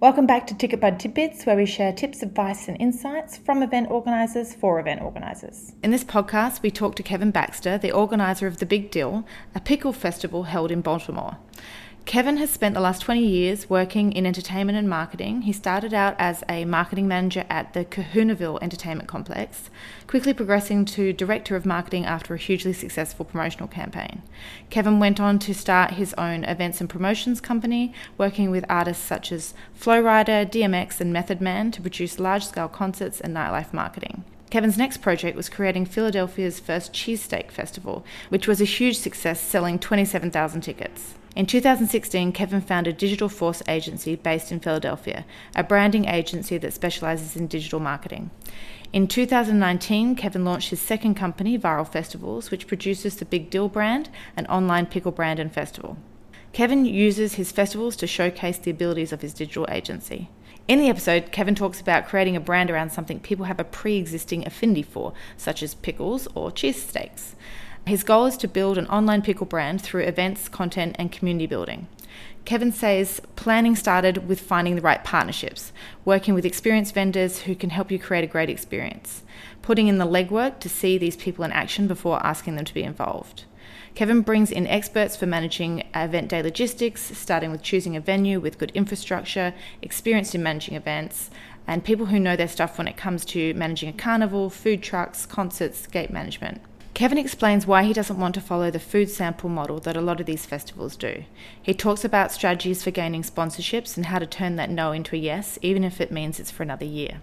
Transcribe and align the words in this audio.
Welcome 0.00 0.26
back 0.26 0.46
to 0.46 0.54
Ticketbud 0.54 0.98
Tidbits, 0.98 1.44
where 1.44 1.56
we 1.56 1.66
share 1.66 1.92
tips, 1.92 2.22
advice, 2.22 2.68
and 2.68 2.80
insights 2.80 3.36
from 3.36 3.62
event 3.62 3.90
organisers 3.90 4.54
for 4.54 4.80
event 4.80 5.02
organisers. 5.02 5.74
In 5.82 5.90
this 5.90 6.04
podcast, 6.04 6.62
we 6.62 6.70
talk 6.70 6.96
to 6.96 7.02
Kevin 7.02 7.30
Baxter, 7.30 7.76
the 7.76 7.92
organiser 7.92 8.46
of 8.46 8.56
The 8.56 8.64
Big 8.64 8.90
Dill, 8.90 9.26
a 9.54 9.60
pickle 9.60 9.92
festival 9.92 10.44
held 10.44 10.70
in 10.70 10.80
Baltimore. 10.80 11.36
Kevin 12.06 12.38
has 12.38 12.50
spent 12.50 12.74
the 12.74 12.80
last 12.80 13.02
20 13.02 13.20
years 13.20 13.70
working 13.70 14.12
in 14.12 14.26
entertainment 14.26 14.76
and 14.76 14.88
marketing. 14.88 15.42
He 15.42 15.52
started 15.52 15.94
out 15.94 16.16
as 16.18 16.42
a 16.48 16.64
marketing 16.64 17.06
manager 17.06 17.44
at 17.48 17.72
the 17.72 17.84
Kahunaville 17.84 18.58
Entertainment 18.60 19.08
Complex, 19.08 19.70
quickly 20.08 20.34
progressing 20.34 20.84
to 20.86 21.12
director 21.12 21.54
of 21.54 21.64
marketing 21.64 22.06
after 22.06 22.34
a 22.34 22.38
hugely 22.38 22.72
successful 22.72 23.24
promotional 23.24 23.68
campaign. 23.68 24.22
Kevin 24.70 24.98
went 24.98 25.20
on 25.20 25.38
to 25.38 25.54
start 25.54 25.92
his 25.92 26.12
own 26.14 26.42
events 26.44 26.80
and 26.80 26.90
promotions 26.90 27.40
company, 27.40 27.92
working 28.18 28.50
with 28.50 28.64
artists 28.68 29.04
such 29.04 29.30
as 29.30 29.54
Flo 29.72 30.02
Rida, 30.02 30.50
DMX, 30.50 31.00
and 31.00 31.12
Method 31.12 31.40
Man 31.40 31.70
to 31.70 31.80
produce 31.80 32.18
large 32.18 32.44
scale 32.44 32.68
concerts 32.68 33.20
and 33.20 33.36
nightlife 33.36 33.72
marketing. 33.72 34.24
Kevin's 34.50 34.78
next 34.78 34.96
project 34.96 35.36
was 35.36 35.48
creating 35.48 35.86
Philadelphia's 35.86 36.58
first 36.58 36.92
cheesesteak 36.92 37.52
festival, 37.52 38.04
which 38.30 38.48
was 38.48 38.60
a 38.60 38.64
huge 38.64 38.98
success, 38.98 39.40
selling 39.40 39.78
27,000 39.78 40.60
tickets. 40.62 41.14
In 41.36 41.46
2016, 41.46 42.32
Kevin 42.32 42.60
founded 42.60 42.96
Digital 42.96 43.28
Force 43.28 43.62
Agency 43.68 44.16
based 44.16 44.50
in 44.50 44.58
Philadelphia, 44.58 45.24
a 45.54 45.62
branding 45.62 46.06
agency 46.06 46.58
that 46.58 46.72
specializes 46.72 47.36
in 47.36 47.46
digital 47.46 47.78
marketing. 47.78 48.30
In 48.92 49.06
2019, 49.06 50.16
Kevin 50.16 50.44
launched 50.44 50.70
his 50.70 50.80
second 50.80 51.14
company, 51.14 51.56
Viral 51.56 51.86
Festivals, 51.86 52.50
which 52.50 52.66
produces 52.66 53.14
the 53.14 53.24
Big 53.24 53.48
Dill 53.48 53.68
brand, 53.68 54.08
an 54.36 54.46
online 54.46 54.86
pickle 54.86 55.12
brand 55.12 55.38
and 55.38 55.52
festival. 55.52 55.96
Kevin 56.52 56.84
uses 56.84 57.34
his 57.34 57.52
festivals 57.52 57.94
to 57.94 58.08
showcase 58.08 58.58
the 58.58 58.72
abilities 58.72 59.12
of 59.12 59.22
his 59.22 59.32
digital 59.32 59.68
agency. 59.70 60.28
In 60.66 60.80
the 60.80 60.88
episode, 60.88 61.30
Kevin 61.30 61.54
talks 61.54 61.80
about 61.80 62.06
creating 62.06 62.34
a 62.34 62.40
brand 62.40 62.70
around 62.70 62.90
something 62.90 63.20
people 63.20 63.46
have 63.46 63.60
a 63.60 63.64
pre 63.64 63.96
existing 63.96 64.44
affinity 64.44 64.82
for, 64.82 65.12
such 65.36 65.62
as 65.62 65.74
pickles 65.74 66.26
or 66.34 66.50
cheesesteaks. 66.50 67.34
His 67.86 68.04
goal 68.04 68.26
is 68.26 68.36
to 68.38 68.48
build 68.48 68.78
an 68.78 68.86
online 68.86 69.22
pickle 69.22 69.46
brand 69.46 69.82
through 69.82 70.02
events, 70.02 70.48
content, 70.48 70.96
and 70.98 71.10
community 71.10 71.46
building. 71.46 71.88
Kevin 72.44 72.72
says 72.72 73.20
planning 73.36 73.76
started 73.76 74.28
with 74.28 74.40
finding 74.40 74.76
the 74.76 74.82
right 74.82 75.02
partnerships, 75.04 75.72
working 76.04 76.34
with 76.34 76.44
experienced 76.44 76.94
vendors 76.94 77.42
who 77.42 77.54
can 77.54 77.70
help 77.70 77.90
you 77.90 77.98
create 77.98 78.24
a 78.24 78.26
great 78.26 78.50
experience, 78.50 79.22
putting 79.62 79.88
in 79.88 79.98
the 79.98 80.06
legwork 80.06 80.58
to 80.60 80.68
see 80.68 80.98
these 80.98 81.16
people 81.16 81.44
in 81.44 81.52
action 81.52 81.86
before 81.86 82.24
asking 82.24 82.56
them 82.56 82.64
to 82.64 82.74
be 82.74 82.82
involved. 82.82 83.44
Kevin 83.94 84.22
brings 84.22 84.50
in 84.50 84.66
experts 84.66 85.16
for 85.16 85.26
managing 85.26 85.84
event 85.94 86.28
day 86.28 86.42
logistics, 86.42 87.16
starting 87.16 87.50
with 87.50 87.62
choosing 87.62 87.96
a 87.96 88.00
venue 88.00 88.40
with 88.40 88.58
good 88.58 88.70
infrastructure, 88.72 89.52
experienced 89.82 90.34
in 90.34 90.42
managing 90.42 90.74
events, 90.74 91.30
and 91.66 91.84
people 91.84 92.06
who 92.06 92.18
know 92.18 92.36
their 92.36 92.48
stuff 92.48 92.78
when 92.78 92.88
it 92.88 92.96
comes 92.96 93.24
to 93.26 93.52
managing 93.54 93.88
a 93.88 93.92
carnival, 93.92 94.48
food 94.48 94.82
trucks, 94.82 95.26
concerts, 95.26 95.86
gate 95.86 96.10
management. 96.10 96.60
Kevin 96.92 97.18
explains 97.18 97.66
why 97.66 97.84
he 97.84 97.92
doesn't 97.92 98.18
want 98.18 98.34
to 98.34 98.40
follow 98.40 98.70
the 98.70 98.78
food 98.78 99.08
sample 99.08 99.48
model 99.48 99.78
that 99.80 99.96
a 99.96 100.00
lot 100.00 100.20
of 100.20 100.26
these 100.26 100.44
festivals 100.44 100.96
do. 100.96 101.24
He 101.62 101.72
talks 101.72 102.04
about 102.04 102.32
strategies 102.32 102.82
for 102.82 102.90
gaining 102.90 103.22
sponsorships 103.22 103.96
and 103.96 104.06
how 104.06 104.18
to 104.18 104.26
turn 104.26 104.56
that 104.56 104.70
no 104.70 104.92
into 104.92 105.16
a 105.16 105.18
yes, 105.18 105.58
even 105.62 105.84
if 105.84 106.00
it 106.00 106.12
means 106.12 106.38
it's 106.38 106.50
for 106.50 106.62
another 106.62 106.84
year. 106.84 107.20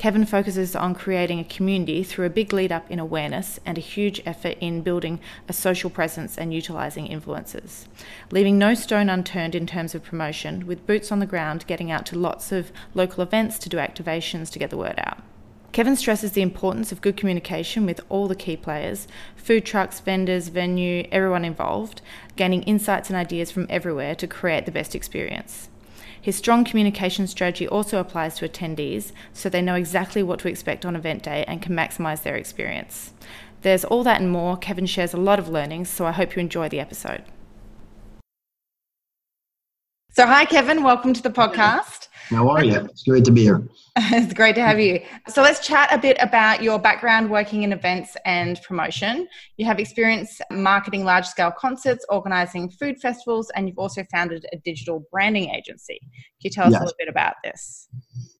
Kevin 0.00 0.24
focuses 0.24 0.74
on 0.74 0.94
creating 0.94 1.40
a 1.40 1.44
community 1.44 2.02
through 2.02 2.24
a 2.24 2.30
big 2.30 2.54
lead 2.54 2.72
up 2.72 2.90
in 2.90 2.98
awareness 2.98 3.60
and 3.66 3.76
a 3.76 3.82
huge 3.82 4.22
effort 4.24 4.56
in 4.58 4.80
building 4.80 5.20
a 5.46 5.52
social 5.52 5.90
presence 5.90 6.38
and 6.38 6.54
utilising 6.54 7.06
influencers, 7.06 7.84
leaving 8.30 8.56
no 8.56 8.72
stone 8.72 9.10
unturned 9.10 9.54
in 9.54 9.66
terms 9.66 9.94
of 9.94 10.02
promotion, 10.02 10.66
with 10.66 10.86
boots 10.86 11.12
on 11.12 11.18
the 11.18 11.26
ground 11.26 11.66
getting 11.66 11.90
out 11.90 12.06
to 12.06 12.18
lots 12.18 12.50
of 12.50 12.72
local 12.94 13.22
events 13.22 13.58
to 13.58 13.68
do 13.68 13.76
activations 13.76 14.50
to 14.50 14.58
get 14.58 14.70
the 14.70 14.76
word 14.78 14.94
out. 14.98 15.22
Kevin 15.72 15.94
stresses 15.94 16.32
the 16.32 16.42
importance 16.42 16.90
of 16.90 17.00
good 17.00 17.16
communication 17.16 17.86
with 17.86 18.00
all 18.08 18.26
the 18.26 18.34
key 18.34 18.56
players 18.56 19.06
food 19.36 19.64
trucks, 19.64 20.00
vendors, 20.00 20.48
venue, 20.48 21.06
everyone 21.12 21.44
involved, 21.44 22.02
gaining 22.36 22.62
insights 22.64 23.08
and 23.08 23.16
ideas 23.16 23.50
from 23.50 23.66
everywhere 23.70 24.14
to 24.16 24.26
create 24.26 24.66
the 24.66 24.72
best 24.72 24.94
experience. 24.94 25.68
His 26.20 26.36
strong 26.36 26.64
communication 26.64 27.26
strategy 27.26 27.66
also 27.66 27.98
applies 27.98 28.36
to 28.36 28.48
attendees 28.48 29.12
so 29.32 29.48
they 29.48 29.62
know 29.62 29.74
exactly 29.74 30.22
what 30.22 30.40
to 30.40 30.48
expect 30.48 30.84
on 30.84 30.96
event 30.96 31.22
day 31.22 31.44
and 31.46 31.62
can 31.62 31.74
maximise 31.74 32.22
their 32.22 32.36
experience. 32.36 33.12
There's 33.62 33.84
all 33.84 34.02
that 34.04 34.20
and 34.20 34.30
more. 34.30 34.56
Kevin 34.56 34.86
shares 34.86 35.14
a 35.14 35.18
lot 35.18 35.38
of 35.38 35.48
learnings, 35.48 35.88
so 35.88 36.04
I 36.04 36.12
hope 36.12 36.34
you 36.34 36.40
enjoy 36.40 36.68
the 36.68 36.80
episode. 36.80 37.22
So, 40.12 40.26
hi, 40.26 40.44
Kevin. 40.44 40.82
Welcome 40.82 41.12
to 41.12 41.22
the 41.22 41.30
podcast. 41.30 42.08
How 42.30 42.48
are 42.48 42.64
you? 42.64 42.80
It's 42.80 43.04
great 43.04 43.24
to 43.26 43.30
be 43.30 43.42
here. 43.42 43.62
it's 43.96 44.34
great 44.34 44.56
to 44.56 44.60
have 44.60 44.80
you. 44.80 45.00
So 45.28 45.40
let's 45.40 45.64
chat 45.64 45.92
a 45.92 45.98
bit 45.98 46.16
about 46.20 46.64
your 46.64 46.80
background 46.80 47.30
working 47.30 47.62
in 47.62 47.72
events 47.72 48.16
and 48.24 48.60
promotion. 48.62 49.28
You 49.56 49.66
have 49.66 49.78
experience 49.78 50.40
marketing 50.50 51.04
large 51.04 51.26
scale 51.26 51.52
concerts, 51.52 52.04
organizing 52.08 52.70
food 52.70 53.00
festivals, 53.00 53.52
and 53.54 53.68
you've 53.68 53.78
also 53.78 54.04
founded 54.10 54.46
a 54.52 54.56
digital 54.58 55.06
branding 55.12 55.50
agency. 55.50 56.00
Can 56.00 56.10
you 56.40 56.50
tell 56.50 56.66
us 56.66 56.72
yes. 56.72 56.80
a 56.80 56.84
little 56.84 56.96
bit 56.98 57.08
about 57.08 57.34
this? 57.44 57.88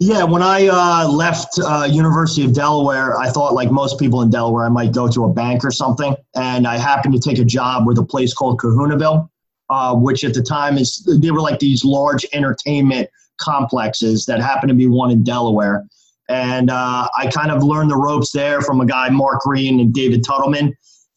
Yeah, 0.01 0.25
when 0.25 0.43
I 0.43 0.67
uh, 0.67 1.09
left 1.09 1.59
uh, 1.65 1.89
University 1.89 2.45
of 2.45 2.53
Delaware, 2.53 3.17
I 3.17 3.31
thought 3.31 3.55
like 3.55 3.71
most 3.71 3.97
people 3.97 4.23
in 4.23 4.31
Delaware, 4.31 4.67
I 4.67 4.71
might 4.71 4.93
go 4.93 5.09
to 5.09 5.25
a 5.25 5.33
bank 5.33 5.65
or 5.65 5.71
something. 5.71 6.17
And 6.35 6.67
I 6.67 6.79
happened 6.79 7.15
to 7.15 7.21
take 7.21 7.39
a 7.39 7.45
job 7.45 7.87
with 7.87 7.99
a 7.99 8.05
place 8.05 8.35
called 8.35 8.61
Kahunaville, 8.61 9.29
uh, 9.71 9.95
which 9.95 10.25
at 10.25 10.35
the 10.35 10.43
time 10.43 10.77
is, 10.77 11.09
they 11.21 11.31
were 11.31 11.41
like 11.41 11.61
these 11.61 11.85
large 11.85 12.27
entertainment 12.33 13.09
complexes 13.39 14.27
that 14.27 14.41
happened 14.41 14.69
to 14.69 14.75
be 14.75 14.87
one 14.87 15.11
in 15.11 15.23
Delaware. 15.23 15.87
And 16.29 16.71
uh, 16.71 17.09
I 17.17 17.29
kind 17.29 17.51
of 17.51 17.63
learned 17.63 17.91
the 17.91 17.97
ropes 17.97 18.33
there 18.33 18.61
from 18.61 18.81
a 18.81 18.87
guy, 18.87 19.09
Mark 19.11 19.41
Green 19.41 19.81
and 19.81 19.95
David 19.95 20.23
Tuttleman. 20.25 20.73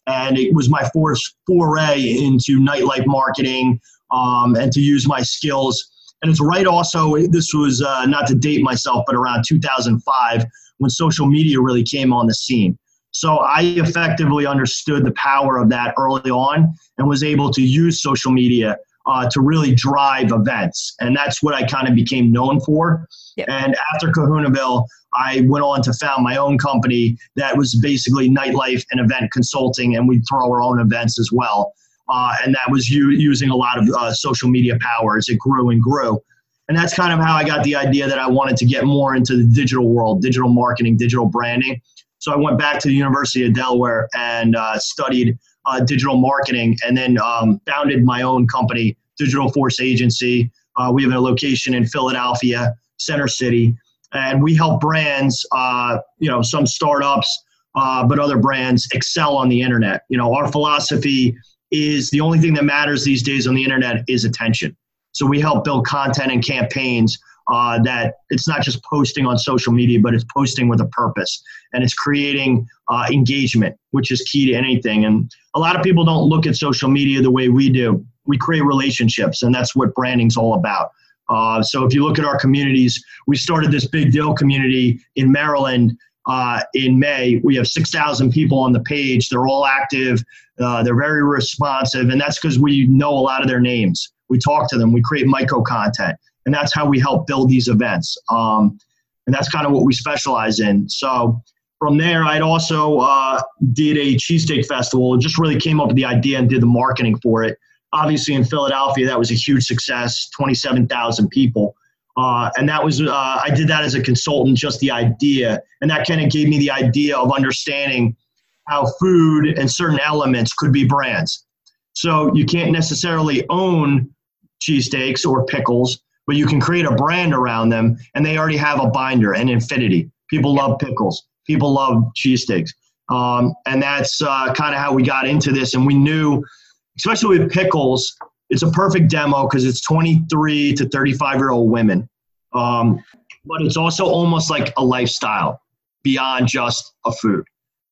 And 0.08 0.38
it 0.38 0.54
was 0.54 0.70
my 0.70 0.90
first 0.94 1.36
foray 1.48 2.00
into 2.02 2.60
nightlife 2.60 3.06
marketing 3.06 3.80
um, 4.12 4.56
and 4.56 4.72
to 4.72 4.80
use 4.80 5.08
my 5.08 5.22
skills. 5.22 5.92
And 6.22 6.32
it's 6.32 6.42
right 6.42 6.66
also, 6.66 7.18
this 7.28 7.54
was 7.54 7.82
uh, 7.82 8.06
not 8.06 8.28
to 8.28 8.36
date 8.36 8.62
myself, 8.64 9.04
but 9.06 9.16
around 9.16 9.46
2005 9.48 10.46
when 10.78 10.90
social 10.90 11.28
media 11.28 11.60
really 11.60 11.84
came 11.84 12.14
on 12.14 12.28
the 12.28 12.34
scene. 12.34 12.78
So 13.14 13.38
I 13.38 13.62
effectively 13.62 14.46
understood 14.46 15.06
the 15.06 15.14
power 15.14 15.58
of 15.58 15.70
that 15.70 15.94
early 15.98 16.32
on 16.32 16.74
and 16.98 17.08
was 17.08 17.24
able 17.24 17.52
to 17.52 17.62
use 17.62 18.02
social 18.02 18.32
media 18.32 18.78
uh, 19.06 19.30
to 19.30 19.42
really 19.42 19.74
drive 19.76 20.32
events. 20.32 20.96
And 21.00 21.16
that's 21.16 21.44
what 21.44 21.54
I 21.54 21.66
kind 21.66 21.88
of 21.88 21.96
became 21.96 22.32
known 22.32 22.60
for. 22.62 23.08
Yep. 23.38 23.48
And 23.50 23.76
after 23.94 24.08
Kahunaville, 24.08 24.86
I 25.14 25.44
went 25.48 25.64
on 25.64 25.82
to 25.84 25.94
found 25.94 26.24
my 26.24 26.38
own 26.38 26.58
company 26.58 27.18
that 27.36 27.56
was 27.56 27.76
basically 27.76 28.30
nightlife 28.30 28.84
and 28.92 29.00
event 29.00 29.32
consulting, 29.32 29.96
and 29.96 30.08
we'd 30.08 30.24
throw 30.28 30.52
our 30.52 30.62
own 30.62 30.80
events 30.80 31.20
as 31.20 31.30
well. 31.32 31.74
Uh, 32.10 32.36
and 32.44 32.54
that 32.56 32.70
was 32.72 32.90
u- 32.90 33.12
using 33.12 33.50
a 33.50 33.56
lot 33.56 33.78
of 33.78 33.88
uh, 33.90 34.12
social 34.12 34.50
media 34.50 34.78
power 34.82 35.18
as 35.18 35.30
it 35.30 35.38
grew 35.38 35.70
and 35.70 35.82
grew. 35.82 36.20
And 36.68 36.78
that's 36.78 36.94
kind 36.94 37.14
of 37.14 37.20
how 37.20 37.36
I 37.36 37.44
got 37.44 37.64
the 37.64 37.76
idea 37.76 38.08
that 38.08 38.20
I 38.20 38.28
wanted 38.28 38.58
to 38.58 38.66
get 38.66 38.86
more 38.86 39.16
into 39.16 39.36
the 39.38 39.44
digital 39.44 39.88
world, 39.90 40.22
digital 40.22 40.50
marketing, 40.50 40.98
digital 40.98 41.26
branding. 41.26 41.82
So 42.24 42.32
I 42.32 42.38
went 42.38 42.58
back 42.58 42.80
to 42.80 42.88
the 42.88 42.94
University 42.94 43.46
of 43.46 43.54
Delaware 43.54 44.08
and 44.16 44.56
uh, 44.56 44.80
studied 44.80 45.38
uh, 45.66 45.82
digital 45.82 46.16
marketing, 46.16 46.78
and 46.86 46.96
then 46.96 47.18
um, 47.20 47.60
founded 47.68 48.06
my 48.06 48.22
own 48.22 48.48
company, 48.48 48.96
Digital 49.18 49.52
Force 49.52 49.82
Agency. 49.82 50.50
Uh, 50.78 50.90
we 50.94 51.04
have 51.04 51.12
a 51.12 51.20
location 51.20 51.74
in 51.74 51.86
Philadelphia, 51.86 52.74
Center 52.96 53.28
City, 53.28 53.76
and 54.14 54.42
we 54.42 54.56
help 54.56 54.80
brands, 54.80 55.46
uh, 55.52 55.98
you 56.18 56.30
know, 56.30 56.42
some 56.42 56.66
startups, 56.66 57.44
uh, 57.76 58.08
but 58.08 58.20
other 58.20 58.38
brands 58.38 58.88
excel 58.94 59.36
on 59.36 59.50
the 59.50 59.62
internet. 59.62 60.04
You 60.08 60.18
know, 60.18 60.34
our 60.34 60.50
philosophy 60.50 61.36
is 61.72 62.10
the 62.12 62.22
only 62.22 62.40
thing 62.40 62.54
that 62.54 62.64
matters 62.64 63.04
these 63.04 63.22
days 63.22 63.48
on 63.48 63.54
the 63.54 63.66
internet 63.66 64.06
is 64.08 64.24
attention. 64.24 64.78
So 65.12 65.26
we 65.26 65.42
help 65.42 65.66
build 65.66 65.86
content 65.86 66.32
and 66.32 66.42
campaigns 66.42 67.20
uh, 67.52 67.82
that 67.84 68.16
it's 68.30 68.48
not 68.48 68.62
just 68.62 68.84
posting 68.84 69.26
on 69.26 69.38
social 69.38 69.74
media, 69.74 70.00
but 70.00 70.14
it's 70.14 70.26
posting 70.34 70.68
with 70.68 70.80
a 70.82 70.86
purpose 70.88 71.44
and 71.74 71.84
it's 71.84 71.94
creating 71.94 72.68
uh, 72.90 73.06
engagement, 73.12 73.76
which 73.92 74.12
is 74.12 74.22
key 74.22 74.52
to 74.52 74.54
anything. 74.54 75.06
And 75.06 75.32
a 75.56 75.60
lot 75.60 75.76
of 75.76 75.84
people 75.84 76.06
don't 76.06 76.30
look 76.30 76.48
at 76.48 76.56
social 76.56 76.90
media 76.90 77.22
the 77.22 77.32
way 77.32 77.50
we 77.50 77.70
do. 77.70 78.06
We 78.26 78.38
create 78.38 78.64
relationships, 78.64 79.44
and 79.44 79.54
that's 79.54 79.76
what 79.76 79.94
branding's 79.96 80.38
all 80.38 80.54
about. 80.54 80.92
Uh, 81.30 81.62
so 81.62 81.86
if 81.86 81.94
you 81.94 82.04
look 82.04 82.20
at 82.20 82.26
our 82.26 82.38
communities, 82.38 83.04
we 83.28 83.36
started 83.36 83.72
this 83.72 83.88
big 83.88 84.12
dill 84.12 84.34
community 84.34 85.00
in 85.16 85.32
Maryland 85.32 85.98
uh, 86.28 86.62
in 86.74 86.98
May. 86.98 87.42
We 87.44 87.56
have 87.56 87.68
6,000 87.68 88.32
people 88.32 88.60
on 88.60 88.72
the 88.72 88.80
page. 88.82 89.28
They're 89.30 89.48
all 89.48 89.66
active. 89.66 90.24
Uh, 90.60 90.84
they're 90.84 90.96
very 90.96 91.24
responsive, 91.24 92.10
and 92.10 92.20
that's 92.20 92.40
because 92.40 92.60
we 92.60 92.88
know 92.88 93.10
a 93.10 93.20
lot 93.20 93.42
of 93.42 93.48
their 93.48 93.60
names. 93.60 94.14
We 94.30 94.38
talk 94.40 94.70
to 94.70 94.78
them. 94.78 94.94
We 94.94 95.02
create 95.02 95.28
micro 95.28 95.62
content 95.62 96.18
and 96.46 96.54
that's 96.54 96.74
how 96.74 96.86
we 96.86 97.00
help 97.00 97.28
build 97.28 97.50
these 97.50 97.68
events. 97.68 98.18
Um, 98.30 98.78
and 99.26 99.34
that's 99.34 99.50
kind 99.50 99.66
of 99.66 99.72
what 99.72 99.86
we 99.86 99.94
specialize 99.94 100.60
in. 100.60 100.90
So 100.90 101.42
from 101.80 101.98
there, 101.98 102.24
I'd 102.24 102.42
also 102.42 103.00
uh, 103.00 103.42
did 103.74 103.98
a 103.98 104.16
cheesesteak 104.16 104.66
festival. 104.66 105.16
It 105.16 105.22
Just 105.22 105.38
really 105.38 105.60
came 105.60 105.80
up 105.80 105.88
with 105.88 105.96
the 105.96 106.06
idea 106.06 106.40
and 106.40 106.50
did 106.50 106.62
the 106.62 106.66
marketing 106.68 107.18
for 107.20 107.44
it. 107.44 107.58
Obviously, 107.94 108.34
in 108.34 108.44
Philadelphia, 108.44 109.06
that 109.06 109.20
was 109.20 109.32
a 109.32 109.36
huge 109.36 109.66
success. 109.66 110.30
Twenty-seven 110.30 110.88
thousand 110.88 111.30
people. 111.30 111.76
Uh, 112.16 112.50
and 112.58 112.70
that 112.70 112.84
was, 112.84 113.02
uh, 113.02 113.10
I 113.12 113.50
did 113.56 113.68
that 113.70 113.84
as 113.84 113.96
a 113.96 114.02
consultant, 114.02 114.56
just 114.56 114.80
the 114.82 114.92
idea. 114.92 115.60
And 115.82 115.90
that 115.90 116.08
kind 116.08 116.22
of 116.22 116.30
gave 116.30 116.48
me 116.48 116.60
the 116.60 116.70
idea 116.70 117.18
of 117.18 117.34
understanding 117.34 118.16
how 118.68 118.86
food 119.00 119.58
and 119.58 119.70
certain 119.70 120.00
elements 120.00 120.54
could 120.54 120.72
be 120.72 120.86
brands. 120.86 121.48
So 121.94 122.32
you 122.36 122.46
can't 122.46 122.72
necessarily 122.72 123.44
own 123.50 124.14
cheesesteaks 124.62 125.26
or 125.26 125.44
pickles, 125.48 126.03
but 126.28 126.36
you 126.36 126.46
can 126.46 126.60
create 126.60 126.86
a 126.86 126.92
brand 126.92 127.34
around 127.34 127.70
them, 127.70 127.98
and 128.16 128.26
they 128.26 128.38
already 128.38 128.58
have 128.58 128.80
a 128.82 128.88
binder 128.88 129.34
and 129.34 129.50
infinity. 129.50 130.10
People 130.30 130.56
love 130.56 130.80
pickles. 130.80 131.28
People 131.46 131.74
love 131.74 132.04
cheesesteaks. 132.16 132.70
Um, 133.10 133.54
and 133.66 133.82
that's 133.82 134.22
uh, 134.22 134.54
kind 134.54 134.74
of 134.74 134.80
how 134.80 134.94
we 134.94 135.04
got 135.04 135.28
into 135.28 135.52
this. 135.52 135.74
And 135.74 135.86
we 135.86 135.94
knew, 135.94 136.44
especially 136.98 137.40
with 137.40 137.52
pickles, 137.52 138.16
it's 138.50 138.64
a 138.64 138.72
perfect 138.72 139.10
demo 139.10 139.48
because 139.48 139.66
it's 139.66 139.82
23 139.82 140.74
to 140.74 140.88
35 140.90 141.38
year 141.38 141.50
old 141.50 141.70
women. 141.70 142.10
Um, 142.54 143.04
but 143.46 143.62
it's 143.62 143.78
also 143.78 144.06
almost 144.06 144.50
like 144.50 144.74
a 144.78 144.84
lifestyle 144.84 145.62
beyond 146.04 146.48
just 146.48 146.94
a 147.06 147.12
food. 147.12 147.46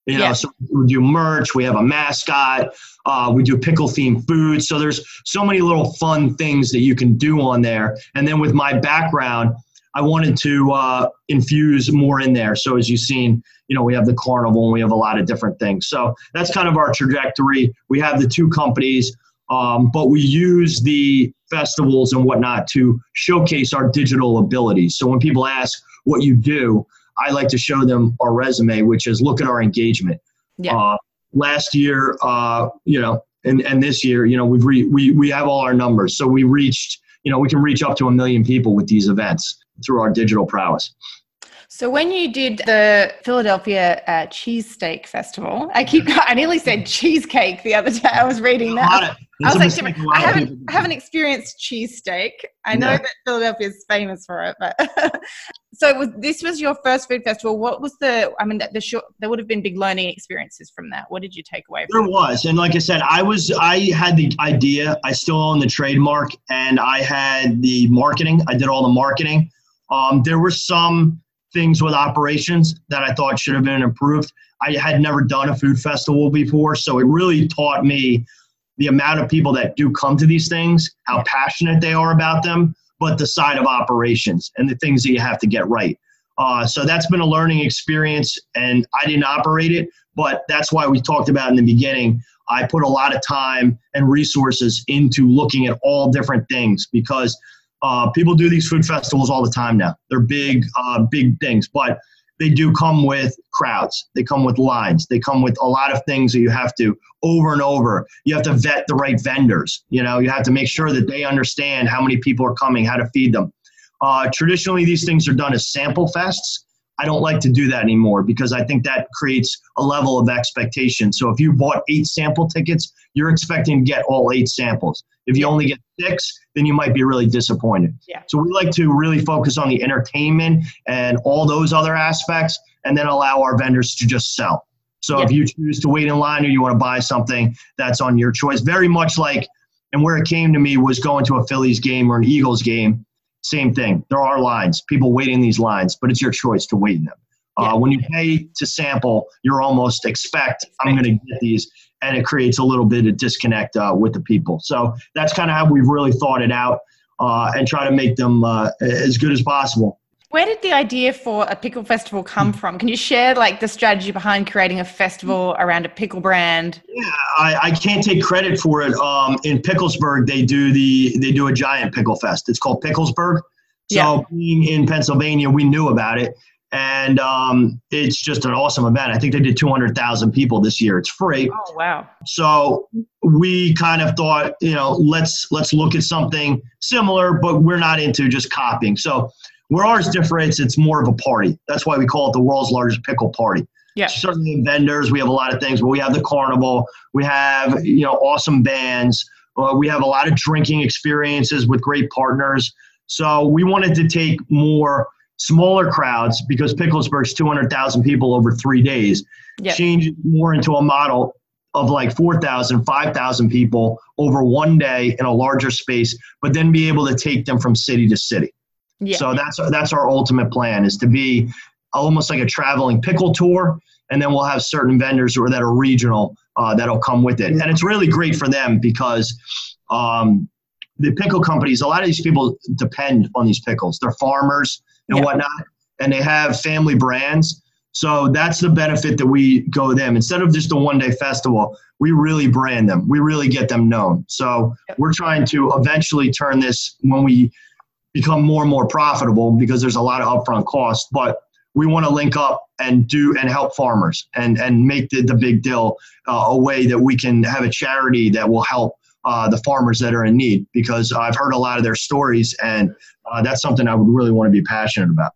You 0.07 0.17
know, 0.17 0.23
yeah. 0.25 0.33
so 0.33 0.51
we 0.71 0.87
do 0.87 0.99
merch, 0.99 1.53
we 1.53 1.63
have 1.63 1.75
a 1.75 1.83
mascot, 1.83 2.69
uh, 3.05 3.31
we 3.33 3.43
do 3.43 3.57
pickle 3.57 3.87
themed 3.87 4.27
food. 4.27 4.63
So 4.63 4.79
there's 4.79 5.05
so 5.25 5.45
many 5.45 5.61
little 5.61 5.93
fun 5.93 6.35
things 6.35 6.71
that 6.71 6.79
you 6.79 6.95
can 6.95 7.17
do 7.17 7.39
on 7.39 7.61
there. 7.61 7.97
And 8.15 8.27
then 8.27 8.39
with 8.39 8.53
my 8.53 8.73
background, 8.73 9.53
I 9.93 10.01
wanted 10.01 10.37
to 10.37 10.71
uh, 10.71 11.09
infuse 11.27 11.91
more 11.91 12.21
in 12.21 12.33
there. 12.33 12.55
So 12.55 12.77
as 12.77 12.89
you've 12.89 13.01
seen, 13.01 13.43
you 13.67 13.75
know, 13.75 13.83
we 13.83 13.93
have 13.93 14.05
the 14.05 14.13
carnival 14.15 14.65
and 14.65 14.73
we 14.73 14.81
have 14.81 14.91
a 14.91 14.95
lot 14.95 15.19
of 15.19 15.25
different 15.25 15.59
things. 15.59 15.87
So 15.87 16.15
that's 16.33 16.51
kind 16.51 16.67
of 16.67 16.77
our 16.77 16.91
trajectory. 16.93 17.73
We 17.89 17.99
have 17.99 18.19
the 18.19 18.27
two 18.27 18.49
companies, 18.49 19.15
um, 19.49 19.91
but 19.91 20.09
we 20.09 20.21
use 20.21 20.81
the 20.81 21.31
festivals 21.49 22.13
and 22.13 22.23
whatnot 22.23 22.67
to 22.69 22.99
showcase 23.13 23.73
our 23.73 23.89
digital 23.89 24.39
abilities. 24.39 24.95
So 24.95 25.07
when 25.07 25.19
people 25.19 25.45
ask 25.45 25.81
what 26.05 26.23
you 26.23 26.35
do, 26.35 26.85
I 27.17 27.31
like 27.31 27.47
to 27.49 27.57
show 27.57 27.85
them 27.85 28.15
our 28.19 28.33
resume, 28.33 28.83
which 28.83 29.07
is 29.07 29.21
look 29.21 29.41
at 29.41 29.47
our 29.47 29.61
engagement. 29.61 30.19
Yeah. 30.57 30.77
Uh, 30.77 30.97
last 31.33 31.73
year, 31.75 32.17
uh, 32.21 32.69
you 32.85 33.01
know, 33.01 33.23
and, 33.43 33.61
and 33.61 33.81
this 33.81 34.03
year, 34.03 34.25
you 34.25 34.37
know, 34.37 34.45
we've 34.45 34.65
re- 34.65 34.85
we 34.85 35.11
we 35.11 35.29
have 35.29 35.47
all 35.47 35.61
our 35.61 35.73
numbers, 35.73 36.17
so 36.17 36.27
we 36.27 36.43
reached, 36.43 36.99
you 37.23 37.31
know, 37.31 37.39
we 37.39 37.49
can 37.49 37.61
reach 37.61 37.81
up 37.81 37.97
to 37.97 38.07
a 38.07 38.11
million 38.11 38.43
people 38.43 38.75
with 38.75 38.87
these 38.87 39.07
events 39.07 39.59
through 39.85 40.01
our 40.01 40.09
digital 40.09 40.45
prowess. 40.45 40.93
So 41.73 41.89
when 41.89 42.11
you 42.11 42.31
did 42.31 42.59
the 42.59 43.13
Philadelphia 43.23 44.03
uh, 44.05 44.27
Cheesesteak 44.27 45.07
Festival, 45.07 45.71
I 45.73 45.83
keep 45.83 46.03
I 46.07 46.33
nearly 46.33 46.59
said 46.59 46.85
cheesecake 46.85 47.63
the 47.63 47.73
other 47.73 47.89
day. 47.89 48.09
I 48.11 48.25
was 48.25 48.41
reading 48.41 48.75
that. 48.75 49.17
I 49.43 49.55
was 49.55 49.79
like, 49.79 49.97
I 50.13 50.19
haven't, 50.19 50.59
I 50.69 50.73
haven't 50.73 50.91
experienced 50.91 51.59
cheesesteak. 51.59 52.31
I 52.65 52.75
know 52.75 52.91
yeah. 52.91 52.97
that 52.97 53.13
Philadelphia 53.25 53.69
is 53.69 53.85
famous 53.89 54.25
for 54.25 54.43
it, 54.43 54.55
but 54.59 54.75
so 55.81 55.97
was, 55.97 56.09
this 56.15 56.43
was 56.43 56.61
your 56.61 56.75
first 56.83 57.07
food 57.07 57.23
festival. 57.23 57.57
What 57.57 57.81
was 57.81 57.97
the? 57.97 58.31
I 58.39 58.45
mean, 58.45 58.59
the, 58.59 58.69
the 58.71 58.79
short, 58.79 59.03
there 59.17 59.31
would 59.31 59.39
have 59.39 59.47
been 59.47 59.63
big 59.63 59.77
learning 59.77 60.09
experiences 60.09 60.71
from 60.75 60.91
that. 60.91 61.05
What 61.09 61.23
did 61.23 61.35
you 61.35 61.41
take 61.41 61.63
away? 61.69 61.87
From 61.89 62.03
there 62.03 62.11
was, 62.11 62.45
and 62.45 62.55
like 62.55 62.75
I 62.75 62.77
said, 62.77 63.01
I 63.01 63.23
was 63.23 63.51
I 63.59 63.91
had 63.91 64.15
the 64.15 64.31
idea. 64.39 64.99
I 65.03 65.11
still 65.11 65.41
own 65.41 65.59
the 65.59 65.65
trademark, 65.65 66.29
and 66.51 66.79
I 66.79 67.01
had 67.01 67.63
the 67.63 67.87
marketing. 67.89 68.41
I 68.47 68.53
did 68.53 68.67
all 68.67 68.83
the 68.83 68.93
marketing. 68.93 69.49
Um, 69.89 70.21
there 70.23 70.37
were 70.37 70.51
some 70.51 71.19
things 71.51 71.81
with 71.81 71.93
operations 71.93 72.79
that 72.89 73.01
I 73.01 73.13
thought 73.15 73.39
should 73.39 73.55
have 73.55 73.63
been 73.63 73.81
improved. 73.81 74.31
I 74.61 74.73
had 74.73 75.01
never 75.01 75.21
done 75.21 75.49
a 75.49 75.55
food 75.55 75.79
festival 75.79 76.29
before, 76.29 76.75
so 76.75 76.99
it 76.99 77.05
really 77.07 77.47
taught 77.47 77.83
me 77.83 78.23
the 78.77 78.87
amount 78.87 79.19
of 79.19 79.29
people 79.29 79.51
that 79.53 79.75
do 79.75 79.91
come 79.91 80.15
to 80.17 80.27
these 80.27 80.47
things, 80.47 80.91
how 81.03 81.23
passionate 81.25 81.81
they 81.81 81.93
are 81.93 82.13
about 82.13 82.43
them, 82.43 82.75
but 83.01 83.17
the 83.17 83.25
side 83.25 83.57
of 83.57 83.65
operations 83.65 84.51
and 84.57 84.69
the 84.69 84.75
things 84.75 85.01
that 85.01 85.11
you 85.11 85.19
have 85.19 85.39
to 85.39 85.47
get 85.47 85.67
right. 85.67 85.99
Uh, 86.37 86.65
so 86.65 86.85
that's 86.85 87.07
been 87.07 87.19
a 87.19 87.25
learning 87.25 87.59
experience, 87.59 88.37
and 88.55 88.85
I 89.01 89.07
didn't 89.07 89.25
operate 89.25 89.71
it, 89.71 89.89
but 90.15 90.43
that's 90.47 90.71
why 90.71 90.87
we 90.87 91.01
talked 91.01 91.27
about 91.27 91.49
in 91.49 91.55
the 91.55 91.65
beginning. 91.65 92.21
I 92.47 92.67
put 92.67 92.83
a 92.83 92.87
lot 92.87 93.15
of 93.15 93.21
time 93.27 93.79
and 93.95 94.07
resources 94.09 94.83
into 94.87 95.27
looking 95.27 95.65
at 95.65 95.79
all 95.81 96.11
different 96.11 96.47
things 96.47 96.87
because 96.91 97.37
uh, 97.81 98.11
people 98.11 98.35
do 98.35 98.49
these 98.49 98.67
food 98.67 98.85
festivals 98.85 99.31
all 99.31 99.43
the 99.43 99.51
time 99.51 99.77
now. 99.77 99.95
They're 100.09 100.19
big, 100.19 100.63
uh, 100.77 101.05
big 101.09 101.39
things, 101.39 101.67
but 101.67 101.97
they 102.41 102.49
do 102.49 102.73
come 102.73 103.05
with 103.05 103.35
crowds. 103.53 104.09
They 104.15 104.23
come 104.23 104.43
with 104.43 104.57
lines. 104.57 105.05
They 105.05 105.19
come 105.19 105.43
with 105.43 105.55
a 105.61 105.67
lot 105.67 105.93
of 105.93 106.03
things 106.07 106.33
that 106.33 106.39
you 106.39 106.49
have 106.49 106.73
to 106.79 106.97
over 107.21 107.53
and 107.53 107.61
over. 107.61 108.07
You 108.25 108.33
have 108.33 108.43
to 108.45 108.53
vet 108.53 108.85
the 108.87 108.95
right 108.95 109.21
vendors. 109.21 109.83
You 109.89 110.01
know, 110.01 110.17
you 110.17 110.31
have 110.31 110.41
to 110.43 110.51
make 110.51 110.67
sure 110.67 110.91
that 110.91 111.07
they 111.07 111.23
understand 111.23 111.87
how 111.87 112.01
many 112.01 112.17
people 112.17 112.43
are 112.47 112.55
coming, 112.55 112.83
how 112.83 112.97
to 112.97 113.07
feed 113.13 113.31
them. 113.31 113.53
Uh, 114.01 114.27
traditionally, 114.33 114.85
these 114.85 115.05
things 115.05 115.27
are 115.27 115.35
done 115.35 115.53
as 115.53 115.67
sample 115.67 116.11
fests. 116.15 116.65
I 117.01 117.05
don't 117.05 117.21
like 117.21 117.39
to 117.39 117.49
do 117.49 117.67
that 117.69 117.81
anymore 117.81 118.21
because 118.21 118.53
I 118.53 118.63
think 118.63 118.83
that 118.83 119.07
creates 119.15 119.59
a 119.77 119.83
level 119.83 120.19
of 120.19 120.29
expectation. 120.29 121.11
So 121.11 121.29
if 121.29 121.39
you 121.39 121.51
bought 121.51 121.81
eight 121.89 122.05
sample 122.05 122.47
tickets, 122.47 122.93
you're 123.15 123.31
expecting 123.31 123.83
to 123.83 123.91
get 123.91 124.03
all 124.07 124.31
eight 124.31 124.47
samples. 124.47 125.03
If 125.25 125.35
you 125.35 125.47
only 125.47 125.65
get 125.65 125.79
six, 125.99 126.31
then 126.53 126.67
you 126.67 126.73
might 126.73 126.93
be 126.93 127.03
really 127.03 127.25
disappointed. 127.25 127.97
Yeah. 128.07 128.21
So 128.27 128.37
we 128.37 128.51
like 128.51 128.69
to 128.71 128.93
really 128.95 129.19
focus 129.19 129.57
on 129.57 129.69
the 129.69 129.81
entertainment 129.81 130.65
and 130.87 131.17
all 131.25 131.47
those 131.47 131.73
other 131.73 131.95
aspects 131.95 132.59
and 132.85 132.95
then 132.95 133.07
allow 133.07 133.41
our 133.41 133.57
vendors 133.57 133.95
to 133.95 134.05
just 134.05 134.35
sell. 134.35 134.67
So 134.99 135.17
yeah. 135.17 135.25
if 135.25 135.31
you 135.31 135.47
choose 135.47 135.79
to 135.79 135.89
wait 135.89 136.07
in 136.07 136.17
line 136.19 136.45
or 136.45 136.49
you 136.49 136.61
want 136.61 136.73
to 136.73 136.77
buy 136.77 136.99
something, 136.99 137.55
that's 137.79 137.99
on 137.99 138.17
your 138.17 138.31
choice. 138.31 138.61
Very 138.61 138.87
much 138.87 139.17
like, 139.17 139.47
and 139.93 140.03
where 140.03 140.17
it 140.17 140.27
came 140.27 140.53
to 140.53 140.59
me 140.59 140.77
was 140.77 140.99
going 140.99 141.25
to 141.25 141.37
a 141.37 141.47
Phillies 141.47 141.79
game 141.79 142.11
or 142.11 142.17
an 142.17 142.23
Eagles 142.23 142.61
game. 142.61 143.05
Same 143.43 143.73
thing. 143.73 144.05
There 144.09 144.21
are 144.21 144.39
lines, 144.39 144.81
people 144.81 145.13
waiting 145.13 145.35
in 145.35 145.41
these 145.41 145.59
lines, 145.59 145.95
but 145.99 146.11
it's 146.11 146.21
your 146.21 146.31
choice 146.31 146.65
to 146.67 146.75
wait 146.75 146.97
in 146.97 147.05
them. 147.05 147.15
Uh, 147.57 147.63
yeah. 147.63 147.73
when 147.73 147.91
you 147.91 147.99
pay 148.11 148.47
to 148.55 148.65
sample, 148.65 149.27
you're 149.43 149.61
almost 149.61 150.05
expect 150.05 150.65
I'm 150.79 150.95
going 150.95 151.03
to 151.03 151.11
get 151.11 151.39
these, 151.41 151.69
and 152.01 152.15
it 152.15 152.25
creates 152.25 152.59
a 152.59 152.63
little 152.63 152.85
bit 152.85 153.05
of 153.07 153.17
disconnect 153.17 153.75
uh, 153.75 153.93
with 153.97 154.13
the 154.13 154.21
people. 154.21 154.59
So 154.59 154.95
that's 155.15 155.33
kind 155.33 155.51
of 155.51 155.57
how 155.57 155.69
we've 155.69 155.87
really 155.87 156.11
thought 156.11 156.41
it 156.41 156.51
out 156.51 156.79
uh, 157.19 157.51
and 157.55 157.67
try 157.67 157.85
to 157.85 157.91
make 157.91 158.15
them 158.15 158.43
uh, 158.43 158.71
as 158.81 159.17
good 159.17 159.31
as 159.31 159.41
possible. 159.41 160.00
Where 160.31 160.45
did 160.45 160.61
the 160.61 160.71
idea 160.71 161.11
for 161.11 161.45
a 161.49 161.57
pickle 161.57 161.83
festival 161.83 162.23
come 162.23 162.53
from? 162.53 162.79
Can 162.79 162.87
you 162.87 162.95
share 162.95 163.35
like 163.35 163.59
the 163.59 163.67
strategy 163.67 164.11
behind 164.11 164.49
creating 164.49 164.79
a 164.79 164.85
festival 164.85 165.57
around 165.59 165.85
a 165.85 165.89
pickle 165.89 166.21
brand? 166.21 166.81
Yeah, 166.87 167.03
I, 167.37 167.59
I 167.63 167.71
can't 167.71 168.01
take 168.01 168.23
credit 168.23 168.57
for 168.57 168.81
it. 168.81 168.93
Um, 168.93 169.37
in 169.43 169.59
Picklesburgh, 169.59 170.25
they 170.25 170.41
do 170.41 170.71
the 170.71 171.17
they 171.17 171.33
do 171.33 171.47
a 171.47 171.53
giant 171.53 171.93
pickle 171.93 172.15
fest. 172.15 172.47
It's 172.47 172.59
called 172.59 172.81
Picklesburgh. 172.81 173.41
So 173.91 173.97
yeah. 173.97 174.21
being 174.29 174.63
in 174.63 174.87
Pennsylvania, 174.87 175.49
we 175.49 175.65
knew 175.65 175.89
about 175.89 176.17
it, 176.17 176.33
and 176.71 177.19
um, 177.19 177.81
it's 177.91 178.21
just 178.21 178.45
an 178.45 178.51
awesome 178.51 178.85
event. 178.85 179.11
I 179.11 179.19
think 179.19 179.33
they 179.33 179.41
did 179.41 179.57
200,000 179.57 180.31
people 180.31 180.61
this 180.61 180.79
year. 180.79 180.97
It's 180.97 181.09
free. 181.09 181.51
Oh 181.53 181.73
wow! 181.75 182.07
So 182.25 182.87
we 183.21 183.73
kind 183.73 184.01
of 184.01 184.15
thought, 184.15 184.53
you 184.61 184.75
know, 184.75 184.91
let's 184.91 185.51
let's 185.51 185.73
look 185.73 185.93
at 185.93 186.03
something 186.03 186.61
similar, 186.79 187.33
but 187.33 187.63
we're 187.63 187.79
not 187.79 187.99
into 187.99 188.29
just 188.29 188.49
copying. 188.49 188.95
So 188.95 189.29
where 189.71 189.85
ours 189.85 190.09
differentiates, 190.09 190.59
it's 190.59 190.77
more 190.77 191.01
of 191.01 191.07
a 191.07 191.13
party. 191.13 191.57
That's 191.69 191.85
why 191.85 191.97
we 191.97 192.05
call 192.05 192.29
it 192.29 192.33
the 192.33 192.41
world's 192.41 192.71
largest 192.71 193.03
pickle 193.03 193.29
party. 193.29 193.65
Yeah. 193.95 194.07
Certainly 194.07 194.63
vendors, 194.65 195.13
we 195.13 195.19
have 195.19 195.29
a 195.29 195.31
lot 195.31 195.53
of 195.53 195.61
things, 195.61 195.79
but 195.79 195.87
we 195.87 195.97
have 195.99 196.13
the 196.13 196.21
carnival, 196.21 196.85
we 197.13 197.23
have 197.23 197.85
you 197.85 198.01
know 198.01 198.15
awesome 198.15 198.63
bands, 198.63 199.25
uh, 199.55 199.73
we 199.73 199.87
have 199.87 200.01
a 200.01 200.05
lot 200.05 200.27
of 200.27 200.35
drinking 200.35 200.81
experiences 200.81 201.67
with 201.67 201.79
great 201.79 202.09
partners. 202.09 202.73
So 203.07 203.47
we 203.47 203.63
wanted 203.63 203.95
to 203.95 204.09
take 204.09 204.41
more 204.49 205.07
smaller 205.37 205.89
crowds 205.89 206.43
because 206.49 206.73
Picklesburgh's 206.73 207.33
200,000 207.33 208.03
people 208.03 208.33
over 208.33 208.51
three 208.51 208.81
days. 208.81 209.23
Yep. 209.61 209.77
Change 209.77 210.11
more 210.25 210.53
into 210.53 210.75
a 210.75 210.81
model 210.81 211.33
of 211.73 211.89
like 211.89 212.13
4,000, 212.13 212.83
5,000 212.83 213.49
people 213.49 213.97
over 214.17 214.43
one 214.43 214.77
day 214.77 215.15
in 215.17 215.25
a 215.25 215.33
larger 215.33 215.71
space, 215.71 216.17
but 216.41 216.53
then 216.53 216.73
be 216.73 216.89
able 216.89 217.07
to 217.07 217.15
take 217.15 217.45
them 217.45 217.57
from 217.57 217.73
city 217.73 218.09
to 218.09 218.17
city. 218.17 218.53
Yeah. 219.01 219.17
So 219.17 219.33
that's 219.33 219.59
that's 219.71 219.91
our 219.93 220.09
ultimate 220.09 220.51
plan 220.51 220.85
is 220.85 220.95
to 220.97 221.07
be 221.07 221.49
almost 221.91 222.29
like 222.29 222.39
a 222.39 222.45
traveling 222.45 223.01
pickle 223.01 223.33
tour, 223.33 223.79
and 224.11 224.21
then 224.21 224.31
we'll 224.31 224.43
have 224.43 224.61
certain 224.61 224.97
vendors 224.99 225.35
or 225.35 225.49
that 225.49 225.61
are 225.61 225.73
regional 225.73 226.35
uh, 226.55 226.75
that'll 226.75 226.99
come 226.99 227.23
with 227.23 227.41
it, 227.41 227.51
and 227.51 227.63
it's 227.63 227.83
really 227.83 228.07
great 228.07 228.35
for 228.35 228.47
them 228.47 228.79
because 228.79 229.35
um, 229.89 230.47
the 230.99 231.11
pickle 231.13 231.41
companies, 231.41 231.81
a 231.81 231.87
lot 231.87 232.01
of 232.01 232.05
these 232.05 232.21
people 232.21 232.55
depend 232.75 233.27
on 233.35 233.45
these 233.45 233.59
pickles. 233.59 233.97
They're 233.99 234.11
farmers 234.13 234.83
and 235.09 235.17
yeah. 235.17 235.23
whatnot, 235.23 235.65
and 235.99 236.13
they 236.13 236.21
have 236.21 236.59
family 236.61 236.95
brands. 236.95 237.61
So 237.93 238.29
that's 238.29 238.59
the 238.59 238.69
benefit 238.69 239.17
that 239.17 239.25
we 239.25 239.61
go 239.69 239.93
them. 239.93 240.15
Instead 240.15 240.41
of 240.41 240.53
just 240.53 240.71
a 240.71 240.75
one 240.75 240.99
day 240.99 241.11
festival, 241.11 241.75
we 241.99 242.11
really 242.11 242.47
brand 242.47 242.87
them. 242.87 243.07
We 243.09 243.19
really 243.19 243.49
get 243.49 243.67
them 243.67 243.89
known. 243.89 244.25
So 244.27 244.73
we're 244.97 245.13
trying 245.13 245.45
to 245.47 245.71
eventually 245.75 246.31
turn 246.31 246.59
this 246.59 246.95
when 247.01 247.23
we 247.23 247.51
become 248.13 248.41
more 248.43 248.63
and 248.63 248.69
more 248.69 248.87
profitable 248.87 249.51
because 249.51 249.81
there's 249.81 249.95
a 249.95 250.01
lot 250.01 250.21
of 250.21 250.27
upfront 250.27 250.65
costs. 250.65 251.07
But 251.11 251.37
we 251.73 251.85
want 251.85 252.05
to 252.05 252.11
link 252.11 252.35
up 252.35 252.65
and 252.79 253.07
do 253.07 253.35
and 253.39 253.49
help 253.49 253.75
farmers 253.75 254.27
and 254.35 254.59
and 254.59 254.85
make 254.85 255.09
the, 255.09 255.21
the 255.21 255.35
big 255.35 255.61
dill 255.61 255.95
uh, 256.27 256.45
a 256.47 256.57
way 256.57 256.85
that 256.85 256.99
we 256.99 257.15
can 257.15 257.43
have 257.43 257.63
a 257.63 257.69
charity 257.69 258.29
that 258.29 258.49
will 258.49 258.63
help 258.63 258.95
uh, 259.23 259.47
the 259.49 259.57
farmers 259.57 259.99
that 259.99 260.13
are 260.13 260.25
in 260.25 260.35
need 260.35 260.65
because 260.73 261.11
I've 261.11 261.35
heard 261.35 261.53
a 261.53 261.57
lot 261.57 261.77
of 261.77 261.83
their 261.83 261.95
stories, 261.95 262.55
and 262.63 262.93
uh, 263.31 263.41
that's 263.41 263.61
something 263.61 263.87
I 263.87 263.95
would 263.95 264.07
really 264.07 264.31
want 264.31 264.47
to 264.47 264.51
be 264.51 264.63
passionate 264.63 265.09
about. 265.09 265.31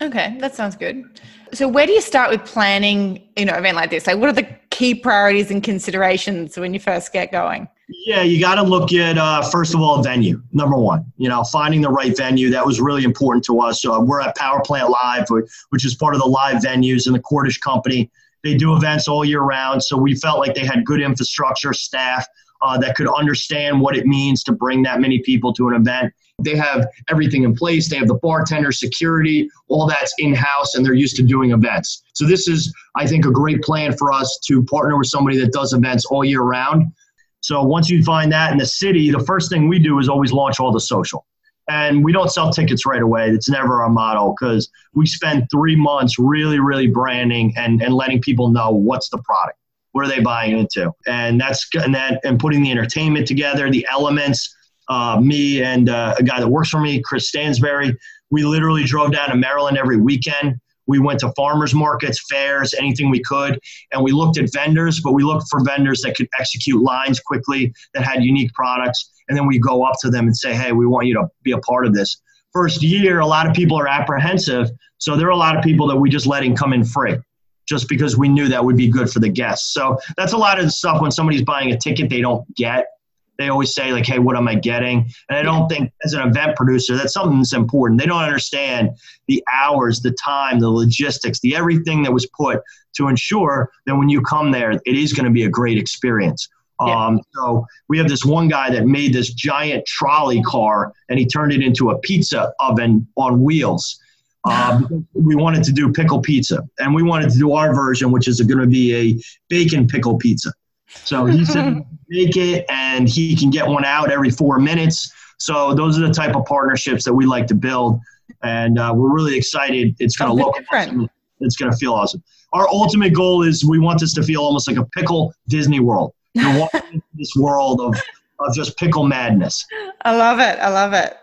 Okay, 0.00 0.36
that 0.40 0.54
sounds 0.54 0.76
good. 0.76 1.04
So, 1.52 1.66
where 1.66 1.86
do 1.86 1.92
you 1.92 2.00
start 2.00 2.30
with 2.30 2.44
planning, 2.44 3.26
you 3.36 3.44
know, 3.44 3.54
an 3.54 3.60
event 3.60 3.76
like 3.76 3.90
this? 3.90 4.06
Like, 4.06 4.18
what 4.18 4.28
are 4.28 4.34
the 4.34 4.48
key 4.70 4.94
priorities 4.94 5.50
and 5.50 5.62
considerations 5.62 6.56
when 6.56 6.74
you 6.74 6.80
first 6.80 7.12
get 7.12 7.32
going? 7.32 7.68
Yeah, 7.88 8.22
you 8.22 8.38
got 8.38 8.56
to 8.56 8.62
look 8.62 8.92
at 8.92 9.16
uh, 9.16 9.42
first 9.50 9.74
of 9.74 9.80
all 9.80 10.02
venue. 10.02 10.42
Number 10.52 10.76
one, 10.76 11.10
you 11.16 11.28
know, 11.28 11.42
finding 11.42 11.80
the 11.80 11.88
right 11.88 12.14
venue 12.14 12.50
that 12.50 12.64
was 12.64 12.80
really 12.80 13.02
important 13.02 13.44
to 13.46 13.60
us. 13.60 13.80
So 13.80 13.98
we're 14.00 14.20
at 14.20 14.36
Power 14.36 14.60
Plant 14.60 14.90
Live, 14.90 15.26
which 15.70 15.86
is 15.86 15.94
part 15.94 16.14
of 16.14 16.20
the 16.20 16.26
live 16.26 16.62
venues 16.62 17.06
in 17.06 17.14
the 17.14 17.20
Cordish 17.20 17.58
Company. 17.58 18.10
They 18.44 18.54
do 18.54 18.76
events 18.76 19.08
all 19.08 19.24
year 19.24 19.40
round, 19.40 19.82
so 19.82 19.96
we 19.96 20.14
felt 20.14 20.38
like 20.38 20.54
they 20.54 20.64
had 20.64 20.84
good 20.84 21.00
infrastructure, 21.00 21.72
staff 21.72 22.26
uh, 22.62 22.78
that 22.78 22.94
could 22.94 23.08
understand 23.08 23.80
what 23.80 23.96
it 23.96 24.06
means 24.06 24.42
to 24.44 24.52
bring 24.52 24.82
that 24.82 25.00
many 25.00 25.20
people 25.20 25.52
to 25.54 25.68
an 25.68 25.74
event. 25.74 26.12
They 26.40 26.56
have 26.56 26.86
everything 27.08 27.42
in 27.42 27.54
place. 27.54 27.88
They 27.88 27.96
have 27.96 28.06
the 28.06 28.14
bartender, 28.14 28.70
security, 28.70 29.50
all 29.68 29.88
that's 29.88 30.14
in 30.18 30.34
house, 30.34 30.76
and 30.76 30.86
they're 30.86 30.94
used 30.94 31.16
to 31.16 31.22
doing 31.22 31.50
events. 31.50 32.04
So 32.12 32.26
this 32.26 32.46
is, 32.46 32.72
I 32.96 33.06
think, 33.06 33.26
a 33.26 33.30
great 33.30 33.62
plan 33.62 33.96
for 33.96 34.12
us 34.12 34.38
to 34.46 34.62
partner 34.64 34.96
with 34.96 35.08
somebody 35.08 35.36
that 35.38 35.52
does 35.52 35.72
events 35.72 36.04
all 36.06 36.24
year 36.24 36.42
round. 36.42 36.92
So 37.40 37.62
once 37.62 37.88
you 37.88 38.02
find 38.02 38.32
that 38.32 38.52
in 38.52 38.58
the 38.58 38.66
city, 38.66 39.10
the 39.10 39.20
first 39.20 39.50
thing 39.50 39.68
we 39.68 39.78
do 39.78 39.98
is 39.98 40.08
always 40.08 40.32
launch 40.32 40.60
all 40.60 40.72
the 40.72 40.80
social. 40.80 41.24
And 41.70 42.02
we 42.02 42.12
don't 42.12 42.30
sell 42.30 42.50
tickets 42.50 42.86
right 42.86 43.02
away. 43.02 43.28
It's 43.28 43.48
never 43.48 43.82
our 43.82 43.90
model 43.90 44.34
because 44.38 44.70
we 44.94 45.06
spend 45.06 45.48
three 45.50 45.76
months 45.76 46.18
really, 46.18 46.58
really 46.58 46.86
branding 46.86 47.52
and, 47.56 47.82
and 47.82 47.92
letting 47.92 48.20
people 48.22 48.48
know 48.48 48.70
what's 48.70 49.10
the 49.10 49.18
product. 49.18 49.58
What 49.92 50.06
are 50.06 50.08
they 50.08 50.20
buying 50.20 50.58
into? 50.58 50.92
And 51.06 51.40
that's 51.40 51.68
and 51.74 51.94
that 51.94 52.20
and 52.24 52.38
putting 52.38 52.62
the 52.62 52.70
entertainment 52.70 53.26
together, 53.26 53.70
the 53.70 53.86
elements. 53.90 54.54
Uh, 54.90 55.20
me 55.20 55.62
and 55.62 55.90
uh, 55.90 56.14
a 56.18 56.22
guy 56.22 56.40
that 56.40 56.48
works 56.48 56.70
for 56.70 56.80
me, 56.80 57.02
Chris 57.02 57.30
Stansberry, 57.30 57.94
we 58.30 58.42
literally 58.42 58.84
drove 58.84 59.12
down 59.12 59.28
to 59.28 59.36
Maryland 59.36 59.76
every 59.76 59.98
weekend 59.98 60.58
we 60.88 60.98
went 60.98 61.20
to 61.20 61.32
farmers 61.36 61.74
markets, 61.74 62.26
fairs, 62.28 62.74
anything 62.74 63.10
we 63.10 63.22
could, 63.22 63.60
and 63.92 64.02
we 64.02 64.10
looked 64.10 64.38
at 64.38 64.52
vendors, 64.52 65.00
but 65.00 65.12
we 65.12 65.22
looked 65.22 65.46
for 65.48 65.62
vendors 65.62 66.00
that 66.00 66.16
could 66.16 66.28
execute 66.40 66.82
lines 66.82 67.20
quickly, 67.20 67.72
that 67.94 68.02
had 68.02 68.24
unique 68.24 68.52
products, 68.54 69.12
and 69.28 69.36
then 69.36 69.46
we 69.46 69.58
go 69.58 69.84
up 69.84 69.94
to 70.00 70.10
them 70.10 70.26
and 70.26 70.36
say, 70.36 70.54
hey, 70.54 70.72
we 70.72 70.86
want 70.86 71.06
you 71.06 71.14
to 71.14 71.28
be 71.44 71.52
a 71.52 71.58
part 71.58 71.86
of 71.86 71.94
this. 71.94 72.16
First 72.52 72.82
year, 72.82 73.20
a 73.20 73.26
lot 73.26 73.46
of 73.46 73.54
people 73.54 73.78
are 73.78 73.86
apprehensive, 73.86 74.70
so 74.96 75.16
there 75.16 75.28
are 75.28 75.30
a 75.30 75.36
lot 75.36 75.56
of 75.56 75.62
people 75.62 75.86
that 75.86 75.96
we 75.96 76.08
just 76.08 76.26
letting 76.26 76.56
come 76.56 76.72
in 76.72 76.82
free 76.82 77.16
just 77.68 77.88
because 77.88 78.16
we 78.16 78.28
knew 78.28 78.48
that 78.48 78.64
would 78.64 78.78
be 78.78 78.88
good 78.88 79.10
for 79.10 79.20
the 79.20 79.28
guests. 79.28 79.74
So 79.74 79.98
that's 80.16 80.32
a 80.32 80.38
lot 80.38 80.58
of 80.58 80.64
the 80.64 80.70
stuff 80.70 81.02
when 81.02 81.10
somebody's 81.10 81.42
buying 81.42 81.70
a 81.70 81.78
ticket 81.78 82.08
they 82.08 82.22
don't 82.22 82.42
get 82.56 82.86
they 83.38 83.48
always 83.48 83.74
say 83.74 83.92
like 83.92 84.04
hey 84.04 84.18
what 84.18 84.36
am 84.36 84.48
i 84.48 84.54
getting? 84.54 85.08
And 85.28 85.38
i 85.38 85.42
don't 85.42 85.68
think 85.68 85.90
as 86.04 86.12
an 86.12 86.28
event 86.28 86.56
producer 86.56 86.96
that's 86.96 87.14
something 87.14 87.38
that's 87.38 87.54
important. 87.54 88.00
They 88.00 88.06
don't 88.06 88.22
understand 88.22 88.90
the 89.26 89.42
hours 89.52 90.00
the 90.00 90.10
time 90.12 90.60
the 90.60 90.68
logistics 90.68 91.40
the 91.40 91.56
everything 91.56 92.02
that 92.02 92.12
was 92.12 92.26
put 92.36 92.60
to 92.96 93.08
ensure 93.08 93.70
that 93.86 93.96
when 93.96 94.08
you 94.08 94.20
come 94.20 94.50
there 94.50 94.72
it 94.72 94.82
is 94.86 95.12
going 95.12 95.24
to 95.24 95.30
be 95.30 95.44
a 95.44 95.48
great 95.48 95.78
experience. 95.78 96.48
Yeah. 96.84 97.06
um, 97.06 97.20
so 97.34 97.66
we 97.88 97.98
have 97.98 98.08
this 98.08 98.24
one 98.24 98.46
guy 98.46 98.70
that 98.70 98.86
made 98.86 99.12
this 99.12 99.32
giant 99.32 99.84
trolley 99.86 100.42
car 100.42 100.92
and 101.08 101.18
he 101.18 101.26
turned 101.26 101.52
it 101.52 101.60
into 101.60 101.90
a 101.90 101.98
pizza 102.00 102.52
oven 102.60 103.06
on 103.16 103.42
wheels. 103.42 104.00
Uh, 104.44 104.80
we 105.12 105.34
wanted 105.34 105.62
to 105.62 105.72
do 105.72 105.92
pickle 105.92 106.20
pizza 106.20 106.66
and 106.78 106.94
we 106.94 107.02
wanted 107.02 107.28
to 107.28 107.36
do 107.36 107.52
our 107.52 107.74
version 107.74 108.10
which 108.10 108.28
is 108.28 108.40
going 108.40 108.60
to 108.60 108.66
be 108.66 108.94
a 108.94 109.20
bacon 109.50 109.86
pickle 109.86 110.16
pizza 110.16 110.50
so 110.88 111.26
he 111.26 111.44
said 111.44 111.84
make 112.08 112.36
it 112.36 112.64
and 112.68 113.08
he 113.08 113.36
can 113.36 113.50
get 113.50 113.66
one 113.66 113.84
out 113.84 114.10
every 114.10 114.30
four 114.30 114.58
minutes. 114.58 115.12
So 115.38 115.74
those 115.74 115.98
are 115.98 116.06
the 116.06 116.12
type 116.12 116.34
of 116.34 116.44
partnerships 116.46 117.04
that 117.04 117.14
we 117.14 117.26
like 117.26 117.46
to 117.48 117.54
build. 117.54 118.00
And 118.42 118.78
uh, 118.78 118.92
we're 118.94 119.12
really 119.12 119.36
excited. 119.36 119.94
It's 119.98 120.16
going 120.16 120.30
to 120.30 120.44
look 120.44 120.56
different. 120.56 121.10
It's 121.40 121.56
going 121.56 121.70
to 121.70 121.76
feel 121.76 121.94
awesome. 121.94 122.22
Our 122.52 122.68
ultimate 122.68 123.12
goal 123.14 123.42
is 123.42 123.64
we 123.64 123.78
want 123.78 124.00
this 124.00 124.14
to 124.14 124.22
feel 124.22 124.40
almost 124.40 124.68
like 124.68 124.78
a 124.78 124.84
pickle 124.86 125.32
Disney 125.48 125.80
World. 125.80 126.12
You're 126.34 126.58
walking 126.58 126.80
into 126.92 127.06
this 127.14 127.32
world 127.36 127.80
of, 127.80 127.94
of 128.38 128.54
just 128.54 128.76
pickle 128.76 129.04
madness. 129.04 129.66
I 130.02 130.16
love 130.16 130.38
it. 130.40 130.58
I 130.58 130.68
love 130.68 130.92
it. 130.92 131.16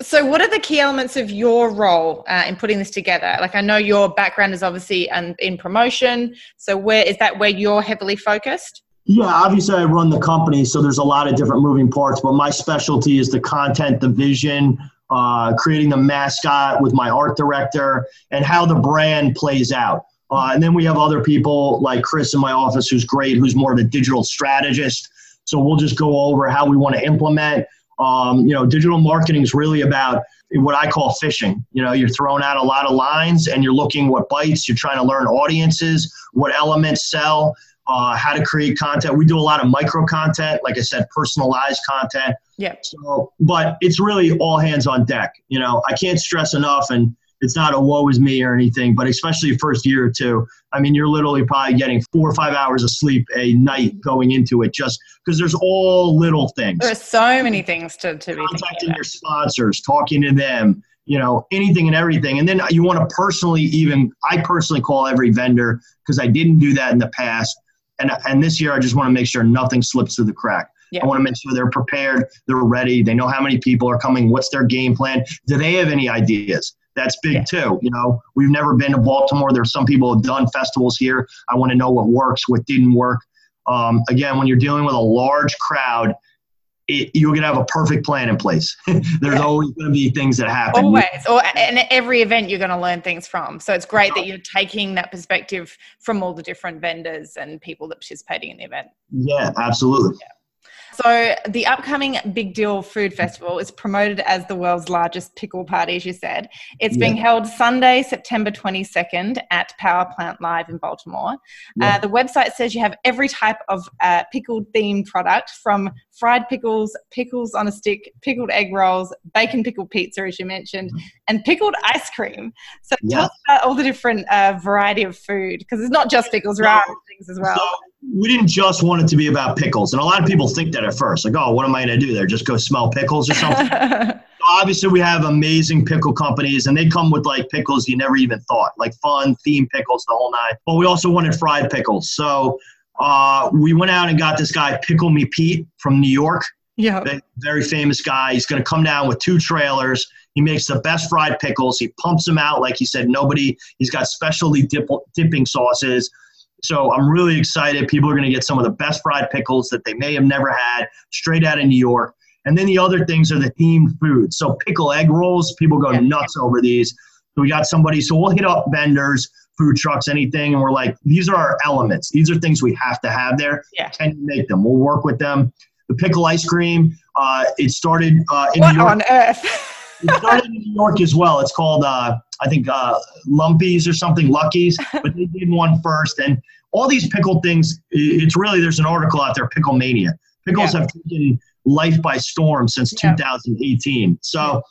So, 0.00 0.24
what 0.24 0.40
are 0.40 0.48
the 0.48 0.60
key 0.60 0.78
elements 0.78 1.16
of 1.16 1.30
your 1.30 1.72
role 1.72 2.24
uh, 2.28 2.44
in 2.46 2.54
putting 2.56 2.78
this 2.78 2.90
together? 2.90 3.36
Like, 3.40 3.54
I 3.56 3.60
know 3.60 3.76
your 3.76 4.08
background 4.08 4.54
is 4.54 4.62
obviously 4.62 5.08
in, 5.08 5.34
in 5.40 5.58
promotion. 5.58 6.36
So, 6.56 6.76
where 6.76 7.04
is 7.04 7.16
that 7.18 7.38
where 7.38 7.48
you're 7.48 7.82
heavily 7.82 8.14
focused? 8.14 8.82
Yeah, 9.08 9.26
obviously 9.26 9.76
I 9.76 9.84
run 9.84 10.10
the 10.10 10.18
company, 10.18 10.64
so 10.64 10.82
there's 10.82 10.98
a 10.98 11.04
lot 11.04 11.28
of 11.28 11.36
different 11.36 11.62
moving 11.62 11.88
parts, 11.88 12.20
but 12.20 12.32
my 12.32 12.50
specialty 12.50 13.18
is 13.18 13.30
the 13.30 13.38
content, 13.38 14.00
the 14.00 14.08
vision, 14.08 14.78
uh, 15.10 15.54
creating 15.54 15.90
the 15.90 15.96
mascot 15.96 16.82
with 16.82 16.92
my 16.92 17.08
art 17.08 17.36
director, 17.36 18.08
and 18.32 18.44
how 18.44 18.66
the 18.66 18.74
brand 18.74 19.36
plays 19.36 19.70
out. 19.70 20.06
Uh, 20.32 20.50
and 20.52 20.60
then 20.60 20.74
we 20.74 20.84
have 20.84 20.96
other 20.96 21.22
people 21.22 21.80
like 21.80 22.02
Chris 22.02 22.34
in 22.34 22.40
my 22.40 22.50
office, 22.50 22.88
who's 22.88 23.04
great, 23.04 23.36
who's 23.36 23.54
more 23.54 23.72
of 23.72 23.78
a 23.78 23.84
digital 23.84 24.24
strategist. 24.24 25.08
So 25.44 25.60
we'll 25.60 25.76
just 25.76 25.96
go 25.96 26.22
over 26.22 26.48
how 26.48 26.66
we 26.68 26.76
want 26.76 26.96
to 26.96 27.04
implement. 27.04 27.64
Um, 28.00 28.40
you 28.40 28.54
know, 28.54 28.66
digital 28.66 28.98
marketing 28.98 29.42
is 29.42 29.54
really 29.54 29.82
about 29.82 30.24
what 30.50 30.74
I 30.74 30.90
call 30.90 31.14
fishing. 31.14 31.64
You 31.70 31.84
know, 31.84 31.92
you're 31.92 32.08
throwing 32.08 32.42
out 32.42 32.56
a 32.56 32.62
lot 32.62 32.86
of 32.86 32.96
lines 32.96 33.46
and 33.46 33.62
you're 33.62 33.72
looking 33.72 34.08
what 34.08 34.28
bites. 34.28 34.68
You're 34.68 34.76
trying 34.76 34.96
to 34.96 35.04
learn 35.04 35.28
audiences, 35.28 36.12
what 36.32 36.52
elements 36.52 37.08
sell 37.08 37.54
uh, 37.88 38.16
how 38.16 38.34
to 38.34 38.44
create 38.44 38.78
content. 38.78 39.16
We 39.16 39.24
do 39.24 39.38
a 39.38 39.40
lot 39.40 39.62
of 39.62 39.70
micro 39.70 40.04
content, 40.04 40.60
like 40.64 40.76
I 40.76 40.82
said, 40.82 41.06
personalized 41.14 41.80
content. 41.88 42.36
Yeah. 42.56 42.74
So, 42.82 43.32
but 43.40 43.76
it's 43.80 44.00
really 44.00 44.36
all 44.38 44.58
hands 44.58 44.86
on 44.86 45.04
deck. 45.04 45.32
You 45.48 45.60
know, 45.60 45.82
I 45.88 45.94
can't 45.94 46.18
stress 46.18 46.54
enough, 46.54 46.90
and 46.90 47.14
it's 47.42 47.54
not 47.54 47.74
a 47.74 47.80
woe 47.80 48.08
is 48.08 48.18
me 48.18 48.42
or 48.42 48.54
anything, 48.54 48.94
but 48.94 49.06
especially 49.06 49.56
first 49.58 49.84
year 49.86 50.04
or 50.04 50.10
two. 50.10 50.46
I 50.72 50.80
mean, 50.80 50.94
you're 50.94 51.08
literally 51.08 51.44
probably 51.44 51.74
getting 51.74 52.02
four 52.12 52.28
or 52.28 52.34
five 52.34 52.54
hours 52.54 52.82
of 52.82 52.90
sleep 52.90 53.26
a 53.36 53.52
night 53.54 54.00
going 54.00 54.32
into 54.32 54.62
it, 54.62 54.72
just 54.72 54.98
because 55.24 55.38
there's 55.38 55.54
all 55.54 56.18
little 56.18 56.48
things. 56.56 56.78
There's 56.80 57.00
so 57.00 57.42
many 57.42 57.62
things 57.62 57.96
to 57.98 58.16
to 58.16 58.34
be 58.34 58.46
contacting 58.46 58.94
your 58.94 59.04
sponsors, 59.04 59.80
talking 59.80 60.22
to 60.22 60.32
them. 60.32 60.82
You 61.08 61.20
know, 61.20 61.46
anything 61.52 61.86
and 61.86 61.94
everything. 61.94 62.40
And 62.40 62.48
then 62.48 62.60
you 62.68 62.82
want 62.82 62.98
to 62.98 63.14
personally, 63.14 63.62
even, 63.62 64.10
I 64.28 64.40
personally 64.40 64.82
call 64.82 65.06
every 65.06 65.30
vendor 65.30 65.80
because 66.04 66.18
I 66.18 66.26
didn't 66.26 66.58
do 66.58 66.74
that 66.74 66.90
in 66.90 66.98
the 66.98 67.06
past 67.10 67.56
and 67.98 68.10
and 68.26 68.42
this 68.42 68.60
year 68.60 68.72
I 68.72 68.78
just 68.78 68.94
want 68.94 69.08
to 69.08 69.12
make 69.12 69.26
sure 69.26 69.42
nothing 69.42 69.82
slips 69.82 70.16
through 70.16 70.26
the 70.26 70.32
crack. 70.32 70.70
Yeah. 70.92 71.02
I 71.02 71.06
want 71.06 71.18
to 71.18 71.22
make 71.22 71.36
sure 71.36 71.52
they're 71.52 71.70
prepared, 71.70 72.26
they're 72.46 72.58
ready, 72.58 73.02
they 73.02 73.14
know 73.14 73.26
how 73.26 73.42
many 73.42 73.58
people 73.58 73.90
are 73.90 73.98
coming, 73.98 74.30
what's 74.30 74.48
their 74.50 74.64
game 74.64 74.94
plan, 74.94 75.24
do 75.46 75.56
they 75.56 75.74
have 75.74 75.88
any 75.88 76.08
ideas? 76.08 76.76
That's 76.94 77.18
big 77.22 77.34
yeah. 77.34 77.44
too. 77.44 77.78
You 77.82 77.90
know, 77.90 78.22
we've 78.34 78.48
never 78.48 78.74
been 78.74 78.92
to 78.92 78.98
Baltimore. 78.98 79.52
There's 79.52 79.70
some 79.70 79.84
people 79.84 80.14
have 80.14 80.22
done 80.22 80.48
festivals 80.48 80.96
here. 80.96 81.28
I 81.50 81.56
want 81.56 81.70
to 81.70 81.76
know 81.76 81.90
what 81.90 82.08
works, 82.08 82.48
what 82.48 82.64
didn't 82.64 82.94
work. 82.94 83.20
Um, 83.66 84.02
again, 84.08 84.38
when 84.38 84.46
you're 84.46 84.56
dealing 84.56 84.84
with 84.84 84.94
a 84.94 84.98
large 84.98 85.56
crowd, 85.58 86.14
it, 86.88 87.10
you're 87.14 87.30
going 87.30 87.42
to 87.42 87.46
have 87.46 87.56
a 87.56 87.64
perfect 87.64 88.04
plan 88.04 88.28
in 88.28 88.36
place. 88.36 88.76
There's 88.86 89.04
yeah. 89.22 89.40
always 89.40 89.70
going 89.72 89.88
to 89.88 89.92
be 89.92 90.10
things 90.10 90.36
that 90.36 90.48
happen. 90.48 90.84
Always. 90.84 91.04
Or 91.28 91.42
and 91.56 91.80
every 91.90 92.22
event 92.22 92.48
you're 92.48 92.58
going 92.58 92.70
to 92.70 92.78
learn 92.78 93.02
things 93.02 93.26
from. 93.26 93.58
So 93.60 93.72
it's 93.74 93.86
great 93.86 94.14
that 94.14 94.26
you're 94.26 94.38
taking 94.38 94.94
that 94.94 95.10
perspective 95.10 95.76
from 96.00 96.22
all 96.22 96.32
the 96.32 96.42
different 96.42 96.80
vendors 96.80 97.36
and 97.36 97.60
people 97.60 97.88
that 97.88 97.96
participating 97.96 98.50
in 98.50 98.58
the 98.58 98.64
event. 98.64 98.88
Yeah, 99.10 99.52
absolutely. 99.58 100.16
Yeah. 100.20 100.28
So, 100.96 101.34
the 101.48 101.66
upcoming 101.66 102.16
Big 102.32 102.54
Dill 102.54 102.80
Food 102.80 103.12
Festival 103.12 103.58
is 103.58 103.70
promoted 103.70 104.20
as 104.20 104.46
the 104.46 104.54
world's 104.54 104.88
largest 104.88 105.36
pickle 105.36 105.62
party, 105.62 105.96
as 105.96 106.06
you 106.06 106.14
said. 106.14 106.48
It's 106.80 106.96
yeah. 106.96 107.00
being 107.00 107.16
held 107.16 107.46
Sunday, 107.46 108.02
September 108.02 108.50
22nd 108.50 109.38
at 109.50 109.76
Power 109.78 110.10
Plant 110.16 110.40
Live 110.40 110.70
in 110.70 110.78
Baltimore. 110.78 111.36
Yeah. 111.76 111.96
Uh, 111.96 111.98
the 111.98 112.08
website 112.08 112.52
says 112.52 112.74
you 112.74 112.80
have 112.80 112.96
every 113.04 113.28
type 113.28 113.58
of 113.68 113.86
uh, 114.00 114.24
pickled 114.32 114.72
themed 114.72 115.06
product 115.06 115.50
from 115.62 115.90
fried 116.18 116.48
pickles, 116.48 116.96
pickles 117.10 117.52
on 117.52 117.68
a 117.68 117.72
stick, 117.72 118.10
pickled 118.22 118.50
egg 118.50 118.72
rolls, 118.72 119.14
bacon 119.34 119.62
pickled 119.62 119.90
pizza, 119.90 120.22
as 120.22 120.38
you 120.38 120.46
mentioned, 120.46 120.90
mm-hmm. 120.90 121.06
and 121.28 121.44
pickled 121.44 121.74
ice 121.84 122.08
cream. 122.08 122.54
So, 122.82 122.96
yeah. 123.02 123.16
tell 123.16 123.24
us 123.26 123.30
about 123.46 123.62
all 123.64 123.74
the 123.74 123.82
different 123.82 124.26
uh, 124.30 124.58
variety 124.62 125.02
of 125.02 125.14
food 125.18 125.58
because 125.58 125.80
it's 125.80 125.90
not 125.90 126.08
just 126.08 126.30
pickles, 126.30 126.56
there 126.56 126.68
are 126.68 126.84
other 126.84 126.94
things 127.06 127.28
as 127.28 127.38
well. 127.38 127.56
So, 127.58 127.85
we 128.14 128.28
didn't 128.28 128.48
just 128.48 128.82
want 128.82 129.02
it 129.02 129.08
to 129.08 129.16
be 129.16 129.26
about 129.26 129.56
pickles. 129.56 129.92
And 129.92 130.00
a 130.00 130.04
lot 130.04 130.20
of 130.20 130.26
people 130.26 130.48
think 130.48 130.72
that 130.72 130.84
at 130.84 130.96
first, 130.96 131.24
like, 131.24 131.34
oh, 131.36 131.52
what 131.52 131.64
am 131.66 131.74
I 131.74 131.84
going 131.84 131.98
to 131.98 132.06
do 132.06 132.14
there? 132.14 132.26
Just 132.26 132.44
go 132.44 132.56
smell 132.56 132.90
pickles 132.90 133.28
or 133.28 133.34
something? 133.34 133.66
so 133.66 134.20
obviously, 134.48 134.88
we 134.88 135.00
have 135.00 135.24
amazing 135.24 135.84
pickle 135.84 136.12
companies, 136.12 136.66
and 136.66 136.76
they 136.76 136.88
come 136.88 137.10
with 137.10 137.26
like 137.26 137.48
pickles 137.48 137.88
you 137.88 137.96
never 137.96 138.16
even 138.16 138.40
thought, 138.40 138.72
like 138.78 138.94
fun 138.96 139.34
theme 139.36 139.66
pickles, 139.68 140.04
the 140.06 140.14
whole 140.14 140.30
nine. 140.30 140.58
But 140.66 140.76
we 140.76 140.86
also 140.86 141.10
wanted 141.10 141.34
fried 141.34 141.70
pickles. 141.70 142.10
So 142.12 142.58
uh, 143.00 143.50
we 143.52 143.72
went 143.72 143.90
out 143.90 144.08
and 144.08 144.18
got 144.18 144.38
this 144.38 144.52
guy, 144.52 144.78
Pickle 144.82 145.10
Me 145.10 145.26
Pete 145.32 145.66
from 145.78 146.00
New 146.00 146.10
York. 146.10 146.44
Yeah. 146.76 147.02
Very 147.38 147.64
famous 147.64 148.02
guy. 148.02 148.34
He's 148.34 148.44
going 148.44 148.62
to 148.62 148.68
come 148.68 148.82
down 148.82 149.08
with 149.08 149.18
two 149.18 149.38
trailers. 149.38 150.06
He 150.34 150.42
makes 150.42 150.66
the 150.66 150.80
best 150.80 151.08
fried 151.08 151.38
pickles. 151.38 151.78
He 151.78 151.88
pumps 151.98 152.26
them 152.26 152.36
out, 152.36 152.60
like 152.60 152.76
he 152.76 152.84
said, 152.84 153.08
nobody. 153.08 153.56
He's 153.78 153.88
got 153.88 154.06
specialty 154.06 154.62
dip, 154.62 154.86
dipping 155.14 155.46
sauces 155.46 156.10
So 156.66 156.92
I'm 156.92 157.08
really 157.08 157.38
excited. 157.38 157.88
People 157.88 158.10
are 158.10 158.14
going 158.14 158.24
to 158.28 158.34
get 158.34 158.44
some 158.44 158.58
of 158.58 158.64
the 158.64 158.70
best 158.70 159.02
fried 159.02 159.30
pickles 159.30 159.68
that 159.68 159.84
they 159.84 159.94
may 159.94 160.14
have 160.14 160.24
never 160.24 160.50
had 160.52 160.88
straight 161.12 161.44
out 161.44 161.58
of 161.58 161.66
New 161.66 161.78
York. 161.78 162.14
And 162.44 162.56
then 162.56 162.66
the 162.66 162.78
other 162.78 163.04
things 163.04 163.32
are 163.32 163.38
the 163.38 163.50
themed 163.52 163.98
foods. 164.00 164.38
So 164.38 164.54
pickle 164.66 164.92
egg 164.92 165.10
rolls, 165.10 165.54
people 165.58 165.78
go 165.78 165.90
nuts 165.92 166.36
over 166.36 166.60
these. 166.60 166.94
So 167.34 167.42
we 167.42 167.48
got 167.48 167.66
somebody, 167.66 168.00
so 168.00 168.16
we'll 168.16 168.30
hit 168.30 168.46
up 168.46 168.66
vendors, 168.72 169.28
food 169.58 169.76
trucks, 169.76 170.08
anything, 170.08 170.54
and 170.54 170.62
we're 170.62 170.72
like, 170.72 170.96
these 171.04 171.28
are 171.28 171.36
our 171.36 171.58
elements. 171.64 172.10
These 172.10 172.30
are 172.30 172.36
things 172.36 172.62
we 172.62 172.74
have 172.80 173.00
to 173.00 173.10
have 173.10 173.36
there. 173.36 173.64
Yeah. 173.72 173.88
Can 173.90 174.16
you 174.16 174.24
make 174.26 174.48
them? 174.48 174.64
We'll 174.64 174.76
work 174.76 175.04
with 175.04 175.18
them. 175.18 175.52
The 175.88 175.94
pickle 175.94 176.24
ice 176.26 176.44
cream, 176.44 176.96
uh, 177.16 177.44
it 177.58 177.70
started 177.70 178.14
uh, 178.30 178.46
in 178.54 178.60
What 178.60 178.72
New 178.72 178.78
York. 178.78 178.90
on 178.90 179.02
earth? 179.10 179.72
It 180.02 180.14
started 180.16 180.44
in 180.44 180.52
New 180.52 180.74
York 180.74 181.00
as 181.00 181.14
well. 181.14 181.40
It's 181.40 181.52
called, 181.52 181.82
uh, 181.82 182.18
I 182.42 182.48
think, 182.50 182.68
uh, 182.68 182.98
Lumpies 183.26 183.88
or 183.88 183.94
something, 183.94 184.28
Luckies, 184.28 184.76
but 184.92 185.16
they 185.16 185.24
did 185.24 185.48
one 185.48 185.80
first. 185.80 186.18
And 186.18 186.38
all 186.76 186.88
these 186.88 187.08
pickle 187.08 187.40
things. 187.40 187.80
It's 187.90 188.36
really, 188.36 188.60
there's 188.60 188.78
an 188.78 188.86
article 188.86 189.20
out 189.22 189.34
there, 189.34 189.48
Pickle 189.48 189.72
Mania. 189.72 190.12
Pickles 190.46 190.74
Yeah. 190.74 190.80
have 190.80 190.88
taken 190.92 191.38
life 191.64 192.00
by 192.02 192.18
storm 192.18 192.68
since 192.68 192.92
Yeah. 193.02 193.14
2018. 193.16 194.18
So 194.22 194.62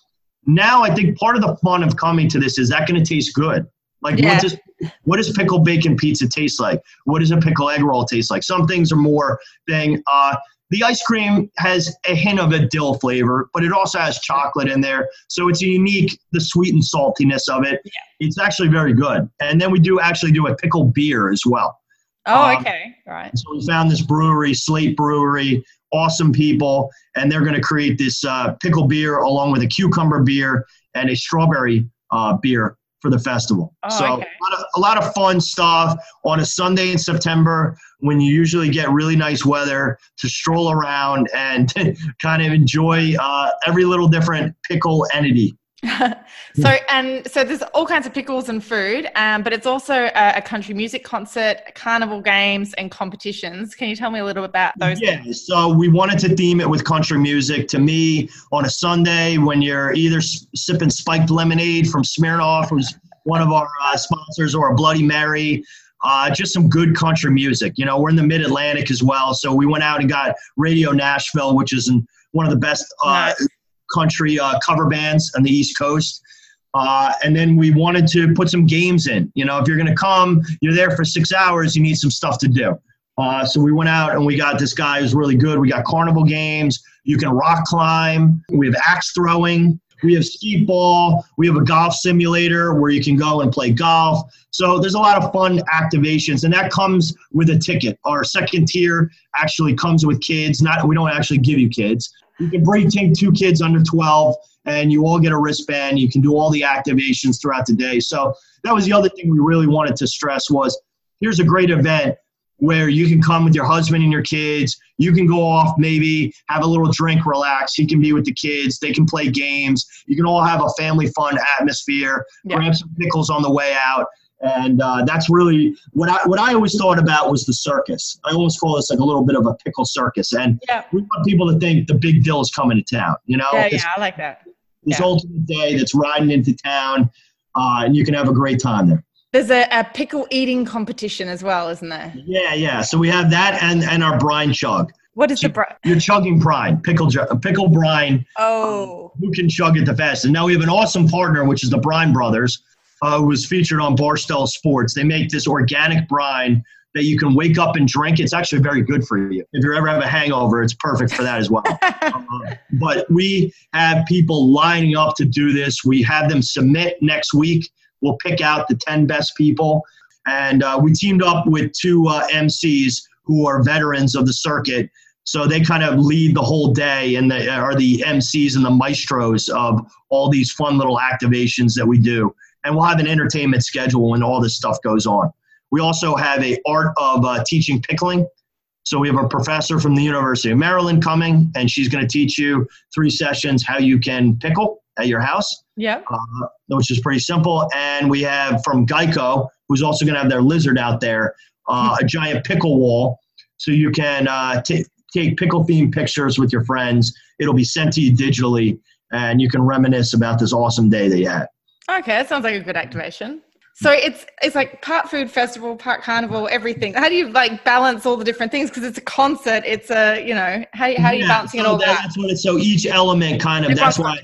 now 0.46 0.84
I 0.84 0.94
think 0.94 1.18
part 1.18 1.36
of 1.36 1.42
the 1.42 1.56
fun 1.64 1.84
of 1.84 1.98
coming 1.98 2.30
to 2.30 2.40
this 2.40 2.60
is 2.60 2.70
that 2.70 2.88
going 2.88 3.04
to 3.04 3.06
taste 3.14 3.34
good? 3.34 3.66
Like, 4.02 4.20
Yeah. 4.20 4.34
what, 4.34 4.42
does, 4.44 4.56
what 5.04 5.18
does 5.18 5.32
pickle 5.32 5.60
bacon 5.60 5.98
pizza 5.98 6.28
taste 6.30 6.60
like? 6.60 6.80
What 7.06 7.20
does 7.20 7.32
a 7.32 7.38
pickle 7.38 7.70
egg 7.72 7.82
roll 7.84 8.06
taste 8.06 8.30
like? 8.30 8.44
Some 8.44 8.68
things 8.68 8.92
are 8.92 8.98
more 8.98 9.40
thing. 9.68 10.02
Uh, 10.12 10.36
the 10.70 10.84
ice 10.84 11.02
cream 11.04 11.50
has 11.58 11.94
a 12.08 12.16
hint 12.16 12.40
of 12.40 12.52
a 12.52 12.68
dill 12.68 12.96
flavor, 12.96 13.50
but 13.54 13.64
it 13.64 13.72
also 13.72 14.00
has 14.00 14.20
chocolate 14.20 14.68
in 14.68 14.82
there. 14.82 15.10
So 15.28 15.48
it's 15.50 15.62
a 15.64 15.68
unique, 15.68 16.18
the 16.32 16.40
sweet 16.42 16.74
and 16.74 16.84
saltiness 16.84 17.50
of 17.50 17.64
it. 17.66 17.82
Yeah. 17.86 17.92
It's 18.20 18.40
actually 18.40 18.70
very 18.70 18.94
good. 18.94 19.28
And 19.42 19.60
then 19.60 19.72
we 19.72 19.80
do 19.80 20.00
actually 20.00 20.32
do 20.32 20.48
a 20.48 20.56
pickle 20.56 20.86
beer 20.86 21.32
as 21.32 21.44
well. 21.46 21.78
Oh, 22.28 22.50
Um, 22.50 22.58
okay. 22.58 22.96
Right. 23.06 23.32
So 23.38 23.56
we 23.56 23.66
found 23.66 23.92
this 23.92 24.02
brewery, 24.02 24.54
Slate 24.54 24.96
Brewery, 24.98 25.64
awesome 25.94 26.32
people, 26.32 26.90
and 27.16 27.32
they're 27.32 27.42
going 27.44 27.56
to 27.56 27.62
create 27.62 27.98
this 27.98 28.24
uh, 28.26 28.54
pickle 28.62 28.88
beer 28.88 29.18
along 29.18 29.52
with 29.52 29.62
a 29.62 29.68
cucumber 29.68 30.24
beer 30.24 30.66
and 30.96 31.10
a 31.10 31.16
strawberry 31.16 31.88
uh, 32.12 32.38
beer 32.42 32.78
for 33.02 33.12
the 33.12 33.20
festival. 33.20 33.76
Oh, 33.84 33.90
so 34.00 34.06
okay. 34.14 34.24
a, 34.24 34.44
lot 34.44 34.54
of, 34.60 34.66
a 34.76 34.80
lot 34.80 34.98
of 34.98 35.14
fun 35.14 35.40
stuff 35.40 35.96
on 36.24 36.40
a 36.40 36.46
Sunday 36.46 36.92
in 36.92 36.98
September 36.98 37.78
when 38.00 38.20
you 38.20 38.34
usually 38.34 38.70
get 38.70 38.90
really 38.90 39.16
nice 39.16 39.46
weather 39.46 39.98
to 40.18 40.28
stroll 40.28 40.72
around 40.72 41.30
and 41.36 41.72
kind 42.22 42.42
of 42.44 42.52
enjoy 42.52 43.14
uh, 43.20 43.52
every 43.68 43.86
little 43.86 44.08
different 44.08 44.56
pickle 44.68 45.06
entity. 45.14 45.56
so 46.56 46.76
and 46.90 47.30
so 47.30 47.44
there's 47.44 47.62
all 47.74 47.86
kinds 47.86 48.08
of 48.08 48.14
pickles 48.14 48.50
and 48.50 48.64
food 48.64 49.08
um, 49.16 49.44
but 49.44 49.54
it's 49.54 49.66
also 49.66 49.94
a, 49.94 50.34
a 50.38 50.42
country 50.42 50.74
music 50.74 51.04
concert 51.04 51.58
carnival 51.76 52.22
games 52.22 52.74
and 52.74 52.90
competitions 52.92 53.76
can 53.76 53.90
you 53.90 53.96
tell 53.96 54.10
me 54.10 54.20
a 54.20 54.26
little 54.26 54.44
bit 54.44 54.50
about 54.50 54.74
those 54.80 55.02
Yeah, 55.02 55.22
so 55.32 55.74
we 55.74 55.90
wanted 55.90 56.18
to 56.20 56.36
theme 56.36 56.62
it 56.62 56.70
with 56.70 56.84
country 56.84 57.18
music. 57.18 57.68
To 57.70 57.80
me, 57.80 58.30
on 58.52 58.66
a 58.66 58.70
Sunday 58.70 59.38
when 59.38 59.62
you're 59.62 59.94
either 59.94 60.18
s- 60.18 60.48
sipping 60.56 60.90
spiked 60.90 61.30
lemonade 61.30 61.90
from 61.90 62.04
Smirnoff, 62.04 62.70
who's 62.70 62.98
one 63.24 63.42
of 63.42 63.52
our 63.52 63.68
uh, 63.84 63.98
sponsors, 63.98 64.56
or 64.56 64.72
a 64.72 64.76
Bloody 64.76 65.04
Mary, 65.04 65.64
uh, 66.04 66.30
just 66.30 66.54
some 66.54 66.70
good 66.70 66.96
country 66.96 67.32
music. 67.32 67.74
You 67.76 67.86
know, 67.86 68.00
we're 68.00 68.10
in 68.10 68.16
the 68.16 68.24
Mid 68.24 68.42
Atlantic 68.42 68.90
as 68.92 69.04
well, 69.04 69.34
so 69.34 69.54
we 69.54 69.66
went 69.66 69.84
out 69.84 70.00
and 70.00 70.10
got 70.10 70.36
Radio 70.56 70.92
Nashville, 70.92 71.56
which 71.56 71.74
is 71.74 71.90
in, 71.90 72.08
one 72.32 72.46
of 72.46 72.52
the 72.52 72.60
best 72.60 72.86
uh, 73.04 73.34
Nice. 73.38 73.48
Country 73.96 74.40
uh, 74.40 74.60
cover 74.60 74.88
bands 74.88 75.32
on 75.36 75.44
the 75.44 75.52
East 75.52 75.78
Coast. 75.78 76.22
Uh, 76.74 77.14
and 77.24 77.34
then 77.34 77.56
we 77.56 77.72
wanted 77.72 78.06
to 78.06 78.34
put 78.34 78.50
some 78.50 78.66
games 78.66 79.08
in. 79.08 79.32
You 79.34 79.46
know, 79.46 79.58
if 79.60 79.68
you're 79.68 79.78
going 79.78 79.88
to 79.88 79.96
come, 79.96 80.42
you're 80.62 80.74
there 80.74 80.92
for 80.92 81.06
six 81.06 81.32
hours, 81.32 81.76
you 81.76 81.82
need 81.82 81.96
some 81.96 82.12
stuff 82.12 82.38
to 82.40 82.50
do. 82.50 82.78
Uh, 83.18 83.46
so 83.46 83.62
we 83.62 83.72
went 83.72 83.90
out 83.90 84.12
and 84.12 84.26
we 84.26 84.36
got 84.36 84.60
this 84.60 84.74
guy 84.74 85.00
who's 85.00 85.16
really 85.16 85.38
good. 85.38 85.58
We 85.58 85.70
got 85.70 85.86
carnival 85.86 86.26
games. 86.26 86.84
You 87.06 87.18
can 87.18 87.30
rock 87.30 87.64
climb. 87.64 88.44
We 88.50 88.66
have 88.68 88.76
axe 88.86 89.12
throwing. 89.14 89.80
We 90.04 90.14
have 90.16 90.26
skee-ball. 90.26 91.26
We 91.38 91.48
have 91.48 91.56
a 91.56 91.64
golf 91.64 91.94
simulator 91.96 92.74
where 92.74 92.92
you 92.92 93.04
can 93.04 93.16
go 93.16 93.42
and 93.42 93.52
play 93.52 93.72
golf. 93.72 94.32
So 94.52 94.80
there's 94.80 94.94
a 94.94 95.00
lot 95.00 95.22
of 95.22 95.32
fun 95.32 95.62
activations, 95.74 96.44
and 96.44 96.54
that 96.54 96.72
comes 96.72 97.16
with 97.32 97.50
a 97.50 97.58
ticket. 97.58 98.00
Our 98.06 98.24
second 98.24 98.68
tier 98.68 99.12
actually 99.36 99.76
comes 99.76 100.06
with 100.06 100.22
kids. 100.22 100.62
Not 100.62 100.88
we 100.88 100.96
don't 100.96 101.10
actually 101.10 101.40
give 101.40 101.60
you 101.60 101.70
kids. 101.70 102.14
You 102.40 102.50
can 102.50 102.64
bring 102.64 102.90
two 102.90 103.32
kids 103.32 103.62
under 103.62 103.82
12, 103.82 104.36
and 104.66 104.92
you 104.92 105.06
all 105.06 105.20
get 105.20 105.32
a 105.32 105.38
wristband. 105.38 106.00
You 106.00 106.10
can 106.10 106.22
do 106.22 106.36
all 106.36 106.50
the 106.50 106.62
activations 106.62 107.42
throughout 107.42 107.66
the 107.66 107.74
day. 107.74 108.00
So 108.00 108.34
that 108.64 108.74
was 108.74 108.86
the 108.86 108.94
other 108.94 109.10
thing 109.10 109.30
we 109.30 109.40
really 109.40 109.68
wanted 109.68 109.96
to 109.98 110.08
stress 110.08 110.50
was 110.50 110.80
here's 111.22 111.40
a 111.40 111.44
great 111.44 111.70
event 111.70 112.16
where 112.58 112.90
you 112.90 113.08
can 113.08 113.22
come 113.22 113.44
with 113.44 113.54
your 113.54 113.66
husband 113.66 114.02
and 114.04 114.12
your 114.12 114.22
kids. 114.22 114.78
You 114.98 115.12
can 115.12 115.28
go 115.28 115.46
off, 115.46 115.76
maybe 115.78 116.34
have 116.48 116.64
a 116.64 116.68
little 116.68 116.90
drink, 116.92 117.26
relax. 117.26 117.74
He 117.74 117.86
can 117.86 118.00
be 118.02 118.14
with 118.14 118.26
the 118.26 118.34
kids. 118.34 118.80
They 118.80 118.94
can 118.94 119.06
play 119.06 119.30
games. 119.30 119.86
You 120.08 120.16
can 120.16 120.26
all 120.26 120.44
have 120.44 120.62
a 120.64 120.70
family 120.78 121.08
fun 121.08 121.38
atmosphere. 121.60 122.26
Yeah. 122.46 122.58
Grab 122.58 122.76
some 122.76 122.90
pickles 122.98 123.30
on 123.30 123.42
the 123.42 123.52
way 123.52 123.76
out. 123.78 124.08
And 124.42 124.82
uh, 124.82 125.04
that's 125.06 125.30
really 125.30 125.76
what 125.92 126.10
I 126.10 126.20
what 126.28 126.40
I 126.40 126.54
always 126.54 126.78
thought 126.78 127.00
about 127.00 127.32
was 127.32 127.46
the 127.46 127.54
circus. 127.54 128.20
I 128.26 128.32
always 128.32 128.58
call 128.58 128.76
this 128.76 128.90
like 128.90 129.00
a 129.00 129.04
little 129.04 129.24
bit 129.24 129.36
of 129.36 129.46
a 129.48 129.54
pickle 129.56 129.86
circus. 129.86 130.34
And 130.34 130.62
Yeah. 130.68 130.84
we 130.92 131.02
want 131.02 131.26
people 131.26 131.52
to 131.52 131.58
think 131.58 131.88
the 131.88 131.96
big 131.96 132.24
dill 132.24 132.42
is 132.42 132.52
coming 132.52 132.82
to 132.84 132.96
town. 132.96 133.16
You 133.26 133.38
know, 133.38 133.48
yeah 133.54 133.70
this, 133.70 133.84
yeah 133.84 133.92
i 133.96 134.00
like 134.00 134.18
that 134.18 134.42
this 134.84 135.00
Yeah. 135.00 135.06
ultimate 135.06 135.46
day 135.46 135.78
that's 135.78 135.96
riding 135.96 136.32
into 136.32 136.54
town, 136.56 137.10
uh, 137.56 137.84
and 137.86 137.96
you 137.96 138.06
can 138.06 138.14
have 138.14 138.30
a 138.30 138.34
great 138.34 138.60
time 138.62 138.88
there. 138.88 139.04
There's 139.36 139.52
a, 139.52 139.68
a 139.78 139.84
pickle 139.84 140.26
eating 140.32 140.64
competition 140.64 141.28
as 141.28 141.44
well 141.44 141.68
isn't 141.68 141.90
there 141.90 142.14
Yeah, 142.26 142.54
yeah. 142.54 142.82
So 142.82 142.98
we 142.98 143.10
have 143.10 143.30
that 143.32 143.62
and 143.62 143.84
and 143.84 144.02
our 144.04 144.18
brine 144.18 144.54
chug. 144.54 144.92
what 145.14 145.30
is 145.30 145.42
the 145.42 145.50
br- 145.50 145.64
You're 145.84 146.00
chugging 146.00 146.40
brine, 146.40 146.82
pickle 146.82 147.10
pickle 147.42 147.68
brine. 147.68 148.26
oh 148.38 149.12
Who 149.20 149.32
can 149.32 149.50
chug 149.50 149.78
it 149.78 149.86
the 149.86 149.96
fastest? 149.96 150.26
And 150.26 150.34
now 150.34 150.46
we 150.46 150.54
have 150.54 150.62
an 150.64 150.70
awesome 150.70 151.08
partner, 151.08 151.44
which 151.44 151.64
is 151.64 151.70
the 151.70 151.78
Brine 151.78 152.14
Brothers, 152.14 152.64
uh, 153.02 153.18
who 153.20 153.26
was 153.28 153.46
featured 153.46 153.82
on 153.82 153.98
Barstool 153.98 154.48
Sports. 154.48 154.94
They 154.94 155.04
make 155.04 155.30
this 155.30 155.48
organic 155.48 156.08
brine 156.08 156.64
that 156.94 157.04
you 157.04 157.18
can 157.20 157.36
wake 157.36 157.58
up 157.58 157.76
and 157.76 157.88
drink. 157.90 158.20
It's 158.22 158.34
actually 158.34 158.62
very 158.62 158.82
good 158.82 159.06
for 159.06 159.18
you. 159.30 159.44
If 159.52 159.66
you 159.66 159.76
ever 159.76 159.88
have 159.88 160.02
a 160.02 160.08
hangover, 160.08 160.64
it's 160.64 160.74
perfect 160.76 161.14
for 161.14 161.24
that 161.24 161.40
as 161.40 161.50
well. 161.52 161.64
Uh, 161.82 162.56
but 162.80 163.06
we 163.12 163.54
have 163.74 164.06
people 164.06 164.50
lining 164.54 164.96
up 164.96 165.16
to 165.18 165.26
do 165.26 165.52
this. 165.52 165.84
We 165.84 166.02
have 166.04 166.30
them 166.30 166.42
submit 166.42 166.96
next 167.02 167.34
week. 167.34 167.70
We'll 168.06 168.18
pick 168.18 168.40
out 168.40 168.68
the 168.68 168.76
10 168.76 169.08
best 169.08 169.36
people. 169.36 169.84
And 170.28 170.62
uh, 170.62 170.80
we 170.82 170.94
teamed 170.94 171.24
up 171.24 171.48
with 171.48 171.72
two 171.74 172.08
uh, 172.08 172.28
MCs 172.28 173.02
who 173.24 173.48
are 173.48 173.64
veterans 173.64 174.16
of 174.16 174.28
the 174.28 174.34
circuit. 174.34 174.92
So 175.24 175.48
they 175.48 175.62
kind 175.62 175.84
of 175.84 175.98
lead 175.98 176.36
the 176.36 176.42
whole 176.44 176.72
day 176.72 177.16
and 177.16 177.32
they 177.32 177.50
are 177.50 177.74
the 177.74 178.04
MCs 178.06 178.56
and 178.56 178.64
the 178.64 178.70
maestros 178.70 179.50
of 179.50 179.92
all 180.10 180.30
these 180.30 180.52
fun 180.52 180.78
little 180.78 181.00
activations 181.00 181.74
that 181.74 181.86
we 181.86 181.98
do. 181.98 182.34
And 182.64 182.76
we'll 182.76 182.86
have 182.86 183.00
an 183.00 183.08
entertainment 183.08 183.64
schedule 183.64 184.12
when 184.12 184.22
all 184.22 184.40
this 184.40 184.56
stuff 184.56 184.80
goes 184.84 185.08
on. 185.08 185.32
We 185.72 185.82
also 185.82 186.16
have 186.16 186.44
a 186.44 186.60
art 186.68 186.94
of 186.98 187.26
uh, 187.26 187.44
teaching 187.44 187.82
pickling. 187.82 188.28
So 188.84 189.00
we 189.00 189.08
have 189.08 189.18
a 189.18 189.28
professor 189.28 189.80
from 189.80 189.96
the 189.96 190.04
University 190.04 190.52
of 190.52 190.60
Maryland 190.60 191.04
coming, 191.04 191.52
and 191.56 191.72
she's 191.72 191.90
going 191.90 192.04
to 192.04 192.08
teach 192.08 192.38
you 192.38 192.68
three 192.94 193.10
sessions 193.10 193.66
how 193.66 193.80
you 193.80 193.98
can 193.98 194.38
pickle 194.38 194.84
at 194.98 195.08
your 195.08 195.20
house, 195.20 195.64
yeah 195.76 196.02
uh, 196.10 196.48
which 196.68 196.90
is 196.92 197.00
pretty 197.00 197.20
simple. 197.20 197.70
And 197.76 198.10
we 198.10 198.22
have 198.24 198.62
from 198.64 198.86
Geico, 198.86 199.48
who's 199.68 199.82
also 199.84 200.06
going 200.06 200.16
to 200.16 200.22
have 200.22 200.30
their 200.30 200.42
lizard 200.42 200.78
out 200.78 201.02
there, 201.02 201.36
uh, 201.68 201.98
a 202.00 202.04
giant 202.06 202.46
pickle 202.46 202.80
wall, 202.80 203.20
so 203.58 203.72
you 203.72 203.92
can 203.92 204.28
uh, 204.28 204.62
ta- 204.62 204.84
take 205.14 205.38
pickle 205.38 205.66
themed 205.66 205.94
pictures 205.94 206.38
with 206.40 206.52
your 206.54 206.64
friends. 206.66 207.14
It'll 207.40 207.54
be 207.54 207.64
sent 207.64 207.94
to 207.94 208.02
you 208.02 208.16
digitally, 208.16 208.80
and 209.12 209.42
you 209.42 209.50
can 209.50 209.62
reminisce 209.62 210.14
about 210.14 210.40
this 210.40 210.54
awesome 210.54 210.90
day 210.90 211.10
that 211.10 211.18
you 211.20 211.28
had. 211.30 211.48
okay 211.90 212.14
that 212.14 212.30
sounds 212.30 212.44
like 212.44 212.56
a 212.56 212.60
good 212.64 212.78
activation. 212.78 213.42
So 213.78 213.92
it's 213.92 214.26
it's 214.42 214.56
like 214.56 214.82
part 214.82 215.10
food 215.10 215.30
festival 215.30 215.76
part 215.76 216.02
carnival 216.02 216.48
everything. 216.50 216.94
How 216.94 217.10
do 217.10 217.16
you 217.16 217.28
like 217.30 217.66
balance 217.66 218.06
all 218.06 218.16
the 218.16 218.24
different 218.24 218.50
things? 218.50 218.70
Because 218.70 218.84
it's 218.84 218.98
a 218.98 219.02
concert 219.02 219.64
it's 219.66 219.92
a 219.92 220.26
you 220.26 220.34
know 220.34 220.64
how, 220.72 220.96
how 220.96 221.10
are 221.10 221.14
you 221.14 221.24
Yeah, 221.24 221.28
balancing 221.28 221.60
it 221.60 221.64
so 221.64 221.70
all 221.72 221.78
that- 221.80 221.86
that 221.88 222.00
That's 222.04 222.18
what 222.18 222.32
it, 222.32 222.38
so 222.38 222.58
each 222.58 222.86
element 222.86 223.42
kind 223.42 223.66
of 223.66 223.72
Everyone's 223.72 223.98
that's 223.98 224.00
why 224.00 224.18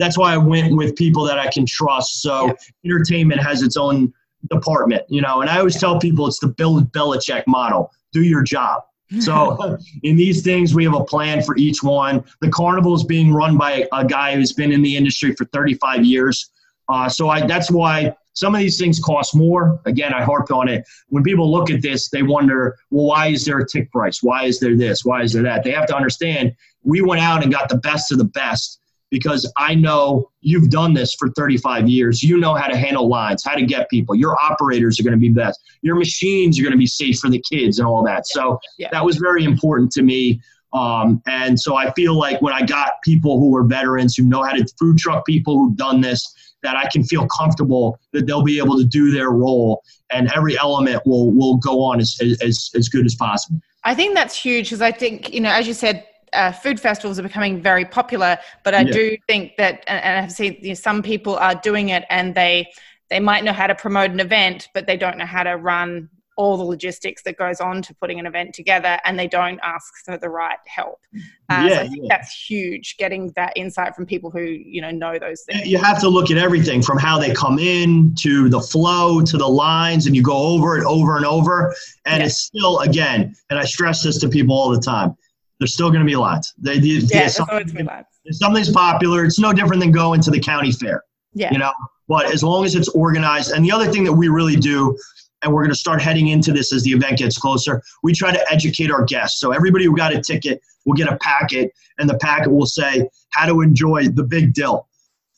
that's 0.00 0.16
why 0.18 0.32
I 0.32 0.38
went 0.38 0.76
with 0.76 0.96
people 0.96 1.24
that 1.24 1.38
I 1.38 1.48
can 1.48 1.66
trust. 1.66 2.22
So 2.22 2.54
entertainment 2.84 3.42
has 3.42 3.62
its 3.62 3.76
own 3.76 4.12
department, 4.48 5.02
you 5.08 5.20
know, 5.20 5.42
and 5.42 5.50
I 5.50 5.58
always 5.58 5.78
tell 5.78 5.98
people 5.98 6.26
it's 6.26 6.40
the 6.40 6.48
Bill 6.48 6.80
Belichick 6.80 7.46
model: 7.46 7.92
do 8.12 8.22
your 8.22 8.42
job. 8.42 8.82
So 9.20 9.78
in 10.02 10.16
these 10.16 10.42
things, 10.42 10.74
we 10.74 10.84
have 10.84 10.94
a 10.94 11.04
plan 11.04 11.42
for 11.42 11.56
each 11.56 11.82
one. 11.82 12.24
The 12.40 12.48
carnival 12.48 12.94
is 12.94 13.04
being 13.04 13.32
run 13.32 13.58
by 13.58 13.86
a 13.92 14.04
guy 14.04 14.34
who's 14.34 14.52
been 14.52 14.72
in 14.72 14.82
the 14.82 14.96
industry 14.96 15.34
for 15.34 15.44
35 15.46 16.04
years. 16.04 16.50
Uh, 16.88 17.08
so 17.08 17.28
I, 17.28 17.46
that's 17.46 17.70
why 17.70 18.14
some 18.32 18.54
of 18.54 18.60
these 18.60 18.78
things 18.78 18.98
cost 19.00 19.34
more. 19.34 19.80
Again, 19.84 20.12
I 20.14 20.22
harp 20.24 20.50
on 20.50 20.68
it. 20.68 20.84
When 21.08 21.22
people 21.22 21.50
look 21.50 21.70
at 21.70 21.82
this, 21.82 22.08
they 22.08 22.22
wonder, 22.22 22.76
well, 22.90 23.06
why 23.06 23.28
is 23.28 23.44
there 23.44 23.58
a 23.58 23.66
tick 23.66 23.90
price? 23.92 24.22
Why 24.22 24.44
is 24.44 24.60
there 24.60 24.76
this? 24.76 25.04
Why 25.04 25.22
is 25.22 25.32
there 25.32 25.42
that? 25.42 25.62
They 25.62 25.72
have 25.72 25.86
to 25.86 25.96
understand 25.96 26.54
we 26.82 27.02
went 27.02 27.20
out 27.20 27.42
and 27.42 27.52
got 27.52 27.68
the 27.68 27.76
best 27.78 28.12
of 28.12 28.18
the 28.18 28.24
best. 28.24 28.80
Because 29.10 29.50
I 29.56 29.74
know 29.74 30.30
you've 30.40 30.70
done 30.70 30.94
this 30.94 31.14
for 31.14 31.28
35 31.30 31.88
years. 31.88 32.22
You 32.22 32.38
know 32.38 32.54
how 32.54 32.68
to 32.68 32.76
handle 32.76 33.08
lines, 33.08 33.42
how 33.44 33.54
to 33.54 33.62
get 33.62 33.90
people. 33.90 34.14
Your 34.14 34.36
operators 34.40 34.98
are 34.98 35.02
going 35.02 35.14
to 35.14 35.20
be 35.20 35.28
best. 35.28 35.60
Your 35.82 35.96
machines 35.96 36.58
are 36.58 36.62
going 36.62 36.72
to 36.72 36.78
be 36.78 36.86
safe 36.86 37.18
for 37.18 37.28
the 37.28 37.42
kids 37.50 37.78
and 37.78 37.86
all 37.86 38.04
that. 38.04 38.26
So 38.26 38.58
yeah. 38.78 38.88
that 38.92 39.04
was 39.04 39.16
very 39.16 39.44
important 39.44 39.90
to 39.92 40.02
me. 40.02 40.40
Um, 40.72 41.20
and 41.26 41.58
so 41.58 41.74
I 41.74 41.92
feel 41.94 42.16
like 42.16 42.40
when 42.40 42.54
I 42.54 42.62
got 42.62 43.02
people 43.02 43.40
who 43.40 43.54
are 43.56 43.64
veterans 43.64 44.16
who 44.16 44.24
know 44.24 44.42
how 44.42 44.52
to 44.52 44.64
food 44.78 44.98
truck 44.98 45.26
people 45.26 45.58
who've 45.58 45.76
done 45.76 46.00
this, 46.00 46.32
that 46.62 46.76
I 46.76 46.88
can 46.90 47.02
feel 47.02 47.26
comfortable 47.26 47.98
that 48.12 48.26
they'll 48.26 48.42
be 48.42 48.58
able 48.58 48.76
to 48.76 48.84
do 48.84 49.10
their 49.10 49.30
role 49.30 49.82
and 50.10 50.30
every 50.36 50.58
element 50.58 51.02
will 51.06 51.32
will 51.32 51.56
go 51.56 51.82
on 51.82 52.00
as 52.00 52.18
as, 52.42 52.70
as 52.74 52.88
good 52.88 53.06
as 53.06 53.14
possible. 53.14 53.60
I 53.82 53.94
think 53.94 54.14
that's 54.14 54.36
huge 54.36 54.66
because 54.66 54.82
I 54.82 54.92
think 54.92 55.32
you 55.32 55.40
know, 55.40 55.50
as 55.50 55.66
you 55.66 55.74
said, 55.74 56.06
uh, 56.32 56.52
food 56.52 56.80
festivals 56.80 57.18
are 57.18 57.22
becoming 57.22 57.60
very 57.60 57.84
popular, 57.84 58.38
but 58.64 58.74
I 58.74 58.80
yeah. 58.82 58.92
do 58.92 59.16
think 59.26 59.56
that, 59.58 59.84
and 59.86 60.24
I've 60.24 60.32
seen 60.32 60.56
you 60.60 60.68
know, 60.68 60.74
some 60.74 61.02
people 61.02 61.36
are 61.36 61.54
doing 61.54 61.90
it 61.90 62.04
and 62.10 62.34
they 62.34 62.68
they 63.10 63.20
might 63.20 63.42
know 63.42 63.52
how 63.52 63.66
to 63.66 63.74
promote 63.74 64.12
an 64.12 64.20
event, 64.20 64.68
but 64.72 64.86
they 64.86 64.96
don't 64.96 65.18
know 65.18 65.26
how 65.26 65.42
to 65.42 65.56
run 65.56 66.08
all 66.40 66.56
the 66.56 66.64
logistics 66.64 67.22
that 67.22 67.36
goes 67.36 67.60
on 67.60 67.82
to 67.82 67.94
putting 67.96 68.18
an 68.18 68.24
event 68.24 68.54
together 68.54 68.98
and 69.04 69.18
they 69.18 69.28
don't 69.28 69.60
ask 69.62 69.92
for 70.06 70.16
the 70.16 70.28
right 70.28 70.56
help 70.64 70.98
uh, 71.50 71.66
yeah, 71.68 71.68
so 71.68 71.80
i 71.80 71.88
think 71.88 72.04
yeah. 72.04 72.08
that's 72.08 72.48
huge 72.48 72.96
getting 72.96 73.30
that 73.36 73.52
insight 73.56 73.94
from 73.94 74.06
people 74.06 74.30
who 74.30 74.40
you 74.40 74.80
know 74.80 74.90
know 74.90 75.18
those 75.18 75.42
things 75.42 75.66
you 75.66 75.76
have 75.76 76.00
to 76.00 76.08
look 76.08 76.30
at 76.30 76.38
everything 76.38 76.80
from 76.80 76.96
how 76.96 77.18
they 77.18 77.34
come 77.34 77.58
in 77.58 78.14
to 78.14 78.48
the 78.48 78.60
flow 78.60 79.20
to 79.20 79.36
the 79.36 79.46
lines 79.46 80.06
and 80.06 80.16
you 80.16 80.22
go 80.22 80.36
over 80.36 80.78
it 80.78 80.84
over 80.86 81.18
and 81.18 81.26
over 81.26 81.74
and 82.06 82.20
yeah. 82.20 82.26
it's 82.26 82.38
still 82.38 82.78
again 82.78 83.34
and 83.50 83.58
i 83.58 83.64
stress 83.64 84.02
this 84.02 84.16
to 84.16 84.26
people 84.26 84.56
all 84.56 84.70
the 84.70 84.80
time 84.80 85.14
there's 85.60 85.72
still 85.72 85.90
going 85.90 86.00
to 86.00 86.06
be 86.06 86.16
lots. 86.16 86.52
they, 86.58 86.80
they, 86.80 86.88
yeah, 86.88 87.28
something, 87.28 87.88
something's 88.32 88.72
popular 88.72 89.24
it's 89.24 89.38
no 89.38 89.52
different 89.52 89.80
than 89.80 89.92
going 89.92 90.20
to 90.20 90.30
the 90.30 90.40
county 90.40 90.72
fair 90.72 91.02
yeah. 91.34 91.52
you 91.52 91.58
know 91.58 91.72
but 92.08 92.26
as 92.32 92.42
long 92.42 92.64
as 92.64 92.74
it's 92.74 92.88
organized 92.88 93.52
and 93.52 93.64
the 93.64 93.70
other 93.70 93.90
thing 93.90 94.02
that 94.02 94.12
we 94.12 94.28
really 94.28 94.56
do 94.56 94.96
and 95.42 95.52
we're 95.52 95.62
going 95.62 95.72
to 95.72 95.78
start 95.78 96.02
heading 96.02 96.28
into 96.28 96.52
this 96.52 96.72
as 96.72 96.82
the 96.82 96.90
event 96.90 97.18
gets 97.18 97.38
closer. 97.38 97.82
We 98.02 98.12
try 98.12 98.32
to 98.32 98.52
educate 98.52 98.90
our 98.90 99.04
guests. 99.04 99.40
So 99.40 99.52
everybody 99.52 99.84
who 99.84 99.96
got 99.96 100.14
a 100.14 100.20
ticket 100.20 100.60
will 100.84 100.94
get 100.94 101.08
a 101.08 101.16
packet, 101.18 101.72
and 101.98 102.08
the 102.08 102.18
packet 102.18 102.50
will 102.50 102.66
say 102.66 103.08
how 103.30 103.46
to 103.46 103.60
enjoy 103.60 104.08
the 104.08 104.24
big 104.24 104.52
dill. 104.52 104.86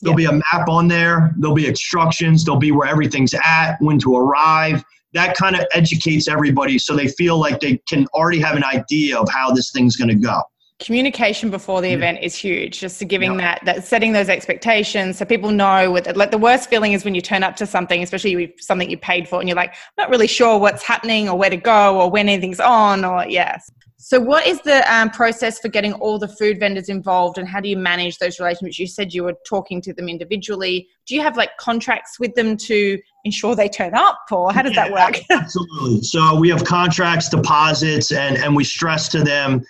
There'll 0.01 0.19
yeah. 0.19 0.31
be 0.31 0.35
a 0.35 0.41
map 0.51 0.67
on 0.67 0.87
there. 0.87 1.33
There'll 1.37 1.55
be 1.55 1.67
instructions. 1.67 2.43
There'll 2.43 2.59
be 2.59 2.71
where 2.71 2.87
everything's 2.87 3.33
at, 3.33 3.77
when 3.79 3.99
to 3.99 4.15
arrive. 4.17 4.83
That 5.13 5.35
kind 5.35 5.55
of 5.55 5.65
educates 5.73 6.27
everybody 6.27 6.79
so 6.79 6.95
they 6.95 7.07
feel 7.07 7.37
like 7.39 7.59
they 7.59 7.77
can 7.87 8.07
already 8.13 8.39
have 8.39 8.55
an 8.55 8.63
idea 8.63 9.17
of 9.17 9.29
how 9.29 9.51
this 9.51 9.71
thing's 9.71 9.95
going 9.95 10.09
to 10.09 10.15
go. 10.15 10.41
Communication 10.79 11.49
before 11.49 11.81
the 11.81 11.91
event 11.91 12.19
is 12.21 12.35
huge 12.35 12.79
just 12.79 12.99
to 12.99 13.05
giving 13.05 13.37
that 13.37 13.61
that 13.63 13.85
setting 13.85 14.11
those 14.11 14.27
expectations 14.27 15.17
so 15.17 15.23
people 15.23 15.51
know 15.51 15.91
what 15.91 16.17
like 16.17 16.31
the 16.31 16.37
worst 16.37 16.69
feeling 16.69 16.91
is 16.91 17.05
when 17.05 17.15
you 17.15 17.21
turn 17.21 17.41
up 17.41 17.55
to 17.55 17.65
something 17.65 18.03
especially 18.03 18.53
something 18.59 18.89
you 18.89 18.97
paid 18.97 19.29
for 19.29 19.39
and 19.39 19.47
you're 19.47 19.55
like 19.55 19.69
I'm 19.69 19.75
not 19.99 20.09
really 20.09 20.27
sure 20.27 20.57
what's 20.57 20.83
happening 20.83 21.29
or 21.29 21.37
where 21.37 21.51
to 21.51 21.57
go 21.57 22.01
or 22.01 22.09
when 22.09 22.27
anything's 22.27 22.59
on 22.59 23.05
or 23.05 23.25
yes 23.29 23.71
so 24.03 24.19
what 24.19 24.45
is 24.45 24.59
the 24.63 24.83
um, 24.93 25.09
process 25.11 25.59
for 25.59 25.69
getting 25.69 25.93
all 25.93 26.19
the 26.19 26.27
food 26.27 26.59
vendors 26.59 26.89
involved 26.89 27.37
and 27.37 27.47
how 27.47 27.61
do 27.61 27.69
you 27.69 27.77
manage 27.77 28.17
those 28.17 28.37
relationships? 28.37 28.77
You 28.77 28.85
said 28.85 29.13
you 29.13 29.23
were 29.23 29.35
talking 29.47 29.79
to 29.79 29.93
them 29.93 30.09
individually. 30.09 30.89
Do 31.07 31.15
you 31.15 31.21
have 31.21 31.37
like 31.37 31.55
contracts 31.55 32.19
with 32.19 32.35
them 32.35 32.57
to 32.57 32.99
ensure 33.23 33.55
they 33.55 33.69
turn 33.69 33.93
up 33.93 34.19
or 34.29 34.51
how 34.51 34.61
does 34.61 34.75
yeah, 34.75 34.89
that 34.89 34.91
work? 34.91 35.21
absolutely. 35.31 36.01
So 36.01 36.37
we 36.37 36.49
have 36.49 36.65
contracts 36.65 37.29
deposits 37.29 38.11
and 38.11 38.35
and 38.35 38.53
we 38.53 38.65
stress 38.65 39.07
to 39.07 39.23
them. 39.23 39.63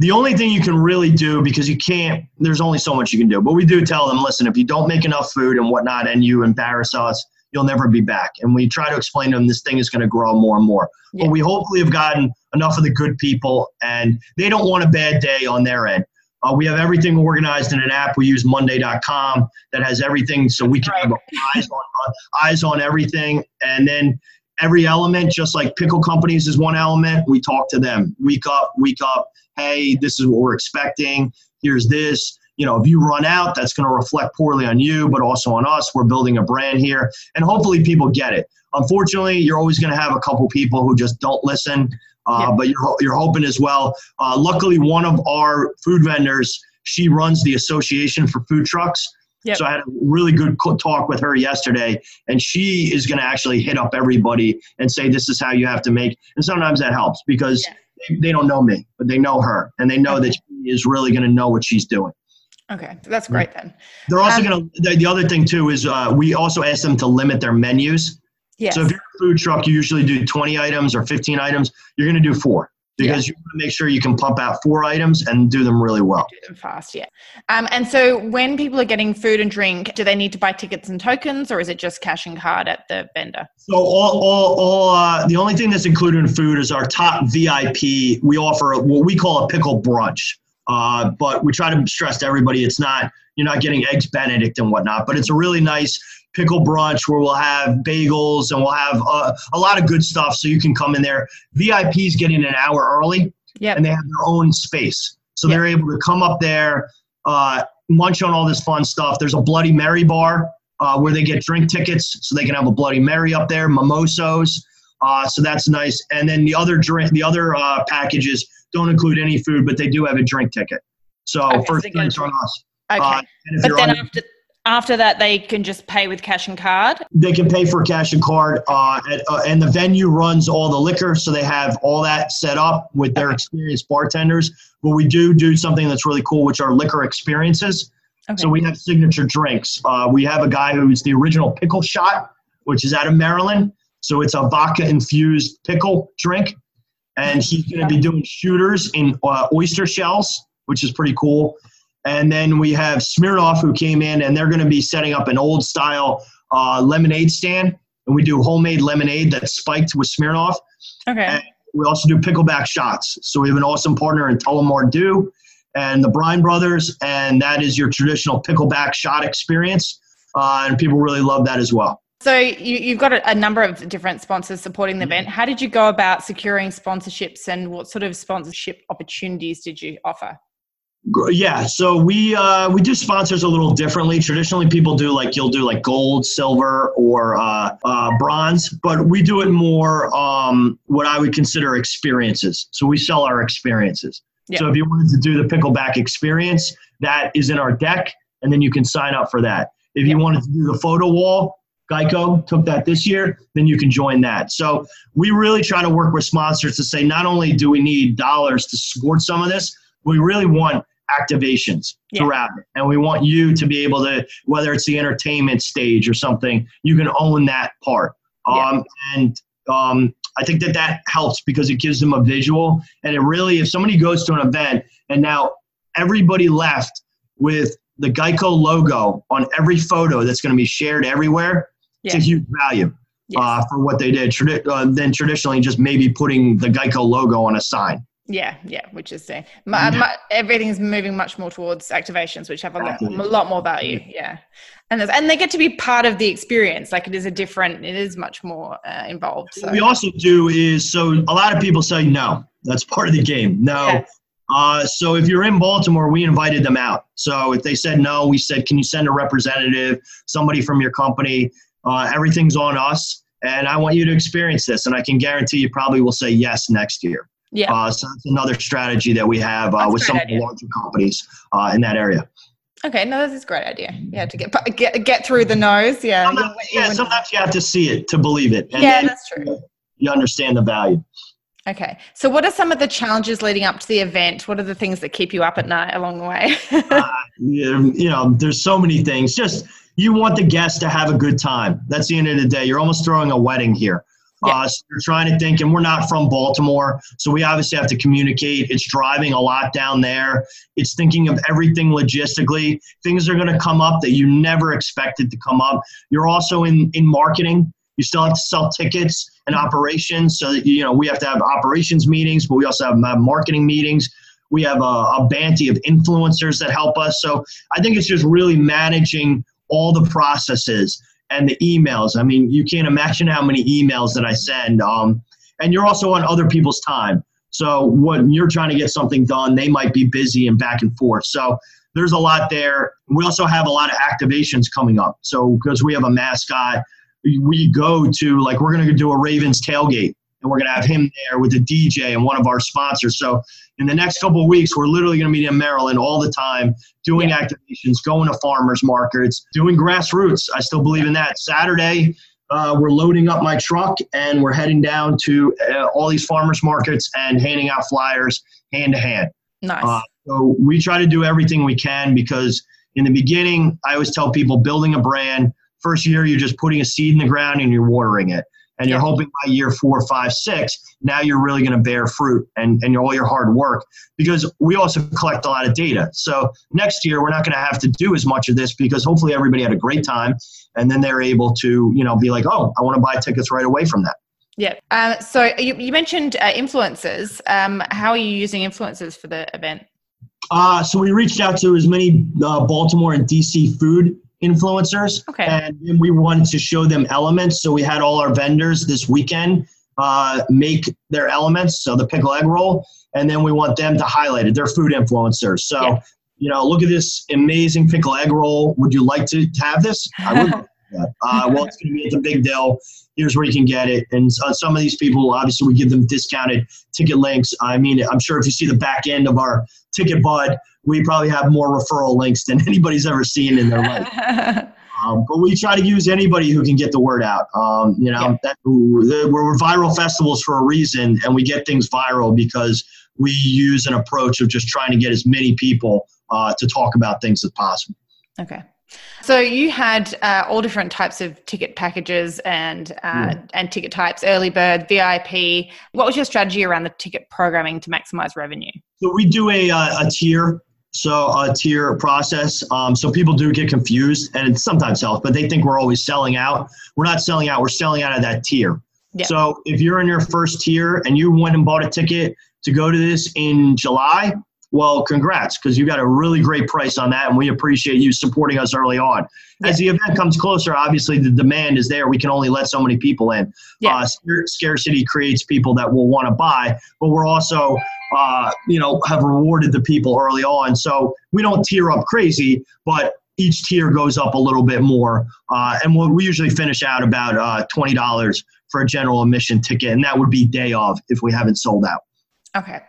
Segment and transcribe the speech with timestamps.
[0.00, 3.18] The only thing you can really do because you can't there's only so much you
[3.20, 5.70] can do but we do tell them listen if you don't make enough food and
[5.70, 9.36] whatnot and you embarrass us you'll never be back and we try to explain to
[9.36, 11.24] them this thing is going to grow more and more yeah.
[11.24, 14.88] but we hopefully have gotten enough of the good people and they don't want a
[14.88, 16.04] bad day on their end
[16.42, 20.64] uh, we have everything organized in an app we use monday.com that has everything so
[20.64, 21.02] we can right.
[21.02, 21.12] have
[21.56, 24.18] eyes on, eyes on everything and then
[24.60, 28.72] every element just like pickle companies is one element we talk to them week up
[28.78, 31.32] week up hey, this is what we're expecting.
[31.62, 32.37] Here's this.
[32.58, 35.54] You know, if you run out, that's going to reflect poorly on you, but also
[35.54, 35.94] on us.
[35.94, 38.46] We're building a brand here, and hopefully people get it.
[38.74, 41.88] Unfortunately, you're always going to have a couple people who just don't listen,
[42.26, 42.54] uh, yeah.
[42.56, 43.94] but you're, you're hoping as well.
[44.18, 49.06] Uh, luckily, one of our food vendors, she runs the Association for Food Trucks.
[49.44, 49.56] Yep.
[49.56, 53.24] So I had a really good talk with her yesterday, and she is going to
[53.24, 56.80] actually hit up everybody and say, "This is how you have to make." And sometimes
[56.80, 57.74] that helps because yeah
[58.20, 60.28] they don't know me, but they know her, and they know okay.
[60.28, 62.12] that she is really going to know what she's doing.
[62.70, 63.72] Okay, that's great then.
[64.08, 64.80] They're also um, going to.
[64.82, 68.20] The, the, other thing too is uh, we also ask them to limit their menus.
[68.58, 68.74] Yes.
[68.74, 71.72] So if you're a food truck, you usually do 20 items or 15 items.
[71.96, 73.32] You're going to do four because yeah.
[73.32, 76.02] you want to make sure you can pump out four items and do them really
[76.02, 76.26] well.
[76.28, 77.06] Do them fast, yeah.
[77.48, 80.52] Um, and so when people are getting food and drink, do they need to buy
[80.52, 83.48] tickets and tokens, or is it just cash and card at the vendor?
[83.56, 87.28] So all, all, all uh, the only thing that's included in food is our top
[87.28, 88.20] VIP.
[88.22, 90.36] We offer what we call a pickle brunch,
[90.68, 94.58] uh, but we try to stress to everybody it's not you're not getting eggs Benedict
[94.58, 95.98] and whatnot, but it's a really nice
[96.34, 100.34] pickle brunch where we'll have bagels and we'll have uh, a lot of good stuff
[100.34, 101.26] so you can come in there.
[101.56, 103.76] VIPs get in an hour early yep.
[103.76, 105.16] and they have their own space.
[105.34, 105.54] So yep.
[105.54, 106.90] they're able to come up there,
[107.24, 109.18] uh, munch on all this fun stuff.
[109.20, 110.50] There's a Bloody Mary bar
[110.80, 113.68] uh, where they get drink tickets so they can have a Bloody Mary up there,
[113.68, 114.64] mimosos.
[115.00, 116.02] Uh, so that's nice.
[116.12, 119.88] And then the other drink, the other uh, packages don't include any food, but they
[119.88, 120.80] do have a drink ticket.
[121.24, 122.64] So okay, first so drinks on us.
[122.90, 123.00] Okay.
[123.02, 123.22] Uh,
[123.62, 124.22] but then after
[124.68, 126.98] after that, they can just pay with cash and card.
[127.10, 130.68] They can pay for cash and card, uh, at, uh, and the venue runs all
[130.68, 134.50] the liquor, so they have all that set up with their experienced bartenders.
[134.82, 137.90] But we do do something that's really cool, which are liquor experiences.
[138.28, 138.42] Okay.
[138.42, 139.80] So we have signature drinks.
[139.86, 142.32] Uh, we have a guy who's the original pickle shot,
[142.64, 143.72] which is out of Maryland.
[144.00, 146.54] So it's a vodka infused pickle drink,
[147.16, 151.56] and he's going to be doing shooters in uh, oyster shells, which is pretty cool.
[152.04, 155.28] And then we have Smirnoff who came in and they're going to be setting up
[155.28, 157.76] an old style uh, lemonade stand.
[158.06, 160.54] And we do homemade lemonade that's spiked with Smirnoff.
[161.06, 161.24] Okay.
[161.24, 161.42] And
[161.74, 163.18] we also do pickleback shots.
[163.22, 165.30] So we have an awesome partner in Tullamore Dew
[165.74, 166.96] and the Brine Brothers.
[167.02, 170.00] And that is your traditional pickleback shot experience.
[170.34, 172.02] Uh, and people really love that as well.
[172.20, 175.12] So you, have got a, a, number of different sponsors supporting the mm-hmm.
[175.12, 175.28] event.
[175.28, 179.98] How did you go about securing sponsorships and what sort of sponsorship opportunities did you
[180.04, 180.38] offer?
[181.30, 184.18] Yeah, so we uh, we do sponsors a little differently.
[184.18, 189.22] Traditionally, people do like you'll do like gold, silver, or uh, uh, bronze, but we
[189.22, 192.68] do it more um, what I would consider experiences.
[192.72, 194.22] So we sell our experiences.
[194.56, 198.52] So if you wanted to do the pickleback experience, that is in our deck, and
[198.52, 199.70] then you can sign up for that.
[199.94, 201.57] If you wanted to do the photo wall,
[201.90, 204.52] Geico took that this year, then you can join that.
[204.52, 208.16] So we really try to work with sponsors to say not only do we need
[208.16, 210.84] dollars to support some of this, we really want
[211.20, 212.20] activations yeah.
[212.20, 212.64] throughout it.
[212.74, 216.66] And we want you to be able to, whether it's the entertainment stage or something,
[216.82, 218.12] you can own that part.
[218.46, 218.68] Yeah.
[218.68, 218.84] Um,
[219.16, 222.80] and um, I think that that helps because it gives them a visual.
[223.04, 225.52] And it really, if somebody goes to an event and now
[225.96, 227.02] everybody left
[227.38, 231.68] with the Geico logo on every photo that's going to be shared everywhere,
[232.02, 232.16] yeah.
[232.16, 232.94] it's a huge value.
[233.28, 233.42] Yes.
[233.42, 237.44] Uh, for what they did, Tradi- uh, then traditionally just maybe putting the Geico logo
[237.44, 238.06] on a sign.
[238.30, 242.74] Yeah, yeah, which is saying my, my, everything's moving much more towards activations, which have
[242.74, 244.00] a lot, a lot more value.
[244.06, 244.36] Yeah,
[244.90, 246.92] and and they get to be part of the experience.
[246.92, 249.54] Like it is a different, it is much more uh, involved.
[249.54, 249.66] So.
[249.66, 253.14] What we also do is so a lot of people say no, that's part of
[253.14, 253.64] the game.
[253.64, 253.86] No.
[253.86, 254.04] Yeah.
[254.54, 257.06] Uh, so if you're in Baltimore, we invited them out.
[257.14, 260.90] So if they said no, we said, can you send a representative, somebody from your
[260.90, 261.50] company?
[261.88, 264.86] Uh, everything's on us, and I want you to experience this.
[264.86, 267.28] And I can guarantee you probably will say yes next year.
[267.50, 267.72] Yeah.
[267.72, 270.36] Uh, so that's another strategy that we have uh, with some idea.
[270.36, 272.28] of the larger companies uh, in that area.
[272.84, 273.92] Okay, no, this is a great idea.
[274.10, 276.04] Yeah, to get get get through the nose.
[276.04, 276.26] Yeah.
[276.26, 278.68] Sometimes, yeah, sometimes you have to see it to believe it.
[278.72, 279.58] And yeah, that's true.
[279.96, 281.02] You understand the value.
[281.68, 284.48] Okay, so what are some of the challenges leading up to the event?
[284.48, 286.56] What are the things that keep you up at night along the way?
[286.90, 289.34] uh, you know, there's so many things.
[289.34, 291.80] Just you want the guests to have a good time.
[291.88, 292.64] That's the end of the day.
[292.64, 294.02] You're almost throwing a wedding here.
[294.46, 294.54] Yeah.
[294.54, 297.88] Uh, so we're trying to think, and we're not from Baltimore, so we obviously have
[297.88, 298.70] to communicate.
[298.70, 300.46] It's driving a lot down there.
[300.76, 302.78] It's thinking of everything logistically.
[303.02, 305.82] Things are going to come up that you never expected to come up.
[306.10, 307.72] You're also in in marketing.
[307.96, 310.38] You still have to sell tickets and operations.
[310.38, 314.08] So you know we have to have operations meetings, but we also have marketing meetings.
[314.50, 317.20] We have a, a banty of influencers that help us.
[317.20, 317.44] So
[317.76, 322.16] I think it's just really managing all the processes and the emails.
[322.16, 324.80] I mean, you can't imagine how many emails that I send.
[324.80, 325.22] Um,
[325.60, 327.22] and you're also on other people's time.
[327.50, 330.96] So when you're trying to get something done, they might be busy and back and
[330.96, 331.26] forth.
[331.26, 331.58] So
[331.94, 332.92] there's a lot there.
[333.08, 335.18] We also have a lot of activations coming up.
[335.22, 336.84] So because we have a mascot,
[337.38, 340.72] we go to like we're going to do a Ravens tailgate and we're going to
[340.72, 343.18] have him there with a DJ and one of our sponsors.
[343.18, 343.42] So
[343.78, 346.30] in the next couple of weeks, we're literally going to be in Maryland all the
[346.30, 347.40] time, doing yeah.
[347.40, 350.48] activations, going to farmers markets, doing grassroots.
[350.54, 351.38] I still believe in that.
[351.38, 352.14] Saturday,
[352.50, 356.62] uh, we're loading up my truck and we're heading down to uh, all these farmers
[356.62, 359.28] markets and handing out flyers hand to hand.
[359.60, 359.84] Nice.
[359.84, 362.62] Uh, so we try to do everything we can because
[362.94, 365.52] in the beginning, I always tell people building a brand.
[365.80, 368.44] First year, you're just putting a seed in the ground and you're watering it
[368.78, 372.48] and you're hoping by year four, five, six, now you're really going to bear fruit
[372.56, 373.84] and, and all your hard work
[374.16, 376.08] because we also collect a lot of data.
[376.12, 379.04] So next year, we're not going to have to do as much of this because
[379.04, 380.34] hopefully everybody had a great time
[380.76, 383.50] and then they're able to, you know, be like, oh, I want to buy tickets
[383.50, 384.16] right away from that.
[384.56, 384.74] Yeah.
[384.90, 387.40] Uh, so you, you mentioned uh, influencers.
[387.46, 389.86] Um, how are you using influencers for the event?
[390.50, 395.26] Uh, so we reached out to as many uh, Baltimore and DC food influencers.
[395.28, 395.44] Okay.
[395.44, 397.62] And we wanted to show them elements.
[397.62, 399.66] So we had all our vendors this weekend
[399.98, 404.04] uh, make their elements, so the pickle egg roll, and then we want them to
[404.04, 404.54] highlight it.
[404.54, 405.60] They're food influencers.
[405.60, 406.00] So, yeah.
[406.36, 408.74] you know, look at this amazing pickle egg roll.
[408.78, 410.08] Would you like to have this?
[410.18, 410.54] I would.
[411.22, 412.78] uh, well, it's going to be at the Big Dill.
[413.16, 414.06] Here's where you can get it.
[414.12, 417.52] And uh, some of these people, obviously, we give them discounted ticket links.
[417.60, 420.56] I mean, I'm sure if you see the back end of our ticket bud,
[420.88, 424.68] we probably have more referral links than anybody's ever seen in their life.
[425.04, 427.46] Um, but we try to use anybody who can get the word out.
[427.54, 428.36] Um, you know, yeah.
[428.42, 432.82] that, we're, we're viral festivals for a reason, and we get things viral because
[433.16, 436.96] we use an approach of just trying to get as many people uh, to talk
[436.96, 437.96] about things as possible.
[438.40, 438.62] Okay.
[439.22, 443.42] So you had uh, all different types of ticket packages and uh, yeah.
[443.52, 445.66] and ticket types: early bird, VIP.
[445.92, 448.70] What was your strategy around the ticket programming to maximize revenue?
[449.02, 452.64] So we do a, uh, a tier, so a tier process.
[452.70, 456.04] Um, so people do get confused, and it sometimes helps, but they think we're always
[456.04, 456.68] selling out.
[456.96, 457.60] We're not selling out.
[457.60, 458.80] We're selling out of that tier.
[459.14, 459.26] Yeah.
[459.26, 462.72] So if you're in your first tier and you went and bought a ticket to
[462.72, 464.34] go to this in July,
[464.70, 468.12] Well, congrats, because you got a really great price on that, and we appreciate you
[468.12, 469.26] supporting us early on.
[469.60, 469.68] Yeah.
[469.68, 472.06] As the event comes closer, obviously the demand is there.
[472.06, 473.52] We can only let so many people in.
[473.80, 473.96] Yeah.
[473.96, 474.06] Uh,
[474.44, 477.78] scarcity creates people that will want to buy, but we're also,
[478.16, 480.76] uh, you know, have rewarded the people early on.
[480.76, 485.26] So we don't tier up crazy, but each tier goes up a little bit more,
[485.50, 489.60] uh, and we'll, we usually finish out about uh, twenty dollars for a general admission
[489.60, 492.00] ticket, and that would be day of if we haven't sold out.
[492.56, 492.80] Okay.